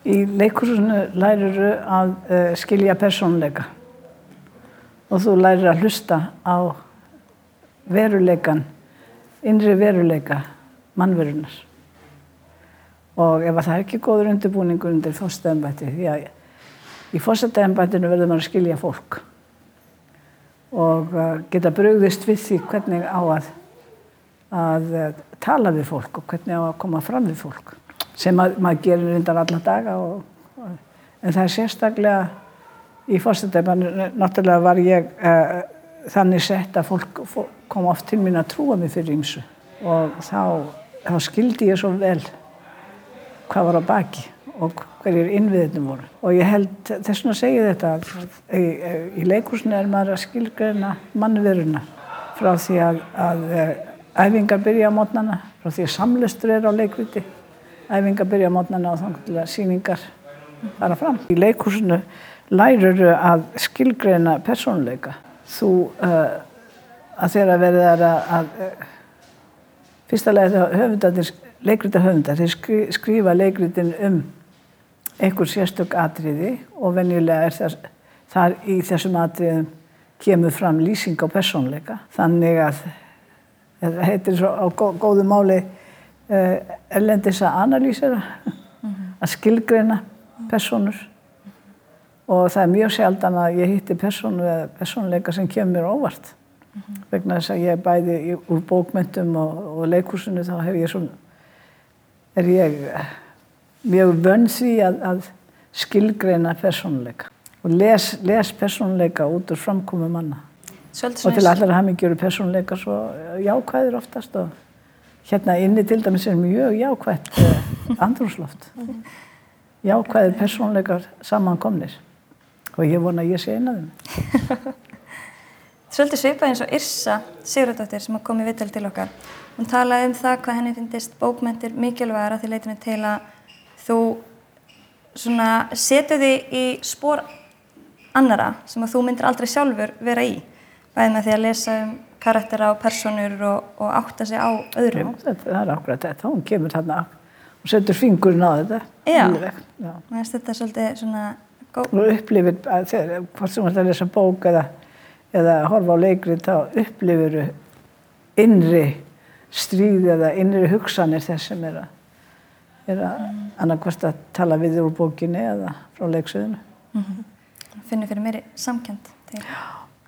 Í 0.07 0.19
leikhúsinu 0.41 1.01
lærir 1.15 1.57
þau 1.61 1.73
að 2.01 2.15
uh, 2.17 2.53
skilja 2.59 2.99
persónleika 2.99 3.69
og 5.11 5.23
þú 5.23 5.37
lærir 5.39 5.71
að 5.71 5.85
hlusta 5.85 6.19
á 6.43 6.57
veruleikan, 7.87 8.65
innri 9.47 9.77
veruleika 9.79 10.43
mannverunar 10.99 11.63
og 13.17 13.45
ef 13.47 13.61
það 13.63 13.73
er 13.75 13.85
ekki 13.85 14.01
góður 14.03 14.33
undirbúningur 14.35 14.93
undir 14.93 15.15
fórstæðanbætti 15.17 15.93
því 15.95 16.09
að 16.13 16.27
í 17.17 17.23
fórstæðanbættinu 17.23 18.11
verður 18.11 18.31
maður 18.33 18.43
að 18.43 18.49
skilja 18.51 18.79
fólk 18.81 19.21
og 20.77 21.15
uh, 21.15 21.39
geta 21.53 21.73
brugðist 21.73 22.27
við 22.29 22.43
því 22.43 22.59
hvernig 22.69 23.07
á 23.07 23.21
að, 23.39 23.51
að 24.53 24.89
uh, 24.93 25.07
tala 25.41 25.73
við 25.73 25.87
fólk 25.89 26.21
og 26.21 26.27
hvernig 26.29 26.59
á 26.59 26.63
að 26.67 26.79
koma 26.83 27.01
fram 27.05 27.29
við 27.29 27.39
fólk 27.47 27.77
sem 28.17 28.37
að, 28.41 28.59
maður 28.61 28.83
gerir 28.89 29.15
reyndar 29.15 29.41
alla 29.41 29.63
daga 29.65 29.97
og, 30.03 30.21
og, 30.61 30.75
en 31.23 31.33
það 31.33 31.43
er 31.45 31.55
sérstaklega 31.55 32.19
í 33.07 33.21
fórstæðanbættinu 33.23 34.09
náttúrulega 34.19 34.65
var 34.65 34.81
ég 34.83 35.13
uh, 35.21 35.61
þannig 36.11 36.43
sett 36.43 36.77
að 36.77 36.91
fólk 36.91 37.23
kom 37.69 37.87
oft 37.91 38.07
til 38.11 38.19
mín 38.23 38.39
að 38.39 38.51
trúa 38.55 38.77
mig 38.79 38.93
fyrir 38.95 39.17
ymsu 39.17 39.43
og 39.87 40.19
þá 40.25 40.43
þá 41.07 41.19
skildi 41.23 41.71
ég 41.71 41.79
svo 41.81 41.93
vel 42.01 42.21
hvað 43.51 43.69
var 43.69 43.79
á 43.79 43.83
baki 43.87 44.25
og 44.57 44.81
hverjir 45.03 45.29
innviðinu 45.37 45.83
voru. 45.85 46.07
Og 46.25 46.35
ég 46.35 46.49
held, 46.49 46.71
þess 46.89 47.23
vegna 47.23 47.35
segi 47.37 47.59
ég 47.61 47.75
þetta, 47.75 47.91
í, 48.57 48.63
í 49.21 49.27
leikursinu 49.29 49.77
er 49.77 49.91
maður 49.91 50.15
að 50.17 50.23
skilgreina 50.25 50.95
mannveruna 51.15 51.83
frá 52.39 52.55
því 52.61 52.79
að, 52.85 53.01
að 53.27 53.45
eh, 53.53 53.75
æfingar 54.17 54.63
byrja 54.65 54.91
á 54.91 54.97
mótnana, 54.97 55.39
frá 55.63 55.73
því 55.77 55.87
að 55.87 55.93
samlustur 55.95 56.55
er 56.57 56.69
á 56.69 56.73
leikviti, 56.73 57.23
æfingar 57.89 58.31
byrja 58.33 58.51
á 58.51 58.57
mótnana 58.57 58.95
og 58.97 59.21
til 59.27 59.37
að 59.37 59.53
síningar 59.53 60.03
fara 60.81 60.97
fram. 60.99 61.21
Í 61.31 61.37
leikursinu 61.39 62.01
lærur 62.51 63.01
að 63.15 63.47
skilgreina 63.57 64.39
persónuleika. 64.45 65.17
Þú, 65.47 65.71
uh, 66.03 66.37
að 67.17 67.37
verið 67.63 67.87
að, 67.87 68.03
að, 68.03 68.23
að 68.39 68.87
fyrsta 70.11 70.35
lega 70.35 70.53
þegar 70.55 70.77
höfundarnir, 70.81 71.31
leikrita 71.67 72.03
höfundar, 72.05 72.39
þeir 72.39 72.53
skri, 72.53 72.81
skrifa 72.95 73.35
leikritin 73.35 73.95
um 74.07 74.21
einhver 75.17 75.49
sérstök 75.49 75.97
atriði 75.97 76.59
og 76.77 76.95
venjulega 76.99 77.49
er 77.49 77.57
þess, 77.57 77.79
þar 78.33 78.57
í 78.69 78.79
þessum 78.85 79.17
atriðum 79.23 79.67
kemur 80.23 80.55
fram 80.55 80.79
lýsing 80.81 81.19
á 81.21 81.27
persónleika. 81.29 81.99
Þannig 82.17 82.61
að 82.67 82.85
þetta 83.81 84.07
heitir 84.11 84.39
svo 84.39 84.53
á 84.53 84.67
góðu 84.77 85.25
máli 85.29 85.59
uh, 85.63 86.55
erlendis 86.91 87.43
að 87.43 87.59
analýsera, 87.65 88.21
mm 88.21 88.53
-hmm. 88.53 89.13
að 89.21 89.35
skilgreina 89.35 90.01
personur 90.51 90.97
og 92.27 92.49
það 92.51 92.63
er 92.63 92.73
mjög 92.73 92.91
sjaldan 92.97 93.39
að 93.43 93.61
ég 93.61 93.75
hitti 93.75 93.95
persónu 93.99 94.43
eða 94.43 94.67
persónleika 94.79 95.33
sem 95.33 95.49
kemur 95.49 95.87
óvart. 95.87 96.35
Mm 96.75 96.83
-hmm. 96.83 97.03
vegna 97.11 97.35
þess 97.35 97.51
að 97.51 97.57
ég 97.57 97.83
bæði 97.83 98.37
úr 98.49 98.61
bókmyndum 98.69 99.37
og, 99.37 99.79
og 99.79 99.89
leikursinu 99.89 100.43
þá 100.45 100.61
hef 100.63 100.75
ég 100.75 100.89
svona 100.89 101.09
er 102.37 102.45
ég 102.45 102.73
mjög 103.83 104.13
vönn 104.25 104.47
því 104.49 104.75
að, 104.85 105.01
að 105.03 105.31
skilgreina 105.73 106.55
persónleika 106.55 107.31
og 107.65 107.71
les, 107.71 108.19
les 108.23 108.53
persónleika 108.53 109.27
út 109.27 109.51
úr 109.51 109.57
framkomi 109.57 110.09
manna. 110.09 110.37
Og 111.05 111.35
til 111.35 111.47
allar 111.47 111.73
að 111.79 111.89
mikið 111.91 112.09
eru 112.09 112.17
persónleika 112.17 112.77
svo 112.77 113.11
jákvæðir 113.43 113.97
oftast 113.97 114.37
og 114.37 114.49
hérna 115.31 115.59
inni 115.59 115.85
til 115.85 116.05
dæmis 116.05 116.27
er 116.27 116.39
mjög 116.39 116.79
jákvæðt 116.79 117.31
eh, 117.43 118.03
andrúsloft 118.07 118.71
jákvæðir 119.85 120.37
persónleikar 120.39 121.09
samankomnir 121.23 121.93
og 122.77 122.85
ég 122.85 123.01
vona 123.03 123.25
að 123.25 123.33
ég 123.35 123.43
sé 123.43 123.57
eina 123.57 123.77
þeim. 123.77 123.89
Svolítið 125.97 126.21
svipað 126.21 126.51
eins 126.51 126.61
og 126.61 126.73
Irsa 126.77 127.21
Sigurðardóttir 127.41 128.03
sem 128.05 128.19
kom 128.21 128.41
í 128.43 128.47
vittel 128.47 128.69
til 128.73 128.85
okkar. 128.89 129.13
Hún 129.57 129.69
talaði 129.71 130.11
um 130.11 130.17
það 130.19 130.41
hvað 130.45 130.59
henni 130.59 130.75
finnist 130.77 131.15
bókmentir 131.21 131.73
mikilvægara 131.73 132.37
því 132.43 132.51
leitinu 132.53 132.77
til 132.83 132.99
að 133.01 133.31
þú 133.87 134.01
setur 135.17 136.21
þig 136.21 136.53
í 136.53 136.65
spór 136.85 137.23
annara 138.17 138.51
sem 138.69 138.85
að 138.85 138.93
þú 138.93 139.03
myndir 139.07 139.29
aldrei 139.29 139.49
sjálfur 139.49 139.95
vera 140.05 140.27
í. 140.27 140.37
Bæðið 140.97 141.15
með 141.15 141.25
því 141.25 141.35
að 141.37 141.43
lesa 141.47 141.79
um 141.85 141.97
karaktera 142.27 142.71
og 142.75 142.79
personur 142.83 143.37
og, 143.47 143.73
og 143.81 143.97
átta 144.03 144.27
sig 144.29 144.41
á 144.41 144.51
öðrum. 144.77 145.15
Já, 145.15 145.25
þetta, 145.31 145.45
það 145.47 145.61
er 145.63 145.73
akkurat 145.77 146.07
þetta. 146.07 146.29
Hún 146.29 146.45
kemur 146.47 146.73
þarna 146.75 147.01
og 147.63 147.73
setur 147.73 147.97
fingurinn 147.97 148.45
á 148.45 148.51
þetta. 148.61 148.81
Já, 149.07 149.25
Já. 149.81 149.93
þetta 150.33 150.53
er 150.53 150.59
svolítið 150.61 150.95
svona 151.01 151.25
og 151.77 151.95
upplifir, 152.09 152.57
hvort 152.63 153.53
sem 153.53 153.63
þú 153.63 153.69
ætti 153.71 153.83
að 153.83 153.91
lesa 153.91 154.07
bók 154.09 154.47
eða, 154.49 154.63
eða 155.37 155.57
horfa 155.71 155.97
á 155.97 156.03
leikrið, 156.05 156.41
þá 156.47 156.81
upplifir 156.83 157.37
innri 158.41 158.87
stríð 159.53 160.09
eða 160.17 160.33
innri 160.41 160.71
hugsanir 160.73 161.25
þess 161.25 161.51
sem 161.53 161.63
er 161.69 161.83
að, 161.83 161.93
er 162.93 163.03
að 163.11 163.23
annarkvæmst 163.65 164.09
að 164.09 164.19
tala 164.37 164.59
við 164.61 164.81
úr 164.83 164.93
bókinni 164.97 165.43
eða 165.43 165.75
frá 165.97 166.09
leiksöðinu. 166.13 166.59
Mm 166.93 167.05
-hmm. 167.05 167.25
Finnir 167.87 168.09
fyrir 168.09 168.23
meiri 168.23 168.43
samkjönd 168.55 169.13
til 169.31 169.45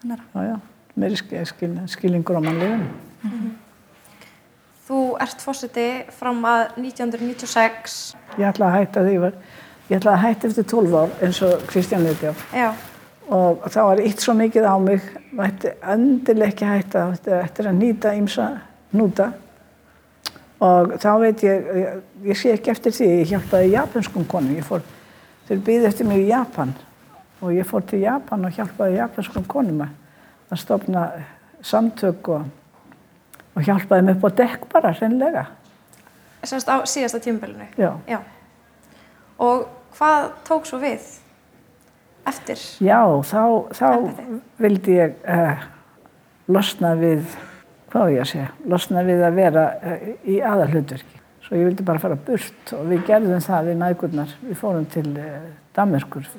annara. 0.04 0.22
Já, 0.34 0.42
já, 0.48 0.58
meiri 0.94 1.16
skil, 1.16 1.80
skilingur 1.86 2.36
á 2.36 2.40
mannlefinu. 2.40 2.88
Mm 3.22 3.30
-hmm. 3.30 3.52
Þú 4.88 5.16
ert 5.20 5.40
fórseti 5.40 6.04
fram 6.10 6.44
að 6.44 6.68
1996. 6.76 8.16
Ég 8.38 8.48
ætla 8.48 8.66
að 8.66 8.78
hætta 8.78 9.00
því 9.00 9.16
að 9.18 9.34
Ég 9.88 9.96
ætlaði 9.96 10.14
að 10.18 10.24
hætti 10.26 10.48
eftir 10.50 10.68
12 10.68 10.96
ár 11.00 11.12
eins 11.24 11.42
og 11.46 11.66
Kristján 11.70 12.04
Leitjáf 12.04 12.46
og 13.28 13.64
þá 13.68 13.78
var 13.84 14.00
eitt 14.00 14.22
svo 14.24 14.34
mikið 14.36 14.66
á 14.68 14.76
mig 14.80 15.04
vætti 15.36 15.72
endileg 15.84 16.54
ekki 16.54 16.68
hætta 16.68 17.04
eftir 17.42 17.68
að 17.68 17.78
nýta 17.80 18.12
ímsa 18.16 18.48
núta 18.96 19.30
og 20.64 20.94
þá 20.98 21.08
veit 21.22 21.44
ég, 21.46 21.70
ég, 21.78 22.02
ég 22.32 22.38
sé 22.38 22.52
ekki 22.56 22.72
eftir 22.72 22.94
því, 22.94 23.08
ég 23.20 23.32
hjálpaði 23.32 23.72
japanskum 23.76 24.26
konum, 24.28 24.58
fór, 24.66 24.84
þeir 25.48 25.64
býði 25.66 25.88
eftir 25.90 26.08
mig 26.08 26.24
í 26.24 26.30
Japan 26.32 26.74
og 27.40 27.52
ég 27.54 27.68
fór 27.68 27.84
til 27.86 28.02
Japan 28.02 28.44
og 28.48 28.56
hjálpaði 28.56 28.98
japanskum 28.98 29.46
konum 29.48 29.84
að 29.86 30.58
stopna 30.58 31.06
samtök 31.62 32.32
og, 32.34 32.48
og 33.54 33.64
hjálpaði 33.64 34.08
mig 34.08 34.18
upp 34.18 34.28
á 34.28 34.30
dekk 34.42 34.68
bara, 34.72 34.92
hreinlega. 34.98 35.46
Sérst 36.42 36.70
á 36.70 36.82
síðasta 36.86 37.20
tímbelinu? 37.22 37.66
Já. 37.78 37.92
Já. 38.08 38.20
Og 39.38 39.66
hvað 39.98 40.30
tók 40.46 40.66
svo 40.68 40.78
við 40.82 41.04
eftir? 42.28 42.60
Já, 42.84 43.00
þá, 43.26 43.42
þá 43.74 43.88
vildi 44.62 44.98
ég 44.98 45.14
uh, 45.26 45.62
losna 46.50 46.94
við, 46.98 47.24
hvað 47.92 48.12
ég 48.14 48.24
að 48.24 48.30
segja, 48.32 48.50
losna 48.70 49.04
við 49.06 49.24
að 49.26 49.38
vera 49.38 49.64
uh, 49.76 50.04
í 50.28 50.40
aðalhutverki. 50.44 51.22
Svo 51.46 51.56
ég 51.56 51.70
vildi 51.70 51.86
bara 51.86 52.02
fara 52.02 52.18
burt 52.20 52.74
og 52.76 52.84
við 52.90 53.06
gerðum 53.08 53.42
það 53.42 53.70
við 53.70 53.80
nægurnar. 53.80 54.36
Við 54.44 54.60
fórum 54.60 54.86
til 54.92 55.08
uh, 55.14 55.48
Damerkur, 55.76 56.30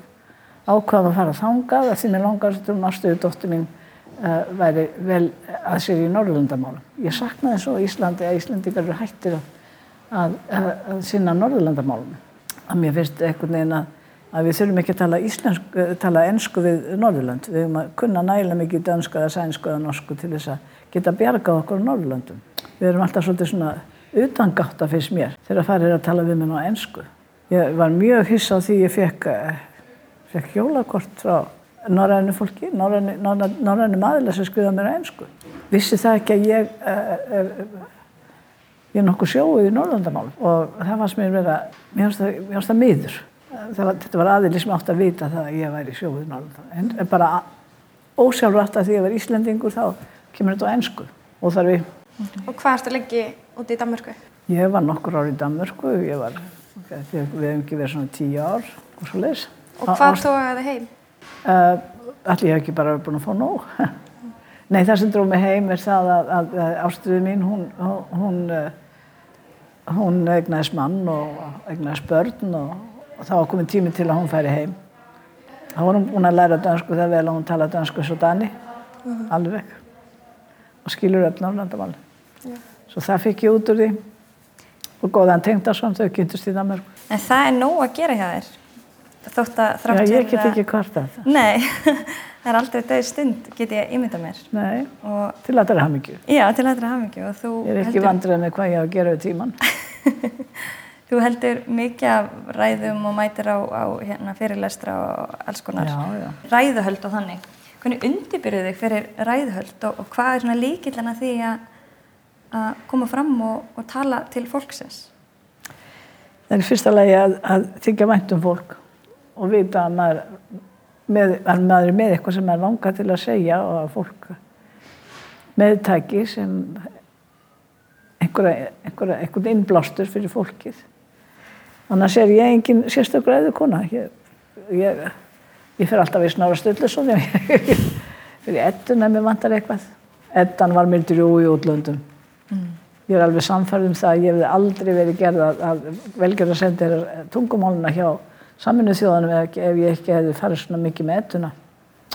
ákvaðum 0.70 1.10
að 1.10 1.20
fara 1.20 1.36
þangað 1.36 1.90
að 1.90 2.00
því 2.00 2.14
mér 2.14 2.26
langaðast 2.26 2.72
um 2.72 2.82
nástuðu 2.84 3.20
dóttur 3.20 3.54
mín 3.54 3.68
væri 4.20 4.82
vel 5.00 5.30
að 5.64 5.78
sér 5.80 6.02
í 6.04 6.08
Norðurlandamálum. 6.12 6.82
Ég 7.00 7.14
saknaði 7.16 7.62
svo 7.62 7.78
Íslandi 7.80 8.26
að 8.28 8.36
Íslandikar 8.36 8.84
eru 8.84 8.96
hættir 8.98 9.36
að, 9.38 9.46
að, 10.12 10.34
að 10.60 10.98
sinna 11.08 11.32
Norðurlandamálum 11.38 12.18
að 12.70 12.82
mér 12.82 12.96
finnst 12.96 13.22
einhvern 13.26 13.56
veginn 13.56 13.76
að, 13.76 13.86
að 14.30 14.48
við 14.48 14.58
þurfum 14.60 14.82
ekki 14.82 14.94
að 14.94 15.00
tala, 15.02 15.20
íslensk, 15.26 15.78
tala 16.02 16.24
ennsku 16.30 16.64
við 16.64 16.90
Norðurland. 17.02 17.48
Við 17.50 17.64
höfum 17.64 17.78
að 17.82 17.94
kunna 18.02 18.24
næla 18.26 18.58
mikið 18.60 18.84
dansku 18.88 19.20
eða 19.20 19.32
sænsku 19.36 19.72
eða 19.72 19.84
norsku 19.84 20.16
til 20.18 20.32
þess 20.34 20.52
að 20.54 20.76
geta 20.94 21.14
bjargað 21.20 21.62
okkur 21.62 21.82
á 21.82 21.86
Norðurlandum. 21.88 22.42
Við 22.80 22.90
erum 22.90 23.06
alltaf 23.06 23.26
svolítið 23.26 23.52
svona 23.52 23.72
utangátt 24.10 24.82
að 24.82 24.96
fyrst 24.96 25.14
mér 25.14 25.36
þegar 25.46 25.60
það 25.60 25.70
farir 25.70 25.94
að 25.94 26.04
tala 26.06 26.26
við 26.26 26.40
mér 26.40 26.54
á 26.58 26.66
ennsku. 26.70 27.06
Ég 27.50 27.78
var 27.78 27.94
mjög 27.94 28.28
hyss 28.30 28.50
á 28.54 28.56
því 28.62 28.76
ég 28.84 28.92
fekk, 28.94 29.30
fekk 30.30 30.52
jólakort 30.54 31.22
frá 31.22 31.38
norrænu 31.88 32.34
fólki, 32.36 32.68
norrænu 32.74 33.16
maðurlega 33.98 34.34
sem 34.36 34.46
skuða 34.46 34.72
mér 34.74 34.90
á 34.90 34.96
ennsku. 34.98 35.26
Vissi 35.70 35.98
það 35.98 36.20
ekki 36.20 36.36
að 36.36 36.46
ég 36.50 36.68
er, 36.92 37.08
er 37.40 37.50
ég 38.90 39.00
er 39.02 39.06
nokkuð 39.06 39.32
sjóið 39.34 39.68
í 39.68 39.74
Norðlandamál 39.74 40.28
og 40.38 40.76
það 40.80 41.02
fannst 41.02 41.18
mér 41.20 41.34
vera, 41.34 41.56
mér 41.94 42.14
finnst 42.16 42.70
það 42.70 42.80
miður. 42.80 43.18
Var, 43.50 43.94
þetta 44.02 44.20
var 44.20 44.30
aðeins 44.36 44.62
sem 44.64 44.74
átt 44.74 44.90
að 44.90 45.02
vita 45.02 45.28
það 45.30 45.48
að 45.50 45.58
ég 45.58 45.74
væri 45.74 45.94
sjóið 45.98 46.20
í 46.24 46.28
Norðlandamál. 46.30 46.78
En, 46.80 46.90
en 46.98 47.10
bara 47.10 47.30
ósjálfrætt 48.20 48.80
að 48.80 48.88
því 48.88 48.94
að 48.94 48.98
ég 48.98 49.06
var 49.06 49.16
Íslendingur 49.18 49.74
þá 49.74 49.84
kemur 50.36 50.56
þetta 50.56 50.70
á 50.70 50.74
ennsku 50.74 51.06
og 51.40 51.54
þar 51.54 51.70
við. 51.70 51.86
Og 52.46 52.52
hvað 52.52 52.76
ertu 52.76 52.94
lengi 52.94 53.24
úti 53.60 53.76
í 53.76 53.80
Danmörku? 53.80 54.16
Ég 54.50 54.74
var 54.74 54.84
nokkur 54.84 55.16
ár 55.20 55.30
í 55.30 55.36
Danmörku, 55.38 55.94
ég 56.04 56.20
var, 56.20 56.36
við 56.90 57.14
hefum 57.14 57.46
ekki 57.52 57.78
verið 57.78 57.94
svona 57.94 58.12
tíu 58.16 58.42
ár 58.42 58.66
og 59.00 59.08
svo 59.08 59.22
leiðis. 59.22 59.46
Og 59.80 59.94
hvað 59.94 60.20
tóði 60.24 60.54
þið 60.58 60.68
heim? 60.68 60.86
Uh, 61.40 61.74
Allir 62.28 62.54
hef 62.54 62.60
ekki 62.60 62.74
bara 62.76 62.98
búin 63.00 63.16
að 63.20 63.26
fá 63.28 63.32
nóg. 63.36 63.66
Nei, 64.70 64.84
það 64.86 65.00
sem 65.00 65.10
dróð 65.10 65.32
mig 65.32 65.42
heim 65.42 65.70
er 65.74 65.80
það 65.82 66.08
að, 66.14 66.28
að, 66.36 66.52
að 66.62 66.76
ástriðið 66.84 67.24
mín, 67.24 67.40
hún, 67.42 67.64
hún, 68.14 68.36
hún 69.96 70.20
egnaðis 70.30 70.70
mann 70.78 71.00
og 71.10 71.40
egnaðis 71.72 72.04
börn 72.06 72.54
og, 72.54 72.76
og 73.16 73.26
þá 73.26 73.32
var 73.34 73.48
komin 73.50 73.70
tími 73.70 73.90
til 73.96 74.06
að 74.06 74.20
hún 74.20 74.30
færi 74.30 74.52
heim. 74.54 74.76
Þá 75.72 75.80
var 75.86 75.98
hún 75.98 76.06
búin 76.12 76.28
að 76.30 76.38
læra 76.38 76.60
dansku 76.62 76.94
þegar 76.94 77.10
vel 77.16 77.24
að 77.24 77.32
hún 77.32 77.48
tala 77.50 77.68
dansku 77.70 78.04
svo 78.06 78.18
dani, 78.20 78.46
uh 78.46 79.10
-huh. 79.10 79.26
alveg, 79.34 79.74
og 80.84 80.94
skilur 80.94 81.26
upp 81.26 81.40
nálandamáli. 81.40 81.98
Yeah. 82.44 82.62
Svo 82.88 83.02
það 83.02 83.22
fikk 83.26 83.42
ég 83.42 83.58
út 83.58 83.74
úr 83.74 83.76
því 83.76 83.90
og 85.02 85.10
góðan 85.10 85.42
tengdarsson, 85.42 85.94
þau 85.94 86.08
kynntust 86.08 86.46
í 86.46 86.54
Danmark. 86.54 86.82
En 87.10 87.18
það 87.18 87.46
er 87.46 87.52
nóg 87.58 87.82
að 87.82 87.94
gera 87.96 88.14
hjá 88.14 88.26
þér? 88.34 88.59
Þótt 89.30 89.60
að 89.62 89.78
þrátt 89.82 90.00
að... 90.00 90.10
Já, 90.10 90.16
ég 90.16 90.28
get 90.30 90.48
ekki 90.48 90.64
hvart 90.72 90.98
að 90.98 91.06
það. 91.14 91.30
Nei. 91.30 91.94
það 92.42 92.50
er 92.52 92.58
aldrei 92.60 92.82
döð 92.90 93.04
stund, 93.06 93.48
get 93.58 93.74
ég 93.76 93.94
ímynda 93.96 94.20
mér. 94.22 94.42
Nei, 94.56 94.82
og 95.06 95.40
til 95.46 95.56
aðra 95.60 95.86
hafmyggju. 95.86 96.18
Já, 96.26 96.44
til 96.56 96.66
aðra 96.66 96.92
hafmyggju. 96.94 97.30
Ég 97.30 97.72
er 97.72 97.80
ekki 97.84 97.92
heldur... 97.92 98.06
vandrið 98.08 98.44
með 98.44 98.54
hvað 98.56 98.74
ég 98.74 98.78
á 98.78 98.82
að 98.82 98.92
gera 98.96 99.14
við 99.14 99.24
tíman. 99.28 99.54
þú 101.10 101.22
heldur 101.24 101.62
mikið 101.80 102.12
af 102.16 102.52
ræðum 102.58 103.08
og 103.10 103.16
mætir 103.18 103.50
á, 103.50 103.58
á 103.58 103.84
hérna, 104.02 104.36
fyrirlestra 104.38 104.98
og 105.06 105.40
alls 105.46 105.64
konar. 105.66 105.90
Já, 105.90 106.22
já. 106.24 106.30
Ræðuhöld 106.52 107.06
og 107.06 107.18
þannig. 107.18 107.50
Hvernig 107.80 108.06
undirbyrðu 108.10 108.64
þig 108.66 108.80
fyrir 108.82 109.10
ræðuhöld 109.24 109.86
og, 109.88 110.00
og 110.02 110.10
hvað 110.14 110.34
er 110.34 110.42
svona 110.44 110.58
líkillana 110.58 111.14
því 111.18 111.34
að 111.48 111.68
að 112.50 112.82
koma 112.90 113.06
fram 113.10 113.32
og, 113.46 113.64
og 113.78 113.86
tala 113.90 114.24
til 114.32 114.46
fólksins? 114.50 115.04
Það 116.48 116.56
er 116.56 116.66
fyrsta 116.66 116.92
lagi 116.94 117.14
að, 117.14 117.36
að 117.46 117.66
þykja 117.84 118.08
vænt 118.10 118.32
um 118.34 118.42
fólk 118.42 118.76
og 119.40 119.50
vita 119.52 119.86
að 119.86 119.96
maður, 119.96 120.22
með, 121.10 121.34
að 121.48 121.66
maður 121.66 121.90
er 121.90 121.98
með 121.98 122.14
eitthvað 122.14 122.36
sem 122.36 122.48
maður 122.48 122.64
langar 122.66 122.96
til 122.96 123.08
að 123.08 123.20
segja 123.24 123.60
og 123.64 123.76
að 123.80 123.92
fólk 123.96 124.30
meðtæki 125.60 126.24
sem 126.28 126.54
einhverja, 128.20 128.70
einhverja, 128.86 129.18
einhvern 129.24 129.50
innblástur 129.54 130.08
fyrir 130.10 130.32
fólkið. 130.32 130.84
Annars 131.90 132.16
er 132.20 132.30
ég 132.30 132.54
engin 132.54 132.84
sérstökur 132.92 133.34
eða 133.34 133.54
kona. 133.56 133.82
Ég, 133.90 134.10
ég, 134.76 135.00
ég 135.80 135.90
fer 135.90 136.02
alltaf 136.02 136.24
í 136.24 136.30
snára 136.30 136.58
stöllusson 136.58 137.10
fyrir 138.44 138.62
ettun 138.68 139.02
ef 139.06 139.14
mér 139.14 139.26
vantar 139.26 139.56
eitthvað. 139.56 139.88
Ettan 140.30 140.76
var 140.76 140.86
mér 140.86 141.02
drjú 141.08 141.32
í 141.42 141.48
útlöndum. 141.50 141.98
Mm. 142.50 142.68
Ég 143.10 143.18
er 143.18 143.24
alveg 143.24 143.42
samfærð 143.42 143.88
um 143.88 143.96
það 143.98 144.12
að 144.12 144.24
ég 144.24 144.36
hef 144.38 144.52
aldrei 144.54 144.90
verið 144.94 145.16
gerð 145.18 145.40
að, 145.42 145.62
að 145.66 145.80
velgerða 146.20 146.58
sendir 146.60 146.92
tungumáluna 147.34 147.90
hjá 147.96 148.06
saminu 148.60 148.94
þjóðanum 148.96 149.32
ef, 149.38 149.56
ef 149.56 149.80
ég 149.80 149.96
ekki 149.96 150.14
hefði 150.14 150.36
farið 150.36 150.62
svona 150.64 150.82
mikið 150.84 151.08
með 151.08 151.22
ettuna. 151.22 151.50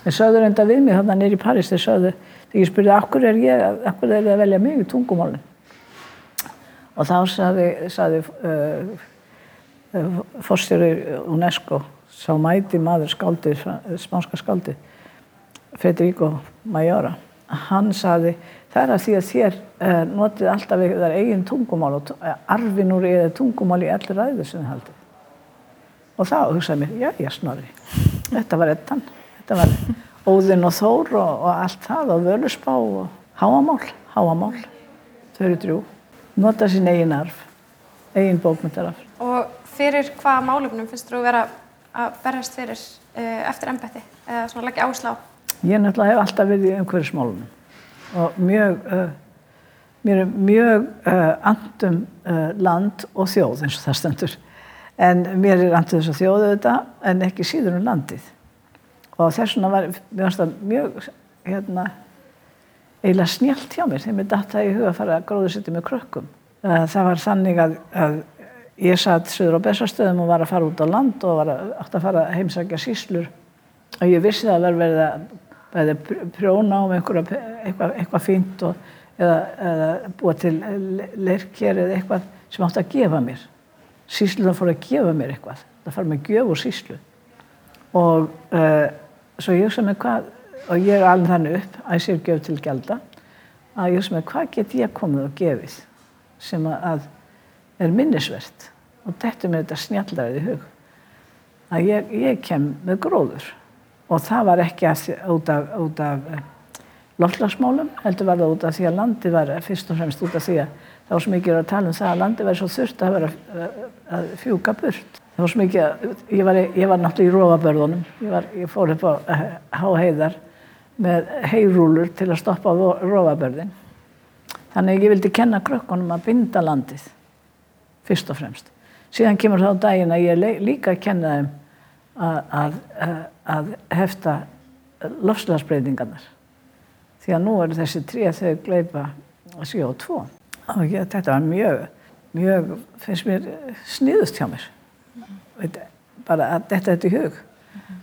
Þeir 0.04 0.16
sögður 0.20 0.46
enda 0.46 0.66
við 0.70 0.82
mig 0.86 0.98
þannig 1.00 1.22
nýri 1.24 1.38
í 1.38 1.42
París, 1.42 1.72
þeir 1.72 1.82
sögðu, 1.82 2.14
þegar 2.52 2.62
ég 2.62 2.70
spurði 2.70 2.92
akkur 2.94 3.24
er 3.26 3.42
ég, 3.42 3.64
akkur 3.90 4.12
er 4.12 4.26
það 4.26 4.34
að 4.36 4.42
velja 4.44 4.60
mig 4.62 4.82
í 4.84 4.88
tungumálun. 4.92 5.44
Og 6.96 7.08
þá 7.10 7.16
saði, 7.28 7.66
saði 7.92 8.20
uh, 8.22 8.92
uh, 9.98 10.20
fórstjóri 10.46 10.92
UNESCO, 11.26 11.82
sá 12.14 12.36
mæti 12.40 12.80
maður 12.80 13.10
skáldið, 13.16 13.66
spánska 14.04 14.40
skáldið, 14.40 14.78
Federico 15.82 16.30
Majora, 16.72 17.16
hann 17.68 17.90
saði 17.94 18.36
það 18.72 18.84
er 18.84 18.94
að 18.94 19.02
því 19.04 19.16
að 19.18 19.26
þér 19.32 19.58
uh, 19.58 19.98
notið 20.12 20.52
alltaf 20.54 20.86
þar 21.02 21.18
eigin 21.18 21.44
tungumál 21.48 21.98
og 21.98 22.14
arfin 22.22 22.94
úr 22.96 23.10
eða 23.10 23.34
tungumál 23.36 23.82
í 23.84 23.92
allir 23.92 24.22
ræðu 24.22 24.46
sem 24.46 24.62
þið 24.62 24.72
haldið. 24.72 24.95
Og 26.16 26.30
þá 26.30 26.38
hugsaði 26.54 26.86
mér, 26.86 26.94
já, 27.02 27.10
já, 27.20 27.30
snorri, 27.36 27.66
þetta 28.30 28.60
var 28.62 28.72
ettan, 28.72 29.02
þetta 29.42 29.58
var 29.60 29.74
óðinn 30.32 30.64
og 30.64 30.72
þór 30.78 31.12
og, 31.20 31.42
og 31.44 31.50
allt 31.52 31.82
það 31.84 32.14
og 32.16 32.24
völusbá 32.30 32.72
og 32.76 33.10
háamál, 33.42 33.82
háamál, 34.14 34.54
þau 35.36 35.44
eru 35.50 35.58
drjú, 35.60 35.82
nota 36.40 36.70
sín 36.72 36.88
eigin 36.88 37.12
arf, 37.18 37.42
eigin 38.16 38.40
bókmyndararf. 38.40 39.02
Og 39.20 39.52
fyrir 39.76 40.14
hvað 40.22 40.48
málefnum 40.48 40.88
finnst 40.88 41.12
þú 41.12 41.20
vera 41.26 41.44
að 41.96 42.16
berjast 42.24 42.56
fyrir 42.56 42.80
uh, 42.80 43.42
eftir 43.52 43.74
ennbætti 43.74 44.04
eða 44.26 44.48
svona 44.52 44.70
leggja 44.70 44.88
áslá? 44.88 45.14
Ég 45.68 45.84
náttúrulega 45.84 46.16
hef 46.16 46.24
alltaf 46.24 46.50
verið 46.50 46.72
í 46.72 46.80
umhverfismálunum 46.80 47.52
og 48.16 48.40
mjög, 48.40 48.80
uh, 48.88 49.06
mér 50.08 50.24
er 50.24 50.32
mjög 50.32 50.90
uh, 51.12 51.52
andum 51.52 52.02
uh, 52.24 52.50
land 52.56 53.08
og 53.14 53.28
þjóð 53.32 53.66
eins 53.66 53.80
og 53.80 53.88
það 53.90 54.00
stendur. 54.00 54.36
En 54.96 55.26
mér 55.42 55.60
er 55.60 55.76
andum 55.76 56.00
þess 56.00 56.14
að 56.14 56.22
þjóðu 56.22 56.50
þetta 56.54 56.74
en 57.12 57.24
ekki 57.26 57.46
síður 57.48 57.80
um 57.80 57.88
landið. 57.90 58.32
Og 59.16 59.34
þess 59.36 59.56
vegna 59.56 59.72
var 59.74 59.90
mjög 60.62 61.10
hérna, 61.46 61.86
eiginlega 63.04 63.32
snjált 63.32 63.76
hjá 63.76 63.86
mér 63.88 64.04
þegar 64.04 64.18
mér 64.20 64.30
datt 64.32 64.56
það 64.56 64.68
í 64.68 64.74
huga 64.76 64.90
að 64.92 65.00
fara 65.00 65.18
að 65.20 65.28
gróðu 65.30 65.52
sétti 65.54 65.74
með 65.76 65.88
krökkum. 65.90 66.30
Það 66.66 67.08
var 67.10 67.22
þannig 67.22 67.62
að, 67.62 67.76
að 67.94 68.20
ég 68.82 69.00
satt 69.00 69.32
söður 69.32 69.60
á 69.60 69.66
Bessastöðum 69.68 70.24
og 70.24 70.32
var 70.32 70.44
að 70.44 70.52
fara 70.52 70.68
út 70.68 70.84
á 70.84 70.88
land 70.90 71.24
og 71.28 71.42
var 71.42 71.52
að, 71.54 71.74
átt 71.84 71.96
að 71.96 72.08
fara 72.08 72.24
að 72.26 72.38
heimsækja 72.40 72.80
síslur 72.82 73.28
og 73.96 74.08
ég 74.10 74.24
vissi 74.24 74.48
það 74.48 74.68
að 74.68 74.80
verði 74.82 75.10
verið 75.76 75.92
að 75.94 76.30
prjóna 76.36 76.80
á 76.80 76.84
eitthvað, 76.96 77.34
eitthvað, 77.68 77.96
eitthvað 78.00 78.24
fínt 78.24 78.64
og, 78.68 78.94
eða, 79.20 79.36
eða 79.70 79.90
búa 80.20 80.36
til 80.40 80.54
leirkjær 81.28 81.82
eða 81.84 81.98
eitthvað 82.00 82.30
sem 82.56 82.66
átt 82.68 82.80
að 82.80 82.92
gefa 82.96 83.22
mér. 83.24 83.44
Sísluðan 84.12 84.58
fór 84.58 84.72
að 84.72 84.84
gefa 84.86 85.16
mér 85.18 85.34
eitthvað. 85.34 85.66
Það 85.86 85.98
fara 85.98 86.12
með 86.12 86.30
gjöf 86.30 86.52
og 86.54 86.62
síslu. 86.62 87.00
Og 87.96 88.30
uh, 88.54 88.88
svo 89.42 89.56
ég 89.56 89.68
hugsa 89.68 89.84
með 89.86 90.00
hvað, 90.04 90.30
og 90.66 90.88
ég 90.88 90.96
er 91.00 91.08
alveg 91.10 91.32
þannig 91.32 91.58
upp 91.60 91.82
að 91.84 91.98
ég 91.98 92.06
sér 92.06 92.22
gjöf 92.28 92.46
til 92.46 92.56
gelda, 92.62 93.00
að 93.76 93.92
ég 93.92 94.00
hugsa 94.00 94.16
með 94.16 94.26
hvað 94.32 94.50
get 94.56 94.78
ég 94.80 94.96
komið 94.96 95.28
og 95.28 95.36
gefið 95.42 95.78
sem 96.46 96.66
að 96.70 97.06
er 97.82 97.94
minnisvert. 97.94 98.72
Og 99.06 99.14
þetta 99.22 99.52
með 99.52 99.64
þetta 99.64 99.82
snjallarið 99.84 100.40
í 100.40 100.46
hug. 100.50 100.66
Að 101.74 101.88
ég, 101.90 102.12
ég 102.26 102.42
kem 102.46 102.74
með 102.86 103.00
gróður 103.06 103.54
og 104.06 104.22
það 104.22 104.44
var 104.52 104.62
ekki 104.62 104.92
út 105.34 105.48
af, 105.50 105.72
af 105.74 106.28
uh, 106.38 106.42
loftlagsmálum, 107.22 107.90
heldur 108.04 108.28
var 108.28 108.38
það 108.42 108.52
út 108.54 108.66
af 108.68 108.76
því 108.78 108.88
að 108.90 109.00
landi 109.00 109.32
var 109.34 109.52
fyrst 109.66 109.90
og 109.90 109.98
fremst 109.98 110.22
út 110.22 110.36
af 110.38 110.46
því 110.46 110.60
að 110.62 110.92
það 111.06 111.16
var 111.16 111.24
svo 111.26 111.34
mikið 111.36 111.60
að 111.60 111.70
tala 111.72 111.92
um 111.92 111.98
það 111.98 112.10
að 112.12 112.22
landi 112.22 112.48
var 112.48 112.60
svo 112.60 112.68
þurft 112.76 113.06
að 113.06 113.16
vera 113.16 113.30
að, 113.30 113.80
að 114.18 114.28
fjúka 114.42 114.76
burt. 114.82 115.22
Það 115.36 115.44
var 115.44 115.54
svo 115.54 115.62
mikið 115.62 115.82
að, 115.86 116.06
ég 116.32 116.48
var, 116.48 116.60
ég 116.64 116.92
var 116.92 117.02
náttúrulega 117.02 117.32
í 117.32 117.36
rófabörðunum, 117.36 118.06
ég, 118.26 118.48
ég 118.62 118.72
fór 118.72 118.94
upp 118.96 119.04
á 119.06 119.14
háheiðar 119.82 120.38
með 121.06 121.34
heyrúlur 121.52 122.14
til 122.16 122.30
að 122.30 122.40
stoppa 122.40 122.74
rófabörðin. 123.04 123.74
Þannig 124.76 125.06
ég 125.06 125.14
vildi 125.14 125.32
kenna 125.36 125.62
krökkunum 125.64 126.16
að 126.16 126.26
binda 126.30 126.64
landið, 126.64 127.04
fyrst 128.08 128.32
og 128.32 128.40
fremst. 128.40 128.72
Síðan 129.16 129.40
kemur 129.40 129.64
þá 129.64 129.86
daginn 129.86 130.12
að 130.12 130.26
ég 130.26 130.60
líka 130.64 130.96
að 130.96 131.04
kenna 131.06 131.36
þeim 131.36 131.54
að, 132.16 132.40
að 132.52 133.24
að 133.46 133.76
hefta 133.94 134.40
lofslagsbreytingarnar. 135.22 136.24
Því 137.22 137.36
að 137.38 137.46
nú 137.46 137.60
eru 137.64 137.78
þessi 137.78 138.02
tré 138.10 138.32
þau 138.34 138.56
gleipa 138.66 139.06
CO2 139.62 140.18
og 140.18 140.35
ég, 140.86 141.10
þetta 141.12 141.32
var 141.32 141.44
mjög, 141.46 141.84
mjög, 142.38 142.72
finnst 143.04 143.28
mér 143.30 143.50
sniðust 143.90 144.40
hjá 144.40 144.48
mér. 144.52 144.70
Veit, 145.60 145.78
bara 146.28 146.56
að 146.56 146.66
þetta 146.72 146.80
er 146.80 146.88
þetta 146.90 147.12
í 147.12 147.20
hug. 147.20 147.44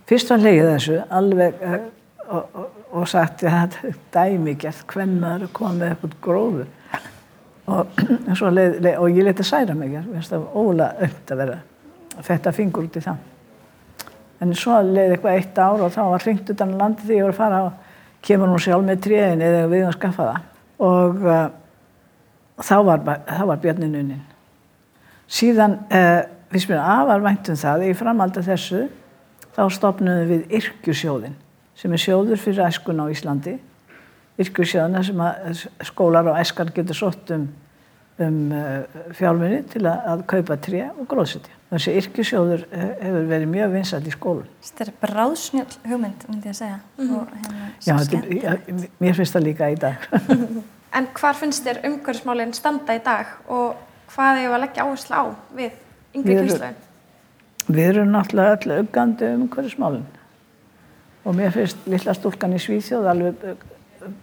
Fyrst 0.09 0.31
var 0.31 0.43
leiðið 0.43 0.69
þessu 0.69 1.01
alveg 1.17 1.65
uh, 1.65 1.81
og, 2.29 2.55
og, 2.55 2.79
og 2.93 3.09
sagt 3.09 3.43
þetta 3.43 3.89
er 3.89 3.99
dæmigjart 4.13 4.85
hvem 4.93 5.19
maður 5.21 5.51
komið 5.55 5.93
upp 5.95 6.07
út 6.07 6.15
gróður 6.23 6.71
og, 7.71 8.01
leið, 8.57 8.79
leið, 8.83 8.97
og 8.99 9.17
ég 9.17 9.27
leti 9.27 9.45
særa 9.47 9.75
mig, 9.77 9.95
það 10.27 10.49
ólega 10.53 11.07
öll 11.07 11.13
að 11.35 11.43
vera 11.43 11.59
að 12.13 12.27
fetta 12.27 12.53
fingur 12.55 12.87
út 12.87 12.99
í 12.99 13.03
það. 13.03 13.21
En 14.43 14.51
svo 14.59 14.77
leiði 14.83 15.15
eitthvað 15.15 15.39
eitt 15.39 15.59
ár 15.59 15.83
og 15.85 15.93
þá 15.93 16.01
var 16.11 16.25
hringt 16.25 16.49
utan 16.51 16.77
landi 16.79 17.07
því 17.07 17.17
ég 17.17 17.27
voru 17.27 17.35
að 17.35 17.39
fara 17.39 17.61
og 17.67 18.23
kemur 18.23 18.51
hún 18.51 18.63
sjálf 18.63 18.85
með 18.87 19.03
tréin 19.05 19.43
eða 19.43 19.67
við 19.71 19.85
að 19.87 19.95
skaffa 19.97 20.29
það. 20.29 20.49
Og 20.83 21.23
uh, 21.23 21.45
þá 22.61 22.75
var, 22.85 23.03
var 23.47 23.61
björnin 23.63 23.95
unnin. 23.97 24.21
Síðan, 25.33 25.79
uh, 25.89 26.21
við 26.53 26.65
spyrum 26.65 26.83
afar 26.83 27.23
væntum 27.23 27.57
það, 27.57 27.87
í 27.87 27.95
framalda 27.97 28.43
þessu, 28.45 28.85
þá 29.55 29.63
stopnum 29.73 30.27
við 30.29 30.45
Yrkjusjóðin, 30.59 31.35
sem 31.79 31.93
er 31.93 32.03
sjóður 32.03 32.41
fyrir 32.41 32.67
æskun 32.67 33.01
á 33.01 33.05
Íslandi. 33.09 33.57
Yrkjusjóðina 34.41 35.03
sem 35.05 35.25
skólar 35.85 36.29
og 36.31 36.39
æskar 36.41 36.73
getur 36.73 36.97
sótt 36.97 37.33
um, 37.33 37.47
um 38.21 38.39
uh, 38.53 39.03
fjármunni 39.17 39.61
til 39.73 39.85
að, 39.85 40.07
að 40.13 40.23
kaupa 40.33 40.57
tré 40.61 40.87
og 40.91 41.05
gróðsetja. 41.09 41.59
Þessi 41.73 41.93
yrkisjóður 41.97 42.63
eh, 42.69 42.89
hefur 43.01 43.23
verið 43.31 43.49
mjög 43.49 43.71
vinsalt 43.73 44.05
í 44.05 44.11
skólum. 44.13 44.49
Þetta 44.61 44.85
er 44.85 44.91
bráðsnjöld 45.01 45.77
hugmynd, 45.87 46.25
myndi 46.29 46.51
ég 46.51 46.53
að 46.53 46.59
segja. 46.59 46.75
Mm 46.99 47.07
-hmm. 47.09 47.31
hérna, 47.39 47.69
Já, 47.81 47.93
þetta, 47.97 48.19
ja, 48.43 48.91
mér 48.99 49.17
finnst 49.17 49.33
það 49.33 49.47
líka 49.47 49.69
í 49.73 49.79
dag. 49.81 50.05
en 50.93 51.07
hvar 51.17 51.37
finnst 51.37 51.65
þér 51.65 51.83
umhverfsmálinn 51.89 52.53
standa 52.57 52.95
í 52.97 53.01
dag 53.03 53.29
og 53.47 53.77
hvað 54.13 54.41
hefur 54.41 54.57
að 54.57 54.65
leggja 54.65 54.87
áherslu 54.87 55.15
á 55.17 55.23
við 55.57 55.71
yngri 56.13 56.39
kynsluðin? 56.41 56.81
Við 57.67 57.85
erum 57.87 58.11
náttúrulega 58.13 58.57
öll 58.57 58.83
uppgandi 58.83 59.31
um 59.31 59.45
umhverfsmálinn 59.47 60.05
og 61.23 61.37
mér 61.37 61.55
finnst 61.55 61.87
lilla 61.87 62.13
stúlkan 62.17 62.55
í 62.55 62.61
Svíþjóð 62.61 63.09
alveg 63.09 63.47
eh, 63.47 63.65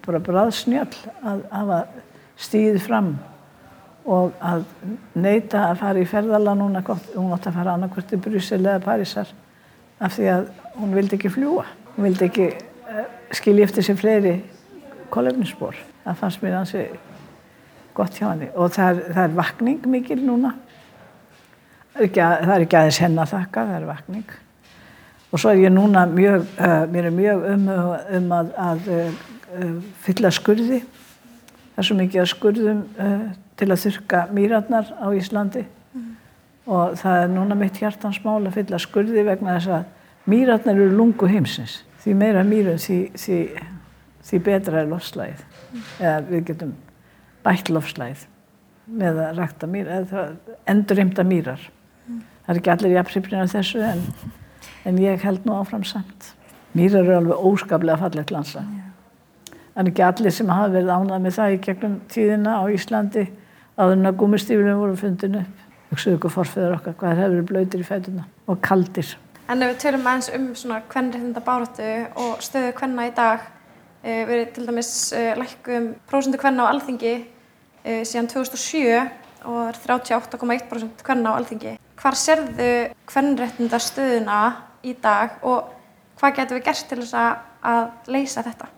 bara 0.04 0.20
bráðsnjöld 0.24 0.96
að 1.24 1.44
hafa 1.50 1.80
stíðið 2.40 2.80
fram 2.84 3.14
og 4.10 4.36
að 4.40 4.64
neyta 5.14 5.66
að 5.68 5.78
fara 5.82 6.00
í 6.00 6.08
ferðala 6.08 6.54
núna 6.56 6.82
gott, 6.84 7.10
hún 7.14 7.32
átti 7.34 7.50
að 7.50 7.58
fara 7.58 7.76
annarkvært 7.76 8.14
í 8.16 8.20
Bryssel 8.24 8.60
eða 8.62 8.80
Parísar 8.84 9.32
af 10.00 10.16
því 10.16 10.30
að 10.32 10.48
hún 10.78 10.94
vildi 10.96 11.18
ekki 11.18 11.32
fljúa 11.32 11.66
hún 11.96 12.06
vildi 12.08 12.28
ekki 12.28 12.48
uh, 12.54 13.04
skilja 13.36 13.68
eftir 13.68 13.86
sér 13.86 14.00
fleiri 14.00 14.34
kolefnisspor 15.12 15.76
það 16.04 16.20
fannst 16.22 16.44
mér 16.44 16.58
hansi 16.58 16.84
gott 17.96 18.18
hjá 18.18 18.28
henni 18.30 18.50
og 18.54 18.72
það 18.74 18.92
er, 18.92 19.02
það 19.14 19.24
er 19.24 19.34
vakning 19.40 19.88
mikil 19.90 20.20
núna 20.22 20.54
það 21.92 22.00
er 22.00 22.06
ekki, 22.08 22.22
að, 22.24 22.36
það 22.44 22.54
er 22.54 22.66
ekki 22.66 22.80
aðeins 22.80 23.02
henn 23.04 23.18
að 23.18 23.34
þakka 23.34 23.66
það 23.66 23.76
er 23.80 23.90
vakning 23.90 24.38
og 25.30 25.42
svo 25.42 25.52
er 25.52 25.62
ég 25.64 25.74
núna 25.74 26.06
mjög 26.10 26.48
uh, 26.56 26.80
mér 26.90 27.10
er 27.10 27.18
mjög 27.18 27.44
um, 27.54 27.68
um 28.20 28.32
að, 28.38 28.54
að 28.70 28.90
uh, 28.96 29.76
fylla 30.06 30.32
skurði 30.34 30.80
það 30.80 31.82
er 31.82 31.88
svo 31.90 32.00
mikið 32.00 32.22
að 32.24 32.32
skurðum 32.34 32.82
til 33.60 33.68
að 33.68 33.82
þurka 33.84 34.24
mýratnar 34.34 34.90
á 34.96 35.06
Íslandi 35.16 35.62
mm. 35.66 36.10
og 36.72 36.96
það 37.00 37.22
er 37.24 37.32
núna 37.32 37.56
mitt 37.58 37.80
hjartansmál 37.80 38.40
að 38.40 38.56
fylla 38.56 38.80
skurði 38.80 39.24
vegna 39.26 39.56
þess 39.58 39.72
að 39.78 40.30
mýratnar 40.30 40.78
eru 40.78 40.96
lungu 40.96 41.28
heimsins. 41.30 41.80
Því 42.00 42.16
meira 42.16 42.44
mýrum 42.46 42.78
því, 42.80 42.98
því, 43.20 43.38
því 44.24 44.42
betra 44.46 44.82
er 44.82 44.88
loslægið. 44.90 45.44
Mm. 45.70 45.86
Eða 46.00 46.18
við 46.28 46.44
getum 46.50 46.74
bætlofslæð 47.46 48.26
með 48.90 49.20
að 49.22 49.38
rækta 49.38 49.68
mýrar, 49.70 50.04
eða 50.04 50.56
endurheimta 50.70 51.24
mýrar. 51.26 51.62
Það 52.10 52.52
er 52.54 52.60
ekki 52.60 52.72
allir 52.74 52.94
jafnhrifnir 52.96 53.42
af 53.44 53.52
þessu 53.52 53.82
en, 53.86 54.04
en 54.88 54.98
ég 54.98 55.22
held 55.22 55.46
nú 55.46 55.54
áfram 55.60 55.84
samt. 55.86 56.32
Mýrar 56.74 57.04
eru 57.04 57.16
alveg 57.20 57.44
óskaplega 57.50 58.00
fallegt 58.00 58.32
landslag. 58.34 58.66
Það 59.50 59.82
er 59.84 59.90
ekki 59.92 60.06
allir 60.06 60.34
sem 60.34 60.50
hafa 60.50 60.72
verið 60.74 60.92
ánað 60.96 61.24
með 61.24 61.36
það 61.38 61.54
í 61.54 61.60
gegnum 61.66 61.96
tíðina 62.10 62.58
á 62.58 62.64
Íslandi 62.74 63.26
að 63.80 64.10
gúmistíflum 64.18 64.82
voru 64.82 64.98
fundinu 64.98 65.44
upp. 65.44 65.66
Hugsaðu 65.90 66.18
ykkur 66.18 66.34
forfeður 66.34 66.76
okkar 66.76 66.94
hvað 66.98 67.20
hefur 67.24 67.46
blöytir 67.48 67.82
í 67.82 67.86
fætuna 67.86 68.26
og 68.46 68.60
kaldir. 68.62 69.14
En 69.50 69.62
ef 69.64 69.72
við 69.72 69.80
tölum 69.82 70.04
aðeins 70.06 70.28
um 70.36 70.44
svona 70.54 70.82
kvennréttinda 70.90 71.40
báratu 71.42 71.86
og 72.22 72.42
stöðu 72.44 72.70
kvenna 72.78 73.08
í 73.08 73.14
dag, 73.16 73.48
verið 74.02 74.52
til 74.56 74.66
dæmis 74.68 74.92
uh, 75.12 75.32
lækkum 75.40 75.90
prósentu 76.08 76.40
kvenna 76.40 76.68
á 76.68 76.72
alþingi 76.72 77.14
uh, 77.20 78.00
síðan 78.08 78.30
2007 78.32 78.86
og 79.44 79.74
það 79.76 79.92
er 79.94 80.00
38,1% 80.08 81.04
kvenna 81.04 81.32
á 81.32 81.38
alþingi. 81.38 81.76
Hvar 82.00 82.16
serðu 82.16 82.72
kvennréttinda 83.08 83.80
stöðuna 83.80 84.40
í 84.84 84.94
dag 85.02 85.40
og 85.44 85.70
hvað 86.20 86.36
getur 86.36 86.58
við 86.58 86.68
gert 86.68 86.86
til 86.88 87.00
þess 87.02 87.16
að, 87.16 87.40
að 87.70 88.12
leysa 88.16 88.44
þetta? 88.44 88.70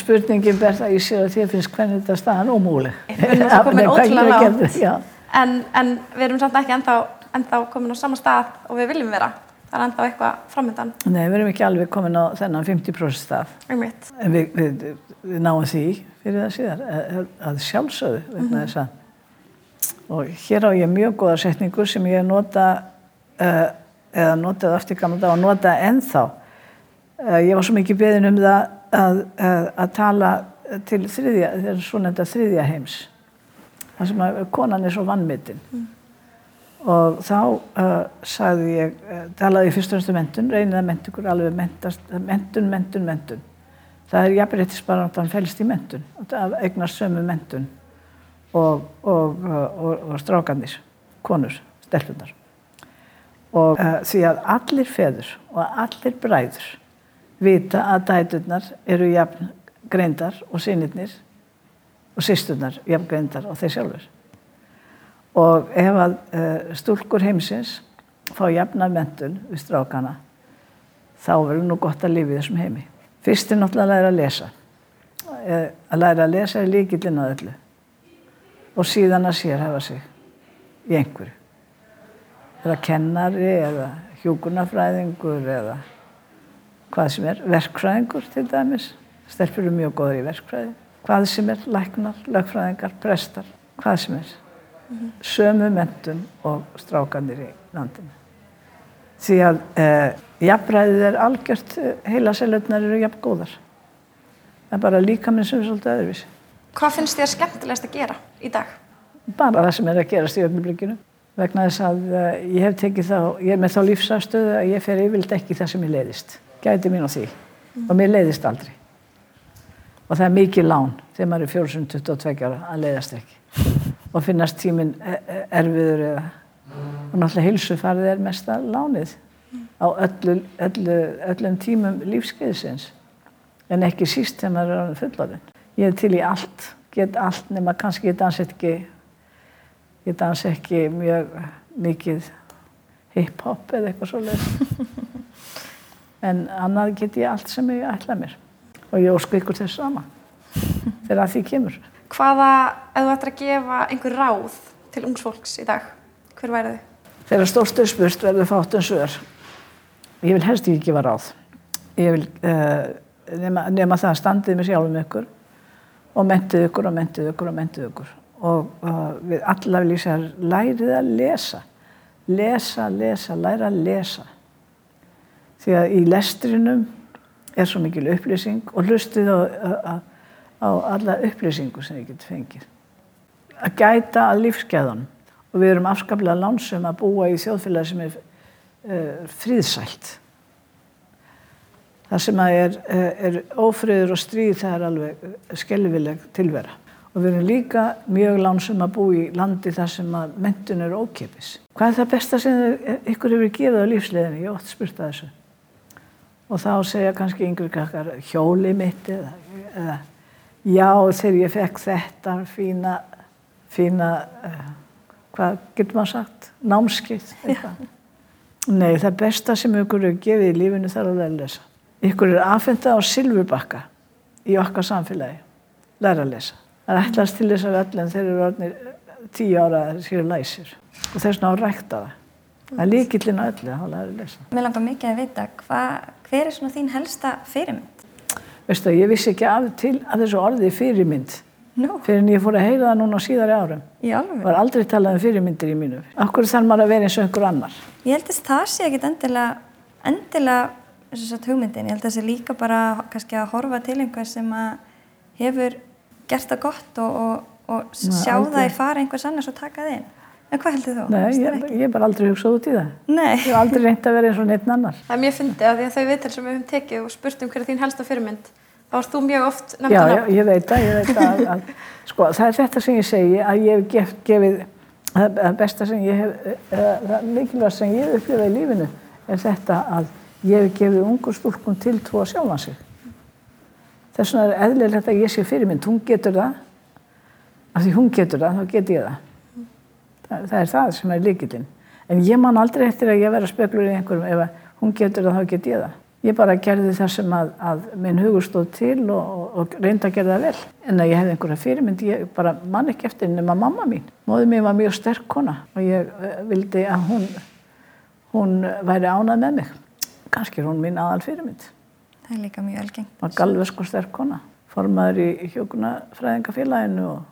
Spurningin 0.00 0.58
ber 0.60 0.76
það 0.78 0.94
í 0.94 0.98
sér 1.02 1.24
að 1.26 1.32
þér 1.34 1.48
finnst 1.50 1.72
hvernig 1.74 2.02
þetta 2.02 2.18
staðan 2.20 2.52
ómúleg. 2.54 2.98
Við 3.08 3.24
erum 3.26 3.40
náttúrulega 3.42 3.62
komin 3.66 3.90
ótrúlega 3.90 4.40
ég 4.44 4.76
já. 4.78 4.92
En, 5.40 5.56
en 5.74 5.94
við 6.14 6.26
erum 6.28 6.42
samt 6.42 6.58
ekki 6.60 6.74
ennþá, 6.76 6.96
ennþá 7.38 7.62
komin 7.72 7.94
á 7.94 7.96
sama 7.98 8.18
stað 8.18 8.52
og 8.68 8.78
við 8.78 8.92
viljum 8.92 9.10
vera. 9.14 9.32
Það 9.70 9.78
er 9.78 9.84
ennþá 9.86 10.06
eitthvað 10.08 10.46
framöndan. 10.50 10.94
Nei, 11.06 11.20
við 11.22 11.36
erum 11.38 11.50
ekki 11.52 11.66
alveg 11.66 11.90
komin 11.94 12.18
á 12.18 12.34
þennan 12.38 12.66
50% 12.66 13.20
stað. 13.20 13.52
Einmitt. 13.70 14.08
En 14.18 14.32
við, 14.34 14.48
við, 14.56 14.86
við 15.22 15.44
náum 15.44 15.66
því 15.68 15.84
fyrir 16.24 16.40
það 16.42 16.56
síðar 16.56 16.82
að, 16.90 17.20
að 17.50 17.60
sjálfsögðu 17.68 18.24
vegna 18.34 18.64
þess 18.64 18.80
að 18.82 18.96
og 20.10 20.26
hér 20.48 20.66
á 20.66 20.70
ég 20.74 20.90
mjög 20.90 21.14
góða 21.22 21.36
setningu 21.38 21.86
sem 21.86 22.06
ég 22.10 22.24
nota 22.26 22.66
uh, 23.38 23.68
eða 24.10 24.34
notaði 24.40 24.74
aftur 24.74 24.98
gamla 24.98 25.20
dag 25.22 25.36
og 25.36 25.38
nota 25.38 25.76
ennþá. 25.86 26.24
Uh, 27.20 27.38
ég 27.46 27.54
var 27.54 27.66
svo 27.66 27.76
mikið 27.76 28.00
beðin 28.00 28.30
um 28.32 28.40
það 28.42 28.58
að, 28.90 29.22
að, 29.38 29.70
að 29.76 29.94
tala 29.94 30.32
til 30.90 31.00
þriðja, 31.06 31.52
þeir 31.54 31.70
eru 31.76 31.86
svo 31.86 32.02
nefnda 32.02 32.26
þriðja 32.26 32.66
heims. 32.66 32.98
Það 33.96 34.10
sem 34.10 34.22
að 34.26 34.42
konan 34.54 34.86
er 34.86 34.94
svo 34.94 35.06
vannmitinn. 35.06 35.62
Og 36.80 37.20
þá 37.20 37.38
uh, 37.44 37.94
sagði 38.24 38.70
ég, 38.72 38.92
uh, 39.04 39.24
talaði 39.36 39.68
ég 39.68 39.76
fyrst 39.76 39.92
og 39.92 40.00
næstu 40.00 40.14
mentun, 40.16 40.52
reynið 40.52 40.78
að 40.78 40.86
mentu 40.88 41.12
ykkur 41.12 41.28
alveg 41.28 41.56
mentast, 41.58 42.12
mentun, 42.14 42.70
mentun, 42.72 43.04
mentun. 43.04 43.42
Það 44.10 44.26
er 44.26 44.36
jafnréttisbaráttan 44.38 45.30
fælst 45.30 45.60
í 45.60 45.66
mentun, 45.68 46.06
að 46.24 46.56
eignast 46.64 46.98
sömu 46.98 47.22
mentun 47.26 47.68
og, 48.56 48.86
og, 49.04 49.44
og, 49.44 49.90
og 50.08 50.14
strákanir, 50.22 50.78
konur, 51.26 51.60
stelpunar. 51.84 52.32
Og 53.52 53.76
uh, 53.76 53.98
því 54.06 54.24
að 54.30 54.44
allir 54.56 54.88
feður 54.88 55.34
og 55.52 55.82
allir 55.84 56.16
bræður 56.22 56.70
vita 57.40 57.82
að 57.94 58.06
dæturnar 58.10 58.70
eru 58.88 59.10
jafn 59.10 59.50
greindar 59.90 60.38
og 60.50 60.62
sinirnir 60.62 61.12
og 62.16 62.24
sýsturnar 62.24 62.80
jafn 62.88 63.08
greindar 63.10 63.48
og 63.50 63.58
þeir 63.60 63.74
sjálfur. 63.76 64.08
Og 65.38 65.70
ef 65.78 65.94
að 65.94 66.16
uh, 66.34 66.72
stúlkur 66.74 67.22
heimsins 67.22 67.76
fá 68.34 68.48
jafnar 68.50 68.90
mentun 68.90 69.38
við 69.50 69.62
strákana, 69.62 70.16
þá 71.20 71.34
verður 71.36 71.66
nú 71.68 71.76
gott 71.78 72.04
að 72.06 72.16
lifa 72.16 72.34
í 72.34 72.38
þessum 72.40 72.60
heimi. 72.60 72.86
Fyrst 73.24 73.52
er 73.52 73.60
náttúrulega 73.60 73.86
að 73.86 73.92
læra 73.92 74.10
að 74.10 74.18
lesa. 74.20 74.50
Eh, 75.44 75.66
Að 75.90 76.00
læra 76.00 76.24
að 76.24 76.34
lesa 76.34 76.60
er 76.60 76.70
líkillinn 76.70 77.20
að 77.20 77.34
öllu. 77.34 77.52
Og 78.76 78.86
síðan 78.86 79.28
að 79.28 79.36
sérhafa 79.40 79.80
sig 79.84 80.00
í 80.88 80.96
einhverju. 80.96 81.32
Eða 82.64 82.76
kennari, 82.84 83.50
eða 83.66 83.88
hjúkunarfræðingur, 84.22 85.48
eða 85.48 85.76
hvað 86.92 87.08
sem 87.14 87.28
er, 87.30 87.42
verkfræðingur 87.46 88.28
til 88.34 88.46
dæmis. 88.50 88.92
Stelpur 89.30 89.64
eru 89.64 89.74
mjög 89.74 89.94
góður 90.00 90.20
í 90.20 90.26
verkfræði. 90.26 90.72
Hvað 91.06 91.26
sem 91.32 91.50
er, 91.52 91.66
læknar, 91.66 92.24
lögfræðingar, 92.26 92.96
prestar, 93.02 93.48
hvað 93.80 94.00
sem 94.04 94.16
er. 94.18 94.32
Sömu 95.22 95.70
mentun 95.70 96.24
og 96.44 96.64
strákanir 96.80 97.44
í 97.44 97.48
landinu. 97.76 98.10
Því 99.20 99.36
að 99.46 99.58
eh, 99.78 100.20
jafnræðið 100.42 101.04
er 101.10 101.18
algjört, 101.20 101.74
heila 102.08 102.32
selutnar 102.34 102.86
eru 102.86 102.98
jafn 103.02 103.20
góðar. 103.22 103.52
Það 104.70 104.76
er 104.78 104.82
bara 104.86 105.02
líka 105.04 105.34
minn 105.34 105.46
sem 105.46 105.60
er 105.60 105.68
svolítið 105.68 105.92
öðruvísi. 105.92 106.26
Hvað 106.78 106.96
finnst 106.96 107.18
þér 107.18 107.30
skemmtilegast 107.34 107.86
að 107.86 107.96
gera 107.98 108.16
í 108.40 108.50
dag? 108.54 108.74
Bara 109.38 109.64
það 109.66 109.72
sem 109.76 109.90
er 109.90 110.02
að 110.02 110.10
gerast 110.10 110.38
í 110.38 110.44
öfnublikinu. 110.46 110.96
Vegna 111.38 111.66
þess 111.68 111.82
að 111.86 112.00
uh, 112.10 112.28
ég 112.42 112.66
hef 112.66 112.76
tekið 112.80 113.10
þá, 113.10 113.18
ég 113.46 113.54
er 113.54 113.60
með 113.62 113.74
þá 113.74 113.80
lífsafstöðu 113.88 114.52
að 114.58 114.70
ég 114.70 114.84
fer 114.84 115.02
yfirleitt 115.04 115.34
ekki 115.36 115.56
það 115.58 115.72
sem 115.72 115.86
ég 115.86 115.92
leiðist. 115.94 116.36
Gæti 116.64 116.92
mín 116.92 117.06
á 117.06 117.10
því. 117.10 117.26
Og 117.86 117.92
mér 117.98 118.14
leiðist 118.14 118.46
aldrei. 118.46 118.72
Og 120.08 120.16
það 120.16 120.26
er 120.26 120.36
mikið 120.38 120.66
lán 120.66 120.94
þegar 121.16 121.30
maður 121.30 121.46
er 121.46 121.52
422 121.54 122.48
ára 122.48 122.62
að 122.72 122.82
leiðast 122.86 123.14
ekki. 123.18 123.39
Og 124.10 124.24
finnast 124.26 124.58
tíminn 124.58 124.94
e- 125.06 125.20
e- 125.28 125.46
erfiður 125.60 126.06
eða 126.10 126.28
og 127.10 127.18
náttúrulega 127.18 127.46
heilsufarið 127.48 128.08
er 128.12 128.22
mesta 128.22 128.56
lánið 128.62 129.14
á 129.82 129.86
öllu, 129.90 130.36
öllu, 130.62 130.98
öllum 131.26 131.56
tímum 131.58 132.02
lífskeiðsins 132.06 132.90
en 133.70 133.86
ekki 133.86 134.06
síst 134.06 134.38
þegar 134.38 134.54
maður 134.54 134.74
er 134.74 134.82
orðinn 134.82 135.00
fullorðinn. 135.00 135.48
Ég 135.80 135.90
er 135.90 135.96
til 135.98 136.12
í 136.14 136.22
allt, 136.26 136.68
get 136.94 137.16
allt 137.18 137.50
nema 137.50 137.74
kannski 137.78 138.10
ég 138.10 138.18
dansa 138.18 138.44
ekki 138.46 138.74
ég 140.06 140.16
dansa 140.18 140.50
ekki 140.50 140.86
mjög 140.94 141.34
mikið 141.80 142.30
hip-hop 143.16 143.74
eða 143.74 143.90
eitthvað 143.90 144.12
svoleiðis 144.12 144.46
en 146.28 146.46
annað 146.60 146.96
get 147.02 147.18
ég 147.20 147.30
allt 147.30 147.50
sem 147.50 147.70
ég 147.74 147.86
ætla 147.90 148.18
mér 148.18 148.36
og 148.90 148.98
ég 149.00 149.14
ósku 149.14 149.38
ykkur 149.38 149.58
þess 149.58 149.80
sama 149.80 150.04
þegar 151.06 151.24
að 151.24 151.32
því 151.34 151.42
kemur. 151.50 151.80
Hvaða, 152.10 152.52
ef 152.94 153.04
þú 153.04 153.12
ættir 153.14 153.30
að 153.30 153.40
gefa 153.40 153.80
einhver 153.86 154.16
ráð 154.18 154.54
til 154.90 155.04
ungs 155.06 155.22
fólks 155.22 155.58
í 155.62 155.66
dag, 155.68 155.84
hver 156.38 156.54
væri 156.54 156.72
þau? 156.72 156.86
Þegar 157.30 157.50
stórstu 157.52 157.84
spurt 157.86 158.24
verður 158.26 158.48
fátt 158.50 158.74
um 158.74 158.82
svör. 158.82 159.12
Ég 160.26 160.34
vil 160.34 160.42
helst 160.44 160.66
ekki 160.66 160.90
gefa 160.90 161.04
ráð. 161.06 161.28
Ég 162.00 162.16
vil 162.16 162.24
uh, 162.42 162.88
nema, 163.38 163.68
nema 163.70 163.98
það 164.00 164.10
að 164.10 164.18
standið 164.20 164.58
með 164.58 164.70
sjálfum 164.70 164.98
ykkur 165.04 165.28
og 166.10 166.26
mentið 166.26 166.66
ykkur 166.66 166.88
og 166.90 166.96
mentið 166.96 167.30
ykkur 167.30 167.50
og 167.52 167.56
mentið 167.60 167.86
ykkur. 167.86 168.12
Og 168.50 168.86
uh, 168.88 169.00
við 169.30 169.46
alla 169.52 169.82
vil 169.84 169.94
ég 169.94 170.02
segja, 170.02 170.18
lærið 170.42 170.94
að 170.98 171.12
lesa. 171.20 171.62
Lesa, 172.30 172.88
lesa, 172.90 173.36
læra 173.38 173.70
að 173.70 173.78
lesa. 173.86 174.26
Því 175.62 175.76
að 175.76 175.94
í 175.94 176.02
lestrinum 176.08 176.86
er 177.54 177.68
svo 177.68 177.82
mikil 177.84 178.08
upplýsing 178.10 178.74
og 178.74 178.88
hlustið 178.88 179.30
á, 179.30 180.00
á, 180.60 180.68
alla 180.94 181.16
upplýsingu 181.24 181.82
sem 181.82 182.02
ég 182.02 182.10
get 182.12 182.26
fengið. 182.28 182.66
Að 183.60 183.76
gæta 183.80 184.28
að 184.30 184.42
lífsgæðunum 184.46 185.06
og 185.50 185.62
við 185.62 185.74
erum 185.74 185.88
afskaplega 185.90 186.38
lánsum 186.38 186.88
að 186.88 186.98
búa 187.00 187.30
í 187.30 187.38
þjóðfélagi 187.40 187.90
sem 187.90 188.02
er 188.04 188.18
uh, 188.18 189.30
fríðsælt. 189.40 190.12
Það 192.10 192.22
sem 192.26 192.44
er, 192.44 192.76
uh, 192.84 193.08
er 193.28 193.40
ófriður 193.58 194.14
og 194.14 194.20
stríð 194.20 194.54
það 194.62 194.76
er 194.76 194.86
alveg 194.90 195.58
skelvileg 195.64 196.30
tilvera. 196.36 196.76
Og 197.10 197.24
við 197.24 197.32
erum 197.32 197.48
líka 197.48 197.84
mjög 198.06 198.36
lánsum 198.38 198.84
að 198.84 198.92
búa 198.94 199.14
í 199.18 199.24
landi 199.34 199.72
þar 199.74 199.90
sem 199.90 200.12
að 200.14 200.36
mentun 200.44 200.84
er 200.86 200.94
ókipis. 200.94 201.56
Hvað 201.74 201.88
er 201.88 201.96
það 201.98 202.12
besta 202.12 202.38
sem 202.38 202.60
ykkur 203.10 203.34
hefur 203.34 203.52
gefið 203.56 203.82
á 203.82 203.90
lífsleginni? 203.90 204.44
Ég 204.44 204.54
ótt 204.54 204.70
spurt 204.70 205.00
að 205.00 205.10
þessu. 205.10 205.30
Og 206.50 206.62
þá 206.62 206.70
segja 206.86 207.16
kannski 207.18 207.46
yngri 207.46 207.66
krakkar 207.70 208.12
hjóli 208.30 208.70
mitt 208.78 209.10
eða, 209.10 209.32
eða 209.74 209.98
já 210.64 210.90
þegar 211.20 211.38
ég 211.40 211.54
fekk 211.54 211.80
þetta 211.84 212.36
fína, 212.50 212.98
fína 213.72 214.10
uh, 214.46 214.68
hvað 215.36 215.58
getur 215.78 215.98
maður 216.00 216.12
sagt, 216.12 216.50
námskeið 216.60 217.34
eitthvað. 217.46 217.82
Nei, 218.70 218.92
það 219.00 219.16
besta 219.22 219.56
sem 219.56 219.74
ykkur 219.80 220.04
er 220.10 220.18
gefið 220.20 220.50
í 220.52 220.58
lífinu 220.58 220.90
þarf 220.92 221.14
að 221.14 221.20
læra 221.20 221.30
að 221.30 221.38
lesa. 221.40 221.66
Ykkur 222.10 222.34
er 222.34 222.42
aðfenda 222.44 222.92
á 222.96 222.98
silfubakka 223.04 223.82
í 224.48 224.56
okkar 224.60 224.86
samfélagi, 224.86 225.40
læra 226.04 226.24
að 226.26 226.34
lesa. 226.34 226.58
Það 226.86 226.96
er 226.96 227.08
ætlast 227.08 227.38
til 227.38 227.48
þess 227.50 227.68
að 227.68 227.78
öll 227.80 228.02
en 228.02 228.12
þeir 228.12 228.22
eru 228.22 228.44
orðnir 228.46 228.76
tíu 229.36 229.60
ára 229.60 229.82
að 229.90 230.00
séu 230.06 230.22
læsir 230.26 230.72
og 231.14 231.20
þess 231.20 231.38
vegna 231.38 231.52
á 231.52 231.54
rækta 231.60 232.00
það. 232.00 232.16
Það 232.70 232.82
er 232.84 232.90
líkillin 232.90 233.40
að 233.42 233.50
öllu 233.52 233.72
að 233.74 233.92
læra 233.94 234.02
að 234.06 234.18
lesa. 234.20 234.44
Mér 234.54 234.66
langar 234.66 234.84
mikið 234.84 235.10
að 235.10 235.20
vita, 235.24 235.46
hva, 235.64 235.80
hver 236.28 236.44
er 236.50 236.54
svona 236.54 236.74
þín 236.74 236.92
helsta 236.94 237.32
fyrirmynd? 237.50 237.89
Veistu, 238.68 238.92
ég 238.94 239.08
vissi 239.10 239.32
ekki 239.32 239.46
af 239.48 239.70
til 239.80 239.96
að 240.04 240.24
þessu 240.24 240.40
orði 240.40 240.70
fyrirmynd 240.74 241.38
Nú, 241.80 241.96
fyrir 242.04 242.20
en 242.20 242.28
ég 242.32 242.42
fór 242.42 242.58
að 242.58 242.66
heyra 242.66 242.90
það 242.90 242.98
núna 243.00 243.20
síðari 243.22 243.54
árum. 243.54 243.82
alveg. 244.02 244.42
var 244.42 244.58
aldrei 244.58 244.84
talað 244.90 245.16
um 245.16 245.22
fyrirmyndir 245.22 245.70
í 245.70 245.76
mínu. 245.78 246.00
Akkur 246.24 246.48
þarf 246.50 246.66
maður 246.66 246.84
að 246.84 246.92
vera 246.92 247.06
eins 247.06 247.16
og 247.18 247.24
einhver 247.24 247.46
annar. 247.46 247.76
Ég 248.04 248.16
held 248.16 248.32
að 248.32 248.40
það 248.48 248.64
sé 248.72 248.86
ekkit 248.88 249.06
endilega, 249.08 249.54
endilega 250.10 250.70
þess 251.14 251.36
að 251.36 251.48
hugmyndin. 251.50 251.88
Ég 251.88 251.94
held 251.94 252.02
að 252.02 252.08
það 252.08 252.16
sé 252.16 252.26
líka 252.26 252.56
bara 252.58 252.80
kannski 253.12 253.38
að 253.38 253.52
horfa 253.54 253.80
til 253.86 253.98
einhver 254.00 254.28
sem 254.28 254.50
að 254.52 254.70
hefur 255.40 255.78
gert 256.30 256.52
það 256.52 256.62
gott 256.66 257.02
og, 257.04 257.20
og, 257.22 257.48
og 257.70 257.94
sjá 257.96 258.34
aldrei. 258.36 258.52
það 258.56 258.66
í 258.66 258.74
fara 258.76 259.04
einhvers 259.04 259.28
annars 259.30 259.50
og 259.50 259.56
taka 259.58 259.86
það 259.86 259.96
inn. 259.96 260.08
En 260.50 260.58
hvað 260.58 260.76
heldur 260.76 260.96
þú? 260.96 261.02
Nei, 261.14 261.26
ég, 261.38 261.58
ég 261.70 261.82
hef 261.84 261.92
bara 261.94 262.06
aldrei 262.08 262.26
hugsað 262.26 262.56
út 262.56 262.64
í 262.66 262.72
það. 262.74 262.88
Nei. 263.06 263.34
Ég 263.36 263.44
hef 263.44 263.58
aldrei 263.60 263.84
reynt 263.84 264.08
að 264.10 264.16
vera 264.16 264.30
eins 264.30 264.40
og 264.42 264.48
neitt 264.48 264.64
annar. 264.74 264.96
Það 265.06 265.14
er 265.14 265.20
mjög 265.22 265.36
fyndið 265.36 265.68
að 265.68 265.76
því 265.78 265.84
að 265.86 265.92
þau 265.94 266.08
viðtal 266.08 266.30
sem 266.34 266.46
við 266.46 266.50
höfum 266.50 266.64
tekið 266.72 267.04
og 267.04 267.12
spurt 267.14 267.44
um 267.44 267.52
hver 267.52 267.62
er 267.62 267.68
þín 267.68 267.78
helsta 267.84 268.06
fyrirmynd, 268.08 268.50
þá 268.90 268.96
ert 268.98 269.14
þú 269.14 269.20
mjög 269.28 269.46
oft 269.46 269.76
Já, 269.76 269.82
nefndan 269.84 270.10
já, 270.10 270.22
ég 270.34 270.48
veit 270.50 270.66
það, 270.72 270.82
ég 270.88 270.98
veit 270.98 271.12
það. 271.12 271.28
Að, 271.30 271.44
að, 271.54 271.86
sko, 272.10 272.28
það 272.40 272.48
er 272.48 272.58
þetta 272.58 272.82
sem 272.86 272.98
ég 272.98 273.08
segi 273.12 273.38
að 273.44 273.62
ég 273.68 273.78
hef 273.78 273.86
gef, 273.94 274.12
gefið, 274.26 274.58
það 275.12 275.38
það 275.38 275.56
besta 275.62 275.88
sem 275.92 276.02
ég 276.08 276.20
hef, 276.24 276.50
eða 276.74 276.98
það 277.06 277.30
mikilvægt 277.38 277.78
sem 277.78 277.94
ég 277.94 278.10
hef 278.10 278.18
upplifað 278.18 278.50
í 278.50 278.52
lífinu 278.56 278.90
er 279.30 279.42
þetta 279.46 279.80
að 280.00 280.12
ég 280.50 280.66
hef 280.66 280.76
gefið 280.82 281.00
ungu 281.06 281.38
stúlkum 281.38 281.78
til 281.78 281.96
trú 282.02 282.24
að 282.24 282.32
sjálfa 282.34 282.58
sig. 282.66 282.84
Þess 284.18 284.34
vegna 284.34 284.50
er 284.50 284.66
eðlilegt 284.66 285.14
að 285.14 285.22
ég 285.22 285.30
sé 285.30 285.46
fyrirmynd, 285.46 285.86
hún 285.86 286.02
getur 286.02 286.34
það, 286.34 286.62
af 287.70 287.84
því 287.84 287.92
hún 287.94 288.08
getur 288.18 288.42
það, 288.42 288.58
þá 288.58 288.72
get 288.74 288.96
ég 288.98 289.04
það. 289.06 289.18
Það, 290.30 290.44
það 290.50 290.60
er 290.60 290.70
það 290.70 290.92
sem 290.96 291.14
er 291.14 291.24
líkillinn. 291.26 291.66
En 292.10 292.20
ég 292.26 292.38
man 292.42 292.58
aldrei 292.58 292.86
eftir 292.88 293.10
að 293.10 293.24
ég 293.24 293.34
vera 293.34 293.48
spekulur 293.50 293.90
í 293.90 293.96
einhverjum, 293.96 294.26
ef 294.30 294.78
hún 294.80 294.94
getur 294.96 295.26
það, 295.26 295.36
þá 295.36 295.50
get 295.50 295.68
ég 295.70 295.82
það. 295.84 295.98
Ég 296.20 296.36
bara 296.36 296.56
gerði 296.60 296.90
það 296.98 297.12
sem 297.14 297.30
að, 297.32 297.50
að 297.64 297.84
minn 298.04 298.18
hugur 298.20 298.44
stóð 298.44 298.66
til 298.76 298.96
og, 299.06 299.28
og, 299.32 299.44
og 299.62 299.76
reyndi 299.80 300.04
að 300.04 300.16
gera 300.18 300.34
það 300.34 300.42
vel. 300.44 300.64
En 300.84 301.00
að 301.00 301.08
ég 301.08 301.20
hefði 301.20 301.32
einhverja 301.34 301.60
fyrirmynd, 301.62 302.02
ég 302.04 302.26
bara 302.36 302.52
man 302.74 302.92
ekki 302.92 303.08
eftir 303.08 303.30
nema 303.32 303.56
mamma 303.56 303.86
mín. 303.88 304.04
Móði 304.28 304.50
mín 304.50 304.66
var 304.66 304.76
mjög 304.76 304.98
sterk 304.98 305.24
kona 305.32 305.54
og 305.72 305.86
ég 305.86 306.10
vildi 306.50 306.84
að 306.84 307.06
hún, 307.08 307.24
hún 308.34 308.52
væri 308.90 309.08
ánað 309.08 309.46
með 309.46 309.56
mig. 309.62 309.72
Kannski 310.34 310.60
er 310.60 310.68
hún 310.68 310.84
mín 310.84 311.00
aðal 311.00 311.24
fyrirmynd. 311.24 311.64
Það 312.26 312.36
er 312.36 312.42
líka 312.44 312.66
mjög 312.66 312.84
algengt. 312.84 313.16
Var 313.24 313.36
galvesk 313.40 313.80
og 313.80 313.88
sterk 313.88 314.12
kona. 314.14 314.42
Formaður 314.70 315.22
í 315.24 315.50
hjókunafræðingafélaginu 315.54 317.08
og, 317.14 317.24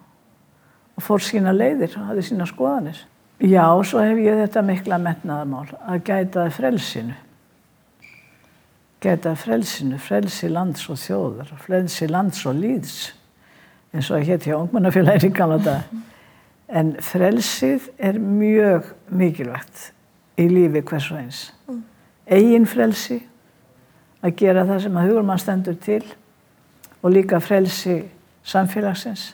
og 0.99 1.05
fór 1.07 1.23
sína 1.23 1.55
leiðir 1.55 1.95
og 1.95 2.11
hafði 2.11 2.27
sína 2.27 2.47
skoðanir. 2.51 2.99
Já, 3.39 3.63
svo 3.87 4.03
hef 4.03 4.19
ég 4.19 4.41
þetta 4.41 4.65
mikla 4.67 4.99
metnaðarmál 4.99 5.69
að 5.87 6.01
gæta 6.09 6.49
frelsinu. 6.51 7.15
Gæta 8.99 9.37
frelsinu, 9.39 10.01
frelsi 10.03 10.51
lands 10.51 10.89
og 10.91 10.99
þjóðar, 10.99 11.53
frelsi 11.63 12.09
lands 12.11 12.43
og 12.51 12.59
líðs, 12.59 12.97
eins 13.95 14.11
og 14.11 14.19
að 14.19 14.33
hétt 14.33 14.49
hjá 14.49 14.57
ungmennafélagin 14.59 15.31
í 15.31 15.37
gamla 15.39 15.61
dag. 15.63 15.95
En 16.67 16.97
frelsið 16.99 17.87
er 18.03 18.19
mjög 18.19 18.91
mikilvægt 19.07 19.93
í 20.35 20.51
lífi 20.51 20.83
hvers 20.91 21.09
og 21.15 21.23
eins. 21.23 21.47
Egin 22.27 22.67
frelsi, 22.67 23.23
að 24.19 24.35
gera 24.43 24.67
það 24.67 24.83
sem 24.89 24.99
að 24.99 25.13
hugur 25.13 25.31
mann 25.31 25.39
stendur 25.39 25.79
til 25.79 26.03
og 26.99 27.13
líka 27.15 27.39
frelsi 27.39 28.01
samfélagsins, 28.43 29.31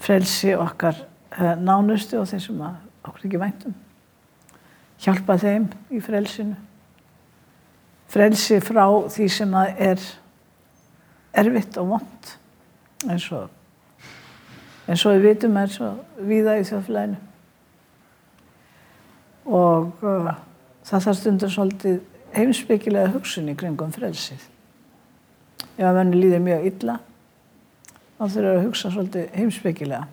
frelsi 0.00 0.54
okkar 0.56 0.96
eh, 1.36 1.54
nánustu 1.60 2.18
og 2.20 2.28
þeir 2.30 2.42
sem 2.44 2.64
okkur 2.64 3.28
ekki 3.28 3.40
væntum. 3.40 3.76
Hjálpa 5.00 5.38
þeim 5.40 5.70
í 5.92 6.00
frelsinu. 6.04 6.56
Frelsi 8.10 8.58
frá 8.64 8.84
því 9.12 9.28
sem 9.30 9.54
er 9.60 10.02
erfitt 11.30 11.78
og 11.78 11.94
vond 11.94 12.30
eins 13.08 13.30
og 13.32 13.48
eins 14.90 15.04
og 15.06 15.14
við 15.14 15.26
vitum 15.28 15.58
er 15.60 15.70
svo 15.70 15.90
víða 16.26 16.56
í 16.58 16.64
þjóðfélaginu. 16.66 17.18
Og 19.50 20.02
uh, 20.04 20.32
það 20.86 21.04
þarf 21.06 21.18
stundur 21.20 21.52
svolítið 21.54 22.00
heimsbyggilega 22.34 23.12
hugsun 23.14 23.50
í 23.50 23.56
kringum 23.58 23.92
frelsið. 23.94 24.42
Ef 25.78 25.86
að 25.86 25.96
venni 26.00 26.20
líður 26.20 26.44
mjög 26.44 26.66
illa, 26.70 26.96
þá 28.20 28.24
þurfum 28.28 28.50
að 28.52 28.64
hugsa 28.66 28.90
svolítið 28.92 29.30
heimsbyggilega 29.32 30.06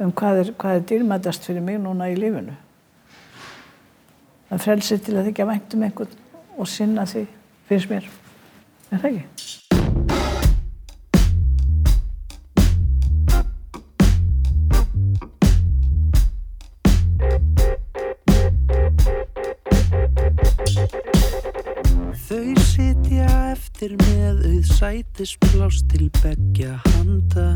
um 0.00 0.12
hvað 0.16 0.40
er, 0.40 0.52
hvað 0.58 0.78
er 0.78 0.86
dýrmætast 0.90 1.44
fyrir 1.46 1.62
mig 1.62 1.76
núna 1.78 2.08
í 2.10 2.16
lífinu. 2.18 2.54
Það 4.48 4.64
frelsið 4.64 5.04
til 5.04 5.18
að 5.18 5.28
þykja 5.28 5.48
vænt 5.50 5.76
um 5.76 5.84
einhvern 5.86 6.16
og 6.56 6.70
sinna 6.70 7.04
því 7.10 7.26
finnst 7.68 7.92
mér. 7.92 8.08
Er 8.90 9.04
það 9.04 9.10
ekki? 9.10 9.60
Sætispláss 24.84 25.82
til 25.88 26.10
beggja 26.22 26.78
handa. 26.84 27.54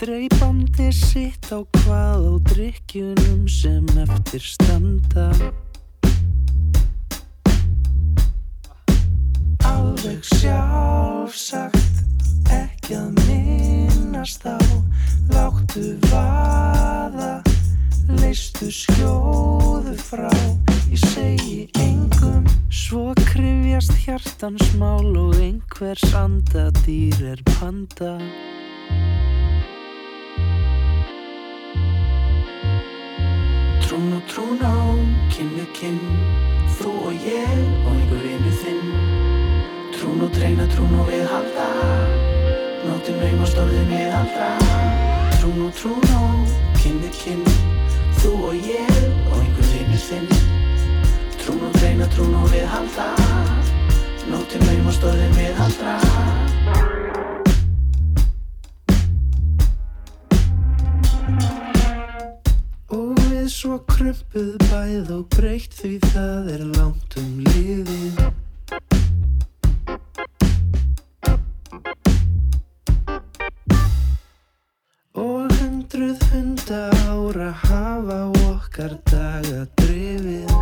Dreipandi 0.00 0.90
sitt 0.92 1.48
á 1.48 1.64
hvað 1.72 2.20
á 2.20 2.34
drikkjunum 2.52 3.48
sem 3.48 3.88
eftir 4.04 4.44
standa. 4.44 5.30
Alveg 9.72 10.20
sjálfsagt, 10.36 12.04
ekki 12.52 13.00
að 13.00 13.24
minnast 13.24 14.44
á, 14.44 14.60
láttu 15.32 15.96
vaða 16.12 17.40
leistu 18.20 18.68
skjóðu 18.68 19.96
frá 19.96 20.65
ég 20.96 21.08
segi 21.12 21.68
engum 21.76 22.44
svo 22.72 23.12
krifjast 23.28 23.92
hjartans 24.00 24.70
mál 24.80 25.16
og 25.20 25.34
einhvers 25.36 26.14
andadýr 26.16 27.18
er 27.32 27.40
panda. 27.44 28.14
Trún 33.84 34.08
og 34.16 34.24
trún 34.30 34.64
á, 34.64 34.96
við 35.36 35.68
kinn 35.76 36.00
þú 36.78 36.94
og 37.10 37.28
ég 37.28 37.60
og 37.84 37.92
einhver 37.92 38.24
vinnu 38.24 38.56
þinn. 38.62 38.96
Trún 39.98 40.24
og 40.24 40.32
treyna, 40.32 40.64
trún 40.72 40.96
og 40.96 41.12
viðhalda 41.12 41.68
nóttin 42.86 43.20
naumast 43.20 43.58
orðin 43.60 43.92
viðhalda 43.92 44.48
trún 45.36 45.66
og 45.68 45.76
trún 45.76 46.08
á, 46.08 46.24
við 46.80 47.10
kinn 47.20 47.44
Þú 48.16 48.30
og 48.48 48.54
ég 48.64 49.00
og 49.28 49.42
einhver 49.42 49.74
vinur 49.74 50.00
þinn 50.08 50.56
Trún 51.46 51.60
og 51.62 51.74
treyna, 51.78 52.06
trún 52.10 52.32
og 52.34 52.48
viðhalda 52.50 53.04
Nóttin 54.26 54.64
naumast 54.66 55.04
orðin 55.06 55.36
viðhaldra 55.36 55.92
Og 62.96 63.12
við 63.28 63.46
svo 63.54 63.78
krumpuð 63.92 64.56
bæð 64.64 65.12
og 65.20 65.22
breytt 65.36 65.78
því 65.78 65.92
það 66.08 66.50
er 66.56 66.66
langt 66.72 67.16
um 67.22 67.38
liðið. 67.46 68.20
Og 75.14 75.56
hundruð 75.60 76.26
hunda 76.34 76.82
ára 77.06 77.52
hafa 77.62 78.22
okkar 78.50 78.98
daga 79.14 79.62
drifið 79.78 80.55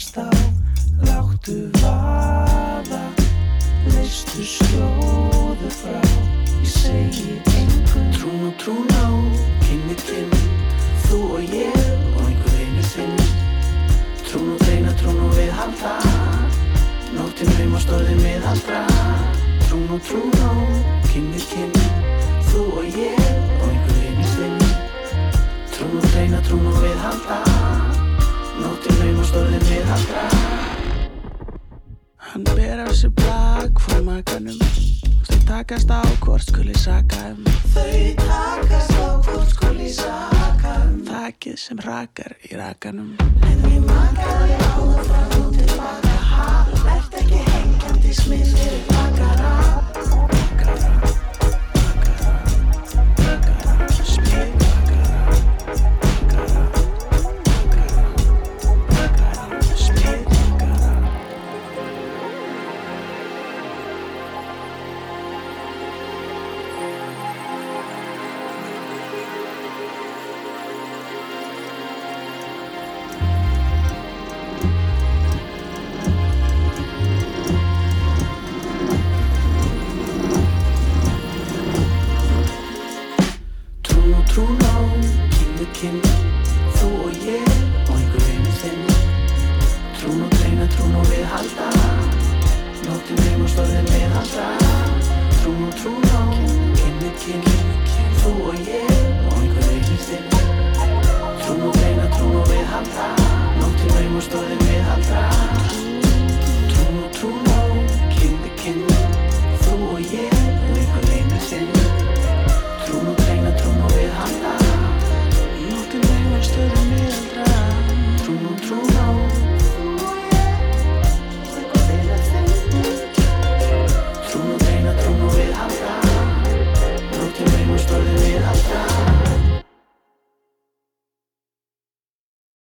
minnast 0.00 0.16
á 0.16 0.28
Láttu 1.00 1.70
vaða, 1.80 3.04
leistu 3.88 4.44
skjóðu 4.44 5.70
frá. 5.72 6.00
Ég 6.60 6.68
segi 6.68 7.40
engum 7.56 8.08
Trún 8.12 8.46
og 8.48 8.54
trún 8.60 8.88
á, 8.96 9.08
kinn 9.64 9.80
við 9.88 10.00
kinn 10.08 10.32
Þú 11.04 11.18
og 11.36 11.54
ég 11.54 11.76
og 12.16 12.24
einhver 12.28 12.56
einu 12.60 12.84
þinn 12.92 13.16
Trún 14.28 14.52
og 14.54 14.66
reyna, 14.68 14.92
trún 15.00 15.20
og 15.24 15.32
viðhalda 15.36 15.94
Nóttin 17.16 17.52
naumast 17.56 17.92
orðin 17.92 18.20
viðhaldra 18.24 18.84
Trún 19.68 19.88
og 19.96 20.04
trún 20.04 20.36
á, 20.44 20.52
kinn 21.08 21.32
við 21.32 21.48
kinn 21.54 21.74
Þú 22.50 22.66
og 22.82 23.00
ég 23.00 23.24
og 23.60 23.66
einhver 23.72 24.04
einu 24.04 24.28
þinn 24.36 24.60
Trún 25.72 25.96
og 25.96 26.12
reyna, 26.14 26.44
trún 26.44 26.68
og 26.68 26.76
orðin 26.76 26.84
viðhaldra 26.84 27.99
Hann. 29.90 30.06
Ber 32.44 32.78
af 32.78 32.94
sér 32.94 33.10
bak 33.10 33.80
frá 33.82 33.98
makanum. 34.06 34.54
Þau 35.26 35.38
takast 35.48 35.90
á 35.90 35.98
hvort 36.22 36.46
skuli 36.46 36.76
saka 36.78 37.18
um. 37.32 37.42
Þau 37.74 38.14
takast 38.22 38.94
á 38.94 39.18
hvort 39.26 39.50
skuli 39.50 39.90
saka 39.90 40.86
um. 40.86 41.02
Þakið 41.10 41.56
sem 41.58 41.74
rakar 41.82 42.38
í 42.46 42.54
rakanum. 42.60 43.18
En 43.50 43.58
ég 43.66 43.82
makaði 43.82 44.54
á 44.62 44.78
það 44.78 45.02
frá 45.10 45.26
og 45.42 45.50
tilbaka 45.58 46.14
ha 46.30 46.46
Vert 46.86 47.12
ekki 47.24 47.42
hengjandi 47.50 48.12
smið 48.22 48.46
fyrir 48.54 48.82
bakara 48.94 49.34
Bakara, 49.34 50.06
bakara, 50.06 50.78
bakara 50.78 51.09